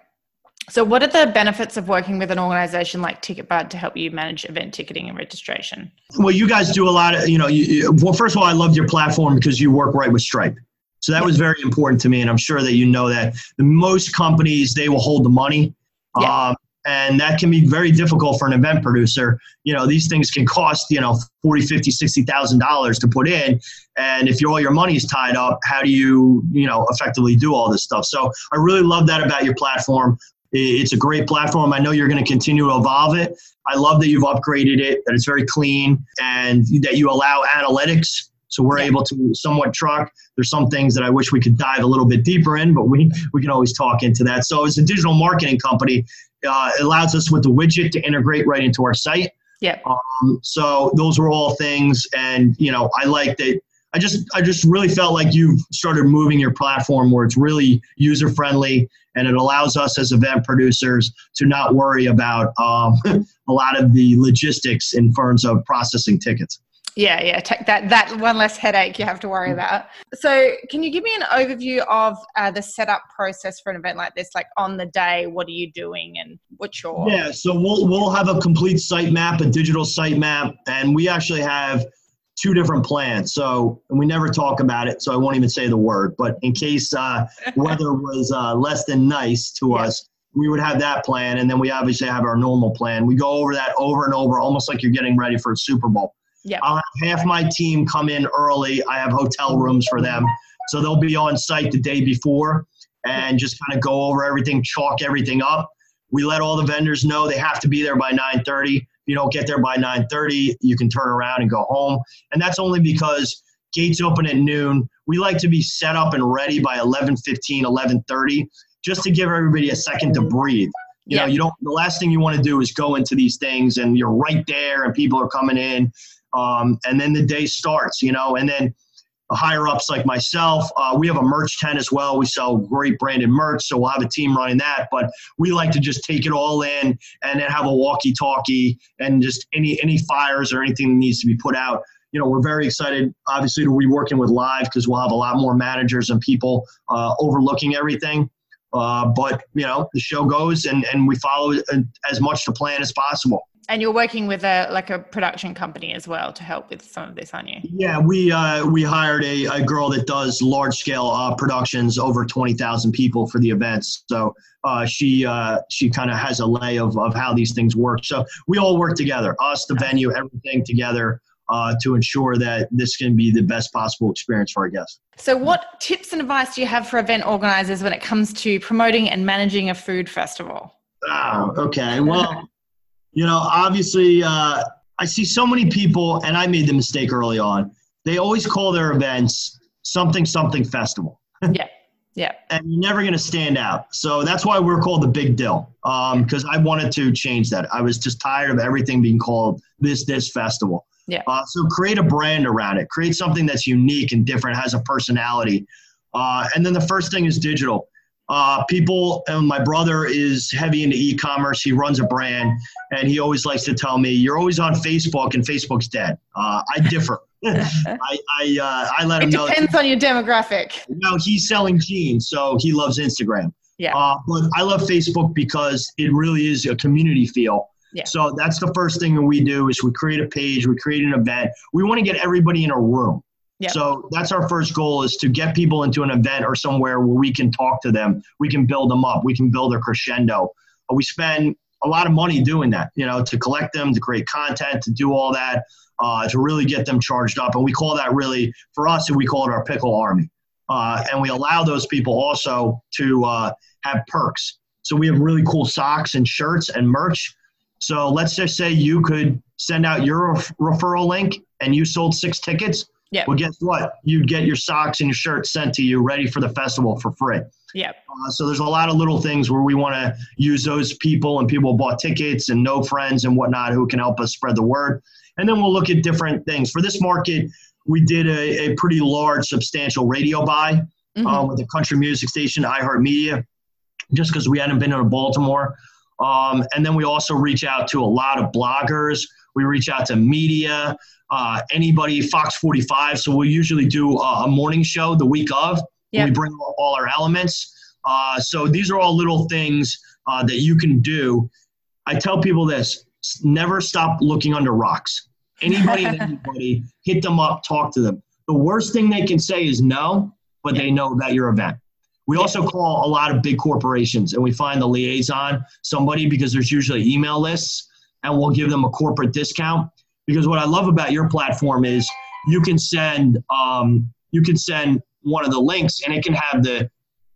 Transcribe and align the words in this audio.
So, 0.70 0.84
what 0.84 1.02
are 1.02 1.08
the 1.08 1.32
benefits 1.32 1.78
of 1.78 1.88
working 1.88 2.20
with 2.20 2.30
an 2.30 2.38
organization 2.38 3.02
like 3.02 3.22
TicketBud 3.24 3.70
to 3.70 3.78
help 3.78 3.98
you 3.98 4.12
manage 4.12 4.46
event 4.46 4.74
ticketing 4.74 5.10
and 5.10 5.18
registration? 5.18 5.92
Well, 6.18 6.32
you 6.32 6.48
guys 6.48 6.72
do 6.72 6.88
a 6.88 6.92
lot 6.92 7.16
of, 7.16 7.28
you 7.28 7.40
know, 7.40 7.48
you, 7.48 7.92
well, 8.02 8.14
first 8.14 8.36
of 8.36 8.42
all, 8.42 8.48
I 8.48 8.52
loved 8.52 8.76
your 8.76 8.88
platform 8.88 9.36
because 9.36 9.60
you 9.60 9.72
work 9.72 9.96
right 9.96 10.12
with 10.12 10.22
Stripe. 10.22 10.56
So 11.02 11.12
that 11.12 11.24
was 11.24 11.38
very 11.38 11.62
important 11.62 12.02
to 12.02 12.10
me, 12.10 12.22
and 12.22 12.30
I'm 12.30 12.38
sure 12.38 12.62
that 12.62 12.74
you 12.74 12.86
know 12.86 13.10
that. 13.10 13.36
Most 13.58 14.14
companies 14.14 14.74
they 14.74 14.90
will 14.90 15.00
hold 15.00 15.24
the 15.24 15.30
money, 15.30 15.74
yeah. 16.20 16.50
um, 16.50 16.56
and 16.86 17.20
that 17.20 17.40
can 17.40 17.52
be 17.52 17.66
very 17.66 17.92
difficult 17.92 18.40
for 18.40 18.48
an 18.48 18.54
event 18.54 18.84
producer. 18.84 19.40
You 19.64 19.74
know, 19.74 19.86
these 19.86 20.08
things 20.08 20.32
can 20.32 20.46
cost 20.46 20.88
you 20.90 21.00
know 21.00 21.18
forty, 21.42 21.62
fifty, 21.62 21.92
sixty 21.92 22.24
thousand 22.24 22.60
dollars 22.60 23.00
to 23.00 23.08
put 23.08 23.28
in, 23.28 23.60
and 23.98 24.28
if 24.28 24.44
all 24.46 24.60
your 24.60 24.72
money 24.72 24.96
is 24.96 25.06
tied 25.06 25.36
up, 25.36 25.60
how 25.64 25.82
do 25.82 25.90
you 25.90 26.44
you 26.52 26.68
know 26.68 26.86
effectively 26.90 27.36
do 27.36 27.54
all 27.54 27.72
this 27.72 27.84
stuff? 27.84 28.06
So 28.06 28.32
I 28.52 28.58
really 28.58 28.82
love 28.82 29.08
that 29.08 29.24
about 29.26 29.46
your 29.46 29.56
platform. 29.56 30.18
It's 30.52 30.94
a 30.94 30.98
great 30.98 31.28
platform. 31.28 31.74
I 31.74 31.80
know 31.80 31.92
you're 31.92 32.08
going 32.08 32.24
to 32.24 32.28
continue 32.28 32.68
to 32.68 32.76
evolve 32.76 33.16
it. 33.16 33.38
I 33.68 33.76
love 33.76 34.02
that 34.02 34.08
you've 34.08 34.24
upgraded 34.24 34.80
it, 34.80 35.02
that 35.06 35.14
it's 35.14 35.26
very 35.26 35.46
clean, 35.46 36.04
and 36.20 36.66
that 36.82 36.98
you 36.98 37.10
allow 37.10 37.44
analytics. 37.44 38.29
So 38.50 38.64
we're 38.64 38.80
able 38.80 39.04
to 39.04 39.34
somewhat 39.34 39.74
truck. 39.74 40.12
There's 40.36 40.50
some 40.50 40.68
things 40.68 40.94
that 40.96 41.04
I 41.04 41.10
wish 41.10 41.32
we 41.32 41.40
could 41.40 41.58
dive 41.58 41.84
a 41.84 41.88
little 41.88 42.06
bit 42.06 42.24
deeper 42.24 42.58
in, 42.58 42.74
but 42.74 42.90
we, 42.90 43.12
we 43.34 43.42
can 43.42 43.50
always 43.50 43.74
talk 43.74 44.04
into 44.04 44.24
that. 44.26 44.46
So 44.46 44.66
as 44.66 44.78
a 44.78 44.84
digital 44.84 45.14
marketing 45.14 45.60
company, 45.60 46.06
uh, 46.48 46.72
it 46.78 46.84
allows 46.84 47.16
us 47.16 47.32
with 47.32 47.44
the 47.44 47.50
widget 47.50 47.92
to 47.92 48.02
integrate 48.02 48.48
right 48.48 48.64
into 48.64 48.84
our 48.84 48.94
site. 48.94 49.32
Yeah. 49.62 49.80
Um, 49.86 50.40
so 50.42 50.92
those 50.96 51.20
were 51.20 51.30
all 51.30 51.56
things, 51.56 52.08
and 52.16 52.56
you 52.60 52.72
know, 52.72 52.90
I 52.98 53.06
like 53.06 53.38
that 53.38 53.60
I 53.94 54.00
just 54.00 54.26
I 54.36 54.42
just 54.42 54.64
really 54.64 54.88
felt 54.88 55.14
like 55.14 55.34
you've 55.34 55.60
started 55.72 56.06
moving 56.06 56.40
your 56.40 56.54
platform 56.54 57.12
where 57.12 57.26
it's 57.26 57.38
really 57.38 57.82
user 57.96 58.30
friendly 58.30 58.88
and 59.16 59.28
it 59.28 59.36
allows 59.36 59.76
us 59.76 59.98
as 59.98 60.12
event 60.12 60.46
producers 60.46 61.12
to 61.36 61.46
not 61.46 61.74
worry 61.74 62.06
about 62.06 62.54
um, 62.60 62.94
a 63.48 63.52
lot 63.52 63.80
of 63.80 63.94
the 63.94 64.16
logistics 64.18 64.94
in 64.94 65.12
terms 65.14 65.44
of 65.44 65.66
processing 65.66 66.20
tickets. 66.20 66.60
Yeah, 66.96 67.22
yeah, 67.24 67.40
take 67.40 67.66
that 67.66 67.90
that 67.90 68.20
one 68.20 68.38
less 68.38 68.58
headache 68.58 69.00
you 69.00 69.06
have 69.06 69.20
to 69.22 69.30
worry 69.30 69.52
about. 69.52 69.86
So, 70.16 70.52
can 70.70 70.84
you 70.84 70.92
give 70.92 71.04
me 71.04 71.12
an 71.16 71.22
overview 71.24 71.80
of 71.88 72.18
uh, 72.36 72.52
the 72.52 72.62
setup 72.62 73.04
process 73.16 73.60
for 73.60 73.70
an 73.70 73.78
event 73.78 73.98
like 73.98 74.16
this? 74.16 74.30
Like 74.36 74.48
on 74.58 74.78
the 74.78 74.88
day, 74.88 75.28
what 75.28 75.48
are 75.48 75.52
you 75.52 75.72
doing, 75.72 76.16
and 76.20 76.40
what's 76.58 76.84
your? 76.84 77.10
Yeah, 77.10 77.32
so 77.32 77.54
we'll 77.54 77.88
we'll 77.88 78.10
have 78.10 78.28
a 78.28 78.40
complete 78.40 78.80
site 78.80 79.12
map, 79.12 79.42
a 79.42 79.46
digital 79.46 79.86
site 79.86 80.18
map, 80.18 80.56
and 80.68 80.94
we 80.94 81.08
actually 81.08 81.42
have 81.42 81.86
two 82.36 82.54
different 82.54 82.86
plans. 82.86 83.34
So, 83.34 83.82
and 83.90 84.00
we 84.00 84.06
never 84.06 84.28
talk 84.28 84.60
about 84.60 84.88
it, 84.88 85.02
so 85.02 85.14
I 85.14 85.16
won't 85.16 85.36
even 85.36 85.50
say 85.50 85.68
the 85.68 85.78
word. 85.78 86.16
But 86.18 86.38
in 86.42 86.54
case 86.54 86.94
uh, 86.94 87.26
weather 87.56 87.94
was 87.94 88.32
uh, 88.32 88.56
less 88.56 88.86
than 88.86 89.08
nice 89.08 89.52
to 89.54 89.70
yeah. 89.70 89.84
us, 89.84 90.10
we 90.36 90.48
would 90.50 90.60
have 90.60 90.80
that 90.80 91.06
plan, 91.06 91.38
and 91.38 91.50
then 91.50 91.60
we 91.60 91.72
obviously 91.72 92.08
have 92.08 92.24
our 92.24 92.36
normal 92.36 92.72
plan. 92.72 93.06
We 93.06 93.16
go 93.16 93.30
over 93.30 93.54
that 93.54 93.74
over 93.78 94.06
and 94.06 94.14
over, 94.14 94.40
almost 94.40 94.70
like 94.70 94.82
you're 94.82 94.92
getting 94.92 95.18
ready 95.18 95.38
for 95.38 95.52
a 95.52 95.58
Super 95.58 95.90
Bowl. 95.90 96.14
Yeah. 96.44 96.60
I'll 96.64 96.76
have 96.76 96.84
half 97.04 97.26
my 97.26 97.50
team 97.56 97.86
come 97.86 98.10
in 98.10 98.26
early. 98.28 98.84
I 98.86 98.98
have 98.98 99.12
hotel 99.12 99.58
rooms 99.58 99.88
for 99.90 100.02
them, 100.02 100.26
so 100.70 100.82
they'll 100.82 101.00
be 101.00 101.16
on 101.16 101.38
site 101.38 101.72
the 101.72 101.80
day 101.80 102.02
before 102.02 102.66
and 103.06 103.38
just 103.38 103.58
kind 103.66 103.78
of 103.78 103.84
go 103.84 104.04
over 104.04 104.26
everything, 104.26 104.64
chalk 104.64 105.02
everything 105.02 105.42
up. 105.42 105.70
We 106.12 106.24
let 106.24 106.42
all 106.42 106.58
the 106.58 106.64
vendors 106.64 107.06
know 107.06 107.28
they 107.28 107.38
have 107.38 107.60
to 107.62 107.68
be 107.68 107.84
there 107.84 107.96
by 107.96 108.12
9:30 108.12 108.78
If 108.78 108.84
you 109.06 109.16
don't 109.16 109.32
get 109.32 109.48
there 109.48 109.62
by 109.62 109.78
9:30, 109.78 110.56
you 110.62 110.76
can 110.76 110.90
turn 110.90 111.08
around 111.08 111.42
and 111.42 111.50
go 111.50 111.66
home. 111.70 112.00
And 112.32 112.42
that's 112.42 112.60
only 112.60 112.80
because 112.80 113.44
gates 113.74 114.02
open 114.02 114.26
at 114.26 114.36
noon. 114.36 114.90
We 115.08 115.18
like 115.18 115.38
to 115.40 115.48
be 115.48 115.62
set 115.62 115.96
up 115.96 116.14
and 116.14 116.24
ready 116.32 116.60
by 116.60 116.78
11:15, 116.78 117.64
11:30, 117.64 118.48
just 118.84 119.04
to 119.04 119.12
give 119.12 119.30
everybody 119.30 119.70
a 119.70 119.76
second 119.76 120.14
to 120.16 120.22
breathe. 120.22 120.70
You 121.06 121.18
yeah. 121.18 121.26
know, 121.26 121.32
you 121.32 121.38
don't. 121.38 121.54
The 121.62 121.72
last 121.72 122.00
thing 122.00 122.12
you 122.12 122.20
want 122.20 122.38
to 122.38 122.44
do 122.44 122.62
is 122.62 122.72
go 122.72 122.96
into 122.96 123.16
these 123.16 123.38
things 123.38 123.78
and 123.78 123.98
you're 123.98 124.14
right 124.14 124.46
there 124.48 124.84
and 124.84 124.94
people 124.94 125.20
are 125.20 125.28
coming 125.28 125.58
in, 125.58 125.92
um, 126.34 126.80
and 126.86 127.00
then 127.00 127.14
the 127.14 127.26
day 127.26 127.46
starts. 127.46 128.02
You 128.02 128.12
know, 128.12 128.36
and 128.36 128.50
then 128.50 128.74
higher 129.32 129.68
ups 129.68 129.90
like 129.90 130.06
myself. 130.06 130.66
Uh, 130.76 130.96
we 130.98 131.08
have 131.08 131.18
a 131.18 131.22
merch 131.22 131.60
tent 131.60 131.78
as 131.78 131.92
well. 131.92 132.18
We 132.18 132.26
sell 132.26 132.58
great 132.58 132.98
branded 132.98 133.30
merch, 133.30 133.64
so 133.66 133.78
we'll 133.78 133.90
have 133.90 134.02
a 134.02 134.08
team 134.08 134.36
running 134.36 134.58
that. 134.58 134.88
But 134.92 135.12
we 135.38 135.52
like 135.52 135.72
to 135.72 135.80
just 135.80 136.04
take 136.04 136.26
it 136.26 136.32
all 136.32 136.64
in 136.64 136.98
and 137.24 137.40
then 137.40 137.50
have 137.50 137.66
a 137.66 137.74
walkie-talkie 137.74 138.80
and 139.00 139.22
just 139.22 139.48
any 139.54 139.82
any 139.82 139.98
fires 140.00 140.52
or 140.52 140.64
anything 140.64 140.90
that 140.90 140.96
needs 140.96 141.20
to 141.22 141.28
be 141.28 141.36
put 141.36 141.56
out. 141.56 141.84
You 142.12 142.20
know, 142.20 142.28
we're 142.28 142.42
very 142.42 142.66
excited, 142.66 143.14
obviously, 143.28 143.64
to 143.66 143.78
be 143.78 143.86
working 143.86 144.18
with 144.18 144.32
Live 144.32 144.64
because 144.64 144.88
we'll 144.88 145.00
have 145.00 145.12
a 145.12 145.16
lot 145.16 145.38
more 145.38 145.54
managers 145.54 146.10
and 146.10 146.20
people 146.22 146.66
uh, 146.90 147.14
overlooking 147.20 147.76
everything. 147.76 148.30
Uh, 148.74 149.06
but 149.08 149.44
you 149.54 149.64
know, 149.64 149.88
the 149.94 150.00
show 150.00 150.26
goes, 150.26 150.66
and 150.66 150.86
and 150.86 151.08
we 151.08 151.16
follow 151.18 151.54
as 152.10 152.20
much 152.20 152.46
the 152.46 152.52
plan 152.52 152.82
as 152.82 152.92
possible. 152.94 153.48
And 153.70 153.84
you're 153.84 153.94
working 153.94 154.26
with 154.26 154.44
a 154.44 154.68
like 154.72 154.90
a 154.90 154.98
production 154.98 155.54
company 155.54 155.94
as 155.94 156.08
well 156.08 156.34
to 156.34 156.44
help 156.44 156.72
with 156.72 156.84
some 156.84 157.08
of 157.08 157.16
this, 157.16 157.36
aren't 157.36 157.50
you? 157.50 157.60
Yeah, 157.64 158.00
we 158.00 158.32
uh, 158.32 158.66
we 158.66 158.82
hired 158.82 159.24
a, 159.24 159.46
a 159.46 159.64
girl 159.64 159.90
that 159.92 160.08
does 160.08 160.42
large 160.42 160.76
scale 160.76 161.06
uh, 161.06 161.36
productions, 161.36 162.00
over 162.00 162.26
twenty 162.26 162.56
thousand 162.56 162.94
people 162.94 163.28
for 163.28 163.38
the 163.38 163.52
events. 163.52 164.06
So 164.10 164.34
uh, 164.64 164.86
she 164.88 165.24
uh, 165.24 165.60
she 165.70 165.90
kind 165.90 166.10
of 166.10 166.18
has 166.18 166.40
a 166.40 166.46
lay 166.48 166.80
of, 166.80 166.98
of 166.98 167.14
how 167.14 167.34
these 167.34 167.54
things 167.54 167.76
work. 167.76 168.04
So 168.04 168.26
we 168.48 168.58
all 168.58 168.80
work 168.80 168.96
together, 168.98 169.36
us, 169.40 169.68
the 169.68 169.76
venue, 169.76 170.12
everything 170.12 170.66
together. 170.66 171.22
Uh, 171.52 171.74
to 171.82 171.96
ensure 171.96 172.38
that 172.38 172.68
this 172.70 172.96
can 172.96 173.16
be 173.16 173.32
the 173.32 173.42
best 173.42 173.74
possible 173.74 174.12
experience 174.12 174.52
for 174.52 174.66
our 174.66 174.70
guests. 174.70 175.00
So, 175.18 175.36
what 175.36 175.80
tips 175.80 176.14
and 176.14 176.22
advice 176.22 176.54
do 176.54 176.62
you 176.62 176.68
have 176.68 176.88
for 176.88 177.00
event 177.00 177.26
organizers 177.26 177.82
when 177.82 177.92
it 177.92 178.04
comes 178.04 178.34
to 178.34 178.60
promoting 178.60 179.10
and 179.10 179.26
managing 179.26 179.72
a 179.72 179.74
food 179.74 180.08
festival? 180.08 180.72
Oh, 181.10 181.54
okay. 181.58 182.02
Well, 182.02 182.48
you 183.12 183.26
know, 183.26 183.38
obviously, 183.38 184.24
uh, 184.24 184.64
I 185.00 185.06
see 185.06 185.26
so 185.26 185.48
many 185.48 185.70
people, 185.70 186.22
and 186.24 186.38
I 186.38 186.48
made 186.48 186.68
the 186.68 186.74
mistake 186.74 187.12
early 187.12 187.40
on. 187.40 187.72
They 188.06 188.18
always 188.18 188.46
call 188.46 188.72
their 188.72 188.92
events 188.92 189.60
something 189.84 190.26
something 190.26 190.64
festival. 190.64 191.22
yeah. 191.52 191.68
Yeah. 192.16 192.34
And 192.50 192.62
you're 192.66 192.82
never 192.82 193.00
going 193.02 193.14
to 193.14 193.20
stand 193.20 193.58
out. 193.58 193.96
So 193.96 194.24
that's 194.24 194.46
why 194.46 194.60
we're 194.60 194.82
called 194.82 195.04
the 195.04 195.08
Big 195.08 195.38
Dill, 195.38 195.74
because 195.84 196.44
um, 196.44 196.50
I 196.50 196.58
wanted 196.58 196.92
to 196.94 197.14
change 197.14 197.50
that. 197.52 197.74
I 197.74 197.82
was 197.82 197.98
just 197.98 198.20
tired 198.20 198.52
of 198.52 198.60
everything 198.60 199.02
being 199.02 199.20
called 199.20 199.62
this, 199.80 200.06
this 200.06 200.30
festival. 200.30 200.86
Yeah. 201.08 201.24
Uh, 201.28 201.46
so 201.46 201.64
create 201.68 201.98
a 201.98 202.04
brand 202.04 202.46
around 202.46 202.78
it, 202.78 202.90
create 202.90 203.16
something 203.16 203.46
that's 203.46 203.66
unique 203.66 204.12
and 204.12 204.26
different, 204.26 204.58
has 204.58 204.74
a 204.74 204.80
personality. 204.82 205.66
Uh, 206.14 206.46
and 206.56 206.66
then 206.66 206.74
the 206.74 206.82
first 206.82 207.10
thing 207.10 207.24
is 207.24 207.40
digital. 207.40 207.88
Uh, 208.30 208.64
people, 208.66 209.24
and 209.28 209.48
my 209.48 209.62
brother 209.62 210.06
is 210.06 210.52
heavy 210.52 210.84
into 210.84 210.96
e-commerce. 210.96 211.62
He 211.62 211.72
runs 211.72 212.00
a 212.00 212.04
brand, 212.04 212.52
and 212.92 213.08
he 213.08 213.20
always 213.20 213.46
likes 213.46 213.64
to 213.64 213.74
tell 213.74 213.98
me, 213.98 214.12
"You're 214.12 214.38
always 214.38 214.60
on 214.60 214.74
Facebook, 214.76 215.34
and 215.34 215.44
Facebook's 215.46 215.88
dead." 215.88 216.18
Uh, 216.36 216.62
I 216.76 216.80
differ. 216.90 217.22
I 217.46 218.18
I, 218.40 218.58
uh, 218.62 218.90
I 218.98 219.06
let 219.06 219.22
it 219.22 219.26
him 219.26 219.30
know. 219.32 219.46
It 219.46 219.50
depends 219.50 219.76
on 219.76 219.88
your 219.88 219.98
demographic. 219.98 220.84
No, 220.90 221.18
he's 221.20 221.48
selling 221.48 221.80
jeans, 221.80 222.30
so 222.30 222.58
he 222.60 222.72
loves 222.72 223.00
Instagram. 223.00 223.52
Yeah. 223.80 223.98
Uh, 223.98 224.18
but 224.28 224.44
I 224.56 224.62
love 224.62 224.82
Facebook 224.82 225.34
because 225.34 225.92
it 225.98 226.14
really 226.14 226.48
is 226.48 226.66
a 226.66 226.76
community 226.76 227.26
feel. 227.26 227.70
Yeah. 227.94 228.04
So 228.04 228.36
that's 228.38 228.60
the 228.60 228.72
first 228.76 229.00
thing 229.00 229.16
that 229.16 229.22
we 229.22 229.44
do 229.44 229.70
is 229.70 229.82
we 229.84 229.92
create 229.92 230.20
a 230.20 230.28
page, 230.28 230.68
we 230.68 230.76
create 230.76 231.04
an 231.04 231.14
event. 231.14 231.50
We 231.74 231.84
want 231.84 231.98
to 231.98 232.04
get 232.04 232.18
everybody 232.18 232.64
in 232.64 232.72
a 232.72 232.80
room. 232.80 233.24
Yep. 233.60 233.72
So 233.72 234.08
that's 234.12 234.32
our 234.32 234.48
first 234.48 234.74
goal 234.74 235.04
is 235.04 235.18
to 235.18 235.28
get 235.28 235.54
people 235.54 235.84
into 235.84 236.02
an 236.04 236.12
event 236.12 236.46
or 236.46 236.56
somewhere 236.56 237.02
where 237.02 237.16
we 237.16 237.34
can 237.34 237.52
talk 237.52 237.82
to 237.82 237.92
them. 237.92 238.22
We 238.40 238.50
can 238.50 238.66
build 238.66 238.90
them 238.90 239.04
up. 239.04 239.24
We 239.26 239.36
can 239.36 239.50
build 239.52 239.76
a 239.76 239.80
crescendo. 239.80 240.52
Uh, 240.90 240.96
we 240.96 241.04
spend 241.04 241.56
a 241.84 241.88
lot 241.88 242.08
of 242.08 242.14
money 242.14 242.42
doing 242.42 242.70
that, 242.72 242.92
you 242.96 243.06
know, 243.06 243.24
to 243.24 243.38
collect 243.38 243.74
them, 243.74 243.94
to 243.94 244.00
create 244.00 244.26
content, 244.28 244.82
to 244.84 244.92
do 244.92 245.14
all 245.14 245.34
that, 245.34 245.66
uh, 246.00 246.28
to 246.30 246.40
really 246.40 246.66
get 246.66 246.86
them 246.86 247.00
charged 247.00 247.38
up. 247.38 247.56
And 247.56 247.64
we 247.64 247.74
call 247.74 247.96
that 247.98 248.14
really, 248.14 248.54
for 248.74 248.88
us, 248.88 249.12
we 249.12 249.26
call 249.26 249.50
it 249.50 249.52
our 249.52 249.64
pickle 249.64 249.96
army. 249.96 250.30
Uh, 250.70 251.04
and 251.12 251.22
we 251.22 251.30
allow 251.30 251.64
those 251.64 251.86
people 251.88 252.14
also 252.14 252.82
to 252.96 253.26
uh, 253.26 253.52
have 253.84 254.04
perks. 254.08 254.60
So 254.84 254.96
we 254.96 255.08
have 255.08 255.20
really 255.20 255.44
cool 255.44 255.66
socks 255.66 256.16
and 256.16 256.28
shirts 256.28 256.70
and 256.70 256.88
merch. 256.88 257.36
So 257.80 258.10
let's 258.10 258.36
just 258.36 258.56
say 258.56 258.70
you 258.70 259.02
could 259.02 259.42
send 259.58 259.86
out 259.86 260.06
your 260.06 260.36
referral 260.60 261.08
link 261.08 261.36
and 261.60 261.76
you 261.76 261.86
sold 261.86 262.16
six 262.16 262.40
tickets 262.40 262.86
yeah. 263.12 263.26
Well, 263.28 263.38
guess 263.38 263.58
what? 263.60 263.94
You'd 264.04 264.28
get 264.28 264.44
your 264.44 264.56
socks 264.56 265.00
and 265.00 265.08
your 265.08 265.16
shirt 265.16 265.48
sent 265.48 265.74
to 265.76 265.84
you 265.84 266.02
ready 266.02 266.28
for 266.28 266.42
the 266.42 266.50
festival 266.50 267.00
for 267.00 267.12
free. 267.14 267.40
Yeah. 267.74 267.92
Uh, 267.92 268.30
so 268.30 268.46
there's 268.46 268.60
a 268.60 268.64
lot 268.64 268.90
of 268.90 268.96
little 268.96 269.22
things 269.22 269.50
where 269.50 269.62
we 269.62 269.74
want 269.76 269.96
to 269.96 270.16
use 270.38 270.64
those 270.64 270.94
people 270.96 271.40
and 271.40 271.48
people 271.48 271.74
bought 271.74 272.00
tickets 272.00 272.50
and 272.50 272.64
know 272.64 272.84
friends 272.84 273.26
and 273.26 273.36
whatnot 273.36 273.74
who 273.74 273.88
can 273.88 274.00
help 274.00 274.20
us 274.20 274.34
spread 274.34 274.56
the 274.56 274.64
word. 274.64 275.02
And 275.38 275.48
then 275.48 275.62
we'll 275.62 275.74
look 275.74 275.90
at 275.90 276.04
different 276.04 276.46
things. 276.46 276.72
For 276.72 276.82
this 276.82 277.02
market, 277.02 277.50
we 277.88 278.04
did 278.06 278.28
a, 278.28 278.72
a 278.72 278.76
pretty 278.76 279.00
large, 279.00 279.48
substantial 279.48 280.06
radio 280.06 280.46
buy 280.46 280.72
uh, 280.72 281.20
mm-hmm. 281.20 281.28
uh, 281.28 281.46
with 281.46 281.58
the 281.58 281.66
country 281.68 281.98
music 281.98 282.30
station, 282.30 282.64
iHeartMedia, 282.64 283.44
just 284.14 284.32
because 284.32 284.48
we 284.48 284.60
hadn't 284.60 284.80
been 284.80 284.94
in 284.94 285.10
Baltimore. 285.10 285.76
Um, 286.20 286.64
and 286.76 286.86
then 286.86 286.96
we 286.96 287.06
also 287.06 287.34
reach 287.34 287.64
out 287.64 287.88
to 287.90 288.04
a 288.04 288.06
lot 288.06 288.40
of 288.40 288.52
bloggers. 288.52 289.26
We 289.56 289.64
reach 289.64 289.90
out 289.90 290.06
to 290.08 290.16
media, 290.16 290.96
uh, 291.32 291.62
anybody, 291.72 292.22
Fox 292.22 292.58
45. 292.58 293.20
So 293.20 293.36
we 293.36 293.50
usually 293.50 293.86
do 293.86 294.18
a, 294.18 294.48
morning 294.48 294.84
show 294.84 295.16
the 295.16 295.26
week 295.26 295.50
of. 295.56 295.80
Yep. 296.12 296.26
We 296.26 296.32
bring 296.32 296.58
all 296.78 296.96
our 296.98 297.08
elements. 297.08 297.76
Uh, 298.06 298.40
so 298.40 298.68
these 298.68 298.90
are 298.90 299.00
all 299.00 299.16
little 299.16 299.48
things 299.48 299.98
uh, 300.28 300.44
that 300.44 300.60
you 300.60 300.76
can 300.76 301.00
do. 301.00 301.50
I 302.06 302.16
tell 302.16 302.42
people 302.42 302.66
this 302.66 303.06
never 303.44 303.82
stop 303.82 304.18
looking 304.22 304.54
under 304.54 304.72
rocks. 304.72 305.28
Anybody 305.62 306.06
anybody, 306.06 306.84
hit 307.04 307.22
them 307.22 307.40
up, 307.40 307.64
talk 307.64 307.94
to 307.94 308.02
them. 308.02 308.24
The 308.48 308.54
worst 308.56 308.94
thing 308.94 309.10
they 309.10 309.26
can 309.26 309.38
say 309.38 309.66
is 309.66 309.82
no, 309.82 310.34
but 310.64 310.76
they 310.76 310.90
know 310.90 311.14
about 311.14 311.34
your 311.34 311.50
event. 311.50 311.78
We 312.26 312.38
also 312.38 312.66
call 312.66 313.06
a 313.06 313.10
lot 313.10 313.36
of 313.36 313.42
big 313.42 313.58
corporations 313.58 314.34
and 314.34 314.44
we 314.44 314.52
find 314.52 314.82
the 314.82 314.88
liaison, 314.88 315.64
somebody, 315.82 316.28
because 316.28 316.54
there's 316.54 316.72
usually 316.72 317.04
email 317.12 317.40
lists, 317.40 317.89
and 318.24 318.38
we'll 318.38 318.52
give 318.52 318.70
them 318.70 318.84
a 318.84 318.90
corporate 318.90 319.34
discount. 319.34 319.90
Because 320.28 320.48
what 320.48 320.60
I 320.60 320.66
love 320.66 320.88
about 320.88 321.12
your 321.12 321.28
platform 321.28 321.86
is 321.86 322.10
you 322.48 322.62
can 322.62 322.78
send 322.78 323.44
um, 323.50 324.12
you 324.32 324.42
can 324.42 324.58
send 324.58 325.02
one 325.22 325.44
of 325.44 325.52
the 325.52 325.60
links 325.60 326.02
and 326.06 326.14
it 326.14 326.24
can 326.24 326.34
have 326.34 326.64
the 326.64 326.90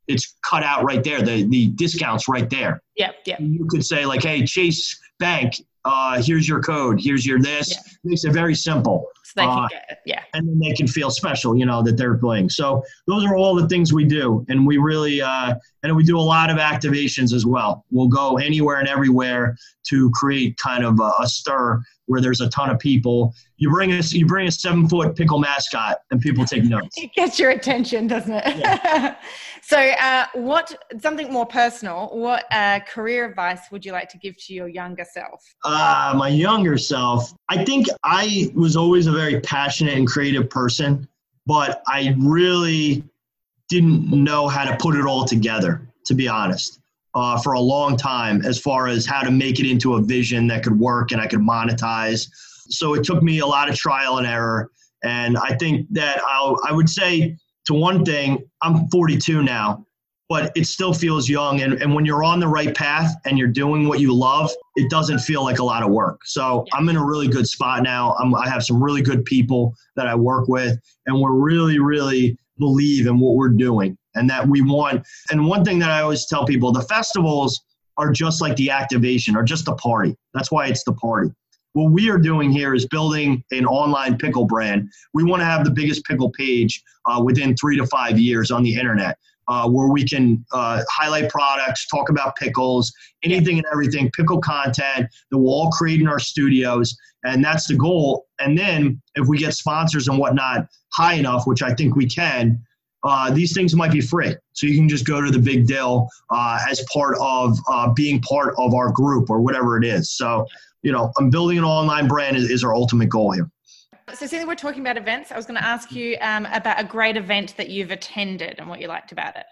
it's 0.08 0.36
cut 0.48 0.64
out 0.64 0.84
right 0.84 1.04
there, 1.04 1.22
the 1.22 1.44
the 1.46 1.68
discounts 1.70 2.28
right 2.28 2.50
there. 2.50 2.82
Yep, 2.98 3.16
yep. 3.26 3.40
You 3.40 3.66
could 3.70 3.86
say 3.86 4.06
like, 4.06 4.22
hey, 4.22 4.46
Chase 4.46 5.00
Bank, 5.20 5.56
uh, 5.86 6.22
here's 6.22 6.48
your 6.48 6.62
code, 6.62 7.00
here's 7.02 7.26
your 7.26 7.40
this. 7.40 7.72
Yeah. 7.72 7.94
Makes 8.04 8.26
it 8.26 8.34
very 8.34 8.56
simple 8.56 9.08
they 9.36 9.44
can 9.44 9.60
uh, 9.60 9.68
get. 9.70 10.00
Yeah. 10.06 10.24
And 10.34 10.48
then 10.48 10.60
they 10.60 10.76
can 10.76 10.88
feel 10.88 11.10
special, 11.10 11.56
you 11.56 11.66
know, 11.66 11.82
that 11.84 11.98
they're 11.98 12.18
playing. 12.18 12.50
So 12.50 12.84
those 13.08 13.26
are 13.26 13.36
all 13.36 13.56
the 13.56 13.68
things 13.68 13.94
we 13.94 14.04
do. 14.04 14.46
And 14.50 14.68
we 14.68 14.78
really, 14.78 15.22
uh, 15.22 15.56
and 15.84 15.96
we 15.96 16.04
do 16.04 16.18
a 16.18 16.22
lot 16.22 16.50
of 16.50 16.58
activations 16.58 17.34
as 17.34 17.46
well. 17.46 17.86
We'll 17.90 18.08
go 18.08 18.38
anywhere 18.38 18.80
and 18.80 18.88
everywhere 18.88 19.56
to 19.90 20.10
create 20.12 20.58
kind 20.58 20.84
of 20.84 21.00
a, 21.00 21.12
a 21.22 21.28
stir 21.28 21.82
where 22.08 22.22
there's 22.22 22.42
a 22.42 22.50
ton 22.50 22.70
of 22.70 22.80
people. 22.80 23.34
You 23.58 23.70
bring 23.70 23.94
a, 23.94 24.02
you 24.02 24.26
bring 24.26 24.48
a 24.48 24.52
seven 24.52 24.88
foot 24.90 25.16
pickle 25.16 25.40
mascot 25.40 26.00
and 26.12 26.20
people 26.20 26.46
take 26.46 26.64
notes. 26.64 26.96
it 26.98 27.14
gets 27.14 27.40
your 27.40 27.52
attention, 27.52 28.08
doesn't 28.08 28.34
it? 28.34 28.58
Yeah. 28.58 29.16
so, 29.62 29.78
uh, 29.78 30.26
what, 30.34 30.76
something 31.00 31.32
more 31.32 31.46
personal, 31.46 32.10
what 32.14 32.46
uh, 32.52 32.80
career 32.82 33.26
advice 33.26 33.60
would 33.72 33.86
you 33.86 33.94
like 33.94 34.10
to 34.10 34.18
give 34.18 34.36
to 34.46 34.54
your 34.54 34.68
younger 34.68 35.06
self? 35.12 35.42
Uh, 35.64 36.14
my 36.18 36.28
younger 36.28 36.78
self, 36.78 37.32
I 37.50 37.64
think 37.64 37.88
I 38.04 38.52
was 38.54 38.76
always 38.76 39.08
a 39.08 39.12
very 39.14 39.40
passionate 39.42 39.98
and 39.98 40.08
creative 40.08 40.50
person, 40.50 41.08
but 41.46 41.82
I 41.88 42.16
really 42.20 43.04
didn't 43.70 44.12
know 44.12 44.48
how 44.48 44.66
to 44.66 44.76
put 44.78 44.96
it 44.96 45.06
all 45.06 45.26
together, 45.26 45.88
to 46.06 46.14
be 46.14 46.28
honest 46.28 46.80
uh, 47.16 47.40
for 47.40 47.54
a 47.54 47.60
long 47.60 47.96
time 47.96 48.44
as 48.46 48.60
far 48.60 48.88
as 48.88 49.06
how 49.06 49.22
to 49.22 49.32
make 49.32 49.60
it 49.60 49.70
into 49.70 49.96
a 49.96 50.02
vision 50.02 50.48
that 50.48 50.64
could 50.64 50.80
work 50.80 51.12
and 51.12 51.22
I 51.22 51.28
could 51.28 51.40
monetize. 51.40 52.28
So 52.70 52.94
it 52.94 53.04
took 53.04 53.22
me 53.22 53.40
a 53.40 53.46
lot 53.46 53.70
of 53.70 53.76
trial 53.76 54.18
and 54.18 54.28
error. 54.28 54.72
And 55.04 55.38
I 55.38 55.56
think 55.56 55.88
that 55.92 56.22
I'll, 56.28 56.58
I 56.68 56.72
would 56.72 56.90
say 56.90 57.38
to 57.66 57.74
one 57.74 58.04
thing, 58.04 58.44
I'm 58.62 58.88
42 58.90 59.44
now, 59.44 59.86
but 60.30 60.52
it 60.56 60.66
still 60.66 60.94
feels 60.94 61.30
young. 61.30 61.62
And, 61.62 61.74
and 61.82 61.94
when 61.94 62.06
you're 62.06 62.24
on 62.24 62.40
the 62.40 62.48
right 62.48 62.74
path 62.74 63.14
and 63.26 63.38
you're 63.38 63.48
doing 63.48 63.88
what 63.88 64.00
you 64.00 64.14
love, 64.14 64.52
it 64.76 64.90
doesn't 64.90 65.20
feel 65.20 65.44
like 65.44 65.60
a 65.60 65.64
lot 65.64 65.84
of 65.84 65.92
work. 65.92 66.22
So 66.26 66.66
I'm 66.74 66.90
in 66.90 66.96
a 66.96 67.06
really 67.06 67.28
good 67.28 67.48
spot 67.48 67.84
now. 67.84 68.16
I'm, 68.16 68.34
I 68.36 68.50
have 68.50 68.64
some 68.64 68.82
really 68.82 69.02
good 69.02 69.26
people 69.26 69.76
that 69.96 70.08
I 70.08 70.16
work 70.16 70.48
with, 70.48 70.80
and 71.06 71.20
we're 71.20 71.34
really, 71.34 71.80
really 71.80 72.38
believe 72.58 73.08
in 73.08 73.20
what 73.20 73.36
we're 73.36 73.50
doing 73.50 73.98
and 74.16 74.30
that 74.30 74.48
we 74.48 74.62
want. 74.62 75.06
And 75.32 75.46
one 75.46 75.66
thing 75.66 75.80
that 75.80 75.90
I 75.90 76.02
always 76.02 76.26
tell 76.26 76.46
people 76.46 76.72
the 76.72 76.82
festivals 76.82 77.62
are 77.98 78.12
just 78.12 78.42
like 78.42 78.56
the 78.56 78.70
activation 78.70 79.36
or 79.36 79.44
just 79.44 79.66
the 79.66 79.76
party. 79.76 80.16
That's 80.34 80.52
why 80.52 80.68
it's 80.68 80.84
the 80.84 80.94
party. 80.94 81.32
What 81.74 81.92
we 81.92 82.10
are 82.10 82.20
doing 82.20 82.52
here 82.52 82.76
is 82.76 82.88
building 82.88 83.44
an 83.52 83.66
online 83.66 84.18
pickle 84.18 84.46
brand. 84.46 84.90
We 85.14 85.24
want 85.24 85.42
to 85.42 85.46
have 85.46 85.66
the 85.66 85.72
biggest 85.72 86.06
pickle 86.06 86.32
page 86.32 86.84
uh, 87.06 87.22
within 87.24 87.56
three 87.56 87.78
to 87.78 87.86
five 87.88 88.20
years 88.20 88.52
on 88.52 88.62
the 88.64 88.76
internet. 88.76 89.18
Uh, 89.50 89.68
where 89.70 89.90
we 89.90 90.08
can 90.08 90.44
uh, 90.54 90.82
highlight 90.90 91.30
products, 91.30 91.86
talk 91.88 92.10
about 92.10 92.34
pickles, 92.38 92.94
anything 93.24 93.58
and 93.58 93.66
everything, 93.74 94.10
pickle 94.12 94.40
content 94.40 95.06
that 95.30 95.38
we'll 95.38 95.52
all 95.52 95.70
create 95.70 96.00
in 96.00 96.08
our 96.08 96.20
studios. 96.20 96.96
And 97.26 97.44
that's 97.44 97.68
the 97.68 97.76
goal. 97.76 98.26
And 98.40 98.58
then 98.58 99.02
if 99.16 99.28
we 99.28 99.38
get 99.38 99.54
sponsors 99.54 100.08
and 100.08 100.18
whatnot 100.18 100.68
high 100.94 101.16
enough, 101.16 101.46
which 101.46 101.62
I 101.62 101.74
think 101.74 101.96
we 101.96 102.06
can, 102.06 102.58
uh, 103.04 103.32
these 103.34 103.54
things 103.54 103.76
might 103.76 103.92
be 103.92 104.02
free. 104.02 104.36
So 104.54 104.66
you 104.66 104.76
can 104.76 104.88
just 104.88 105.06
go 105.06 105.20
to 105.20 105.30
the 105.30 105.40
Big 105.40 105.68
Dill 105.68 106.08
uh, 106.30 106.60
as 106.70 106.84
part 106.94 107.18
of 107.20 107.58
uh, 107.70 107.92
being 107.94 108.22
part 108.22 108.56
of 108.58 108.74
our 108.74 108.92
group 108.92 109.30
or 109.30 109.42
whatever 109.42 109.78
it 109.78 109.84
is. 109.84 110.12
So, 110.12 110.48
you 110.84 110.92
know, 110.92 111.12
I'm 111.18 111.30
building 111.30 111.58
an 111.58 111.66
online 111.66 112.08
brand 112.08 112.38
is, 112.38 112.50
is 112.50 112.64
our 112.64 112.74
ultimate 112.74 113.10
goal 113.10 113.32
here. 113.32 113.50
So, 114.14 114.28
since 114.28 114.46
we're 114.46 114.56
talking 114.56 114.82
about 114.82 114.98
events, 114.98 115.32
I 115.32 115.38
was 115.38 115.46
going 115.46 115.58
to 115.58 115.66
ask 115.66 115.92
you 115.92 116.18
um, 116.20 116.46
about 116.48 116.80
a 116.80 116.84
great 116.84 117.16
event 117.16 117.56
that 117.58 117.70
you've 117.70 117.92
attended 117.92 118.56
and 118.60 118.68
what 118.68 118.82
you 118.82 118.88
liked 118.88 119.12
about 119.14 119.38
it. 119.38 119.46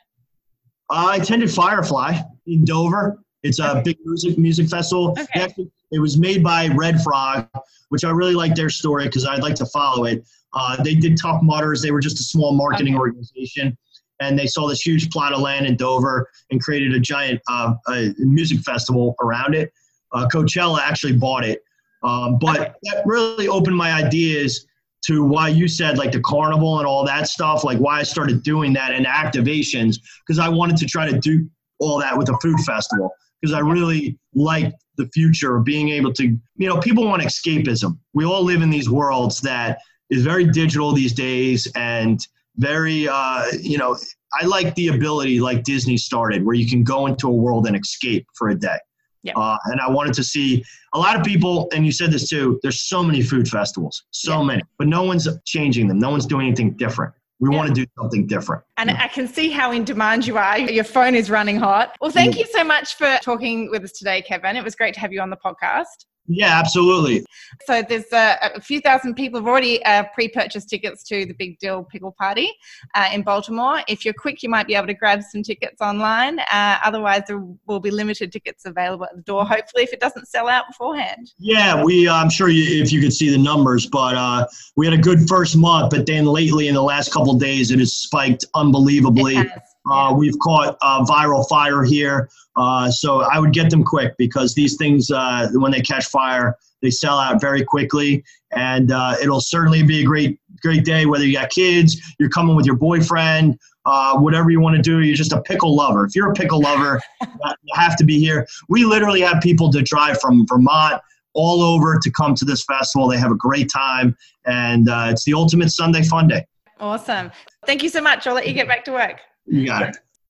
I 0.89 1.17
attended 1.17 1.49
Firefly 1.49 2.19
in 2.47 2.65
Dover. 2.65 3.23
It's 3.43 3.59
a 3.59 3.71
okay. 3.71 3.81
big 3.83 3.97
music 4.03 4.37
music 4.37 4.67
festival. 4.67 5.11
Okay. 5.11 5.41
Actually, 5.41 5.71
it 5.91 5.99
was 5.99 6.17
made 6.17 6.43
by 6.43 6.67
Red 6.67 7.01
Frog, 7.01 7.47
which 7.89 8.03
I 8.03 8.11
really 8.11 8.35
like 8.35 8.53
their 8.53 8.69
story 8.69 9.05
because 9.05 9.25
I'd 9.25 9.41
like 9.41 9.55
to 9.55 9.65
follow 9.67 10.03
it. 10.03 10.27
Uh, 10.53 10.81
they 10.83 10.95
did 10.95 11.17
Tough 11.17 11.41
Mudders. 11.41 11.81
They 11.81 11.91
were 11.91 12.01
just 12.01 12.19
a 12.19 12.23
small 12.23 12.53
marketing 12.53 12.95
okay. 12.95 12.99
organization, 12.99 13.77
and 14.19 14.37
they 14.37 14.47
saw 14.47 14.67
this 14.67 14.81
huge 14.81 15.09
plot 15.11 15.31
of 15.31 15.39
land 15.39 15.65
in 15.65 15.77
Dover 15.77 16.29
and 16.51 16.61
created 16.61 16.93
a 16.93 16.99
giant 16.99 17.41
uh, 17.49 17.73
a 17.87 18.13
music 18.17 18.59
festival 18.59 19.15
around 19.21 19.55
it. 19.55 19.71
Uh, 20.11 20.27
Coachella 20.27 20.79
actually 20.79 21.13
bought 21.13 21.45
it, 21.45 21.63
um, 22.03 22.37
but 22.39 22.75
that 22.83 23.03
really 23.05 23.47
opened 23.47 23.77
my 23.77 23.91
ideas 23.91 24.65
to 25.05 25.23
why 25.23 25.47
you 25.47 25.67
said 25.67 25.97
like 25.97 26.11
the 26.11 26.21
carnival 26.21 26.77
and 26.77 26.87
all 26.87 27.05
that 27.05 27.27
stuff, 27.27 27.63
like 27.63 27.79
why 27.79 27.99
I 27.99 28.03
started 28.03 28.43
doing 28.43 28.73
that 28.73 28.93
and 28.93 29.05
activations 29.05 29.97
because 30.25 30.39
I 30.39 30.47
wanted 30.47 30.77
to 30.77 30.85
try 30.85 31.09
to 31.09 31.19
do 31.19 31.49
all 31.79 31.99
that 31.99 32.15
with 32.15 32.29
a 32.29 32.37
food 32.41 32.59
festival 32.59 33.11
because 33.41 33.53
I 33.53 33.59
really 33.59 34.19
like 34.35 34.73
the 34.97 35.07
future 35.07 35.57
of 35.57 35.63
being 35.63 35.89
able 35.89 36.13
to, 36.13 36.25
you 36.57 36.69
know, 36.69 36.79
people 36.79 37.05
want 37.05 37.23
escapism. 37.23 37.97
We 38.13 38.25
all 38.25 38.43
live 38.43 38.61
in 38.61 38.69
these 38.69 38.89
worlds 38.89 39.41
that 39.41 39.79
is 40.11 40.23
very 40.23 40.45
digital 40.45 40.91
these 40.91 41.13
days 41.13 41.67
and 41.75 42.19
very 42.57 43.07
uh, 43.07 43.45
you 43.59 43.77
know 43.77 43.97
i 44.39 44.45
like 44.45 44.75
the 44.75 44.89
ability 44.89 45.39
like 45.39 45.63
disney 45.63 45.97
started 45.97 46.45
where 46.45 46.55
you 46.55 46.69
can 46.69 46.83
go 46.83 47.07
into 47.07 47.27
a 47.27 47.33
world 47.33 47.65
and 47.65 47.75
escape 47.75 48.25
for 48.35 48.49
a 48.49 48.55
day 48.55 48.77
yeah. 49.23 49.33
Uh, 49.35 49.57
and 49.65 49.79
i 49.79 49.89
wanted 49.89 50.13
to 50.13 50.23
see 50.23 50.63
a 50.93 50.99
lot 50.99 51.17
of 51.17 51.23
people 51.23 51.67
and 51.73 51.85
you 51.85 51.91
said 51.91 52.11
this 52.11 52.27
too 52.29 52.59
there's 52.61 52.81
so 52.81 53.03
many 53.03 53.21
food 53.21 53.47
festivals 53.47 54.03
so 54.11 54.39
yeah. 54.39 54.43
many 54.43 54.61
but 54.77 54.87
no 54.87 55.03
one's 55.03 55.27
changing 55.45 55.87
them 55.87 55.99
no 55.99 56.09
one's 56.09 56.25
doing 56.25 56.47
anything 56.47 56.71
different 56.75 57.13
we 57.41 57.49
yeah. 57.51 57.57
want 57.57 57.69
to 57.69 57.73
do 57.73 57.91
something 57.99 58.27
different. 58.27 58.63
And 58.77 58.91
I 58.91 59.07
can 59.07 59.27
see 59.27 59.49
how 59.49 59.71
in 59.71 59.83
demand 59.83 60.27
you 60.27 60.37
are. 60.37 60.59
Your 60.59 60.83
phone 60.83 61.15
is 61.15 61.31
running 61.31 61.57
hot. 61.57 61.97
Well, 61.99 62.11
thank 62.11 62.37
you 62.37 62.45
so 62.45 62.63
much 62.63 62.95
for 62.95 63.17
talking 63.23 63.71
with 63.71 63.83
us 63.83 63.91
today, 63.91 64.21
Kevin. 64.21 64.55
It 64.55 64.63
was 64.63 64.75
great 64.75 64.93
to 64.93 64.99
have 64.99 65.11
you 65.11 65.21
on 65.21 65.31
the 65.31 65.37
podcast. 65.37 66.05
Yeah, 66.27 66.57
absolutely. 66.59 67.25
So 67.65 67.81
there's 67.81 68.11
uh, 68.13 68.35
a 68.55 68.61
few 68.61 68.79
thousand 68.79 69.15
people 69.15 69.39
have 69.39 69.47
already 69.47 69.83
uh, 69.85 70.03
pre-purchased 70.13 70.69
tickets 70.69 71.03
to 71.05 71.25
the 71.25 71.33
Big 71.33 71.59
Dill 71.59 71.83
Pickle 71.83 72.15
Party 72.17 72.51
uh, 72.95 73.09
in 73.11 73.23
Baltimore. 73.23 73.81
If 73.87 74.05
you're 74.05 74.13
quick, 74.13 74.41
you 74.43 74.49
might 74.49 74.67
be 74.67 74.75
able 74.75 74.87
to 74.87 74.93
grab 74.93 75.21
some 75.23 75.43
tickets 75.43 75.81
online. 75.81 76.39
Uh, 76.39 76.77
otherwise, 76.85 77.23
there 77.27 77.43
will 77.65 77.79
be 77.79 77.91
limited 77.91 78.31
tickets 78.31 78.65
available 78.65 79.05
at 79.05 79.15
the 79.15 79.23
door. 79.23 79.45
Hopefully, 79.45 79.83
if 79.83 79.93
it 79.93 79.99
doesn't 79.99 80.27
sell 80.27 80.47
out 80.47 80.67
beforehand. 80.67 81.31
Yeah, 81.37 81.83
we. 81.83 82.07
I'm 82.07 82.29
sure 82.29 82.49
you, 82.49 82.81
if 82.81 82.91
you 82.91 83.01
could 83.01 83.13
see 83.13 83.29
the 83.29 83.37
numbers, 83.37 83.87
but 83.87 84.15
uh, 84.15 84.47
we 84.75 84.85
had 84.85 84.93
a 84.93 85.01
good 85.01 85.27
first 85.27 85.57
month. 85.57 85.89
But 85.89 86.05
then 86.05 86.25
lately, 86.25 86.67
in 86.67 86.75
the 86.75 86.83
last 86.83 87.11
couple 87.11 87.33
days, 87.35 87.71
it 87.71 87.79
has 87.79 87.97
spiked 87.97 88.45
unbelievably. 88.53 89.37
It 89.37 89.51
uh, 89.89 90.13
we've 90.15 90.37
caught 90.39 90.77
uh, 90.81 91.03
viral 91.05 91.47
fire 91.47 91.83
here, 91.83 92.29
uh, 92.55 92.91
so 92.91 93.21
I 93.21 93.39
would 93.39 93.53
get 93.53 93.69
them 93.69 93.83
quick 93.83 94.13
because 94.17 94.53
these 94.53 94.75
things, 94.77 95.09
uh, 95.09 95.49
when 95.53 95.71
they 95.71 95.81
catch 95.81 96.05
fire, 96.07 96.55
they 96.81 96.91
sell 96.91 97.17
out 97.17 97.41
very 97.41 97.63
quickly, 97.63 98.23
and 98.51 98.91
uh, 98.91 99.15
it'll 99.21 99.41
certainly 99.41 99.83
be 99.83 100.01
a 100.01 100.05
great, 100.05 100.39
great 100.61 100.83
day. 100.83 101.05
Whether 101.05 101.25
you 101.25 101.33
got 101.33 101.49
kids, 101.49 101.99
you're 102.19 102.29
coming 102.29 102.55
with 102.55 102.65
your 102.65 102.75
boyfriend, 102.75 103.57
uh, 103.85 104.17
whatever 104.17 104.49
you 104.51 104.59
want 104.59 104.75
to 104.75 104.81
do, 104.81 104.99
you're 104.99 105.15
just 105.15 105.33
a 105.33 105.41
pickle 105.41 105.75
lover. 105.75 106.05
If 106.05 106.15
you're 106.15 106.31
a 106.31 106.33
pickle 106.33 106.59
lover, 106.59 107.01
you 107.21 107.73
have 107.75 107.95
to 107.97 108.03
be 108.03 108.19
here. 108.19 108.47
We 108.69 108.85
literally 108.85 109.21
have 109.21 109.41
people 109.41 109.71
to 109.71 109.81
drive 109.81 110.19
from 110.19 110.45
Vermont 110.47 111.01
all 111.33 111.61
over 111.61 111.97
to 112.01 112.11
come 112.11 112.35
to 112.35 112.45
this 112.45 112.63
festival. 112.65 113.07
They 113.07 113.17
have 113.17 113.31
a 113.31 113.37
great 113.37 113.69
time, 113.71 114.15
and 114.45 114.87
it's 115.09 115.23
the 115.23 115.33
ultimate 115.33 115.71
Sunday 115.71 116.03
fun 116.03 116.27
day. 116.27 116.45
Awesome. 116.79 117.31
Thank 117.65 117.83
you 117.83 117.89
so 117.89 118.01
much. 118.01 118.25
I'll 118.25 118.33
let 118.33 118.47
you 118.47 118.53
get 118.53 118.67
back 118.67 118.83
to 118.85 118.91
work. 118.91 119.21
You 119.45 119.65
got 119.65 119.89
it. 119.89 119.97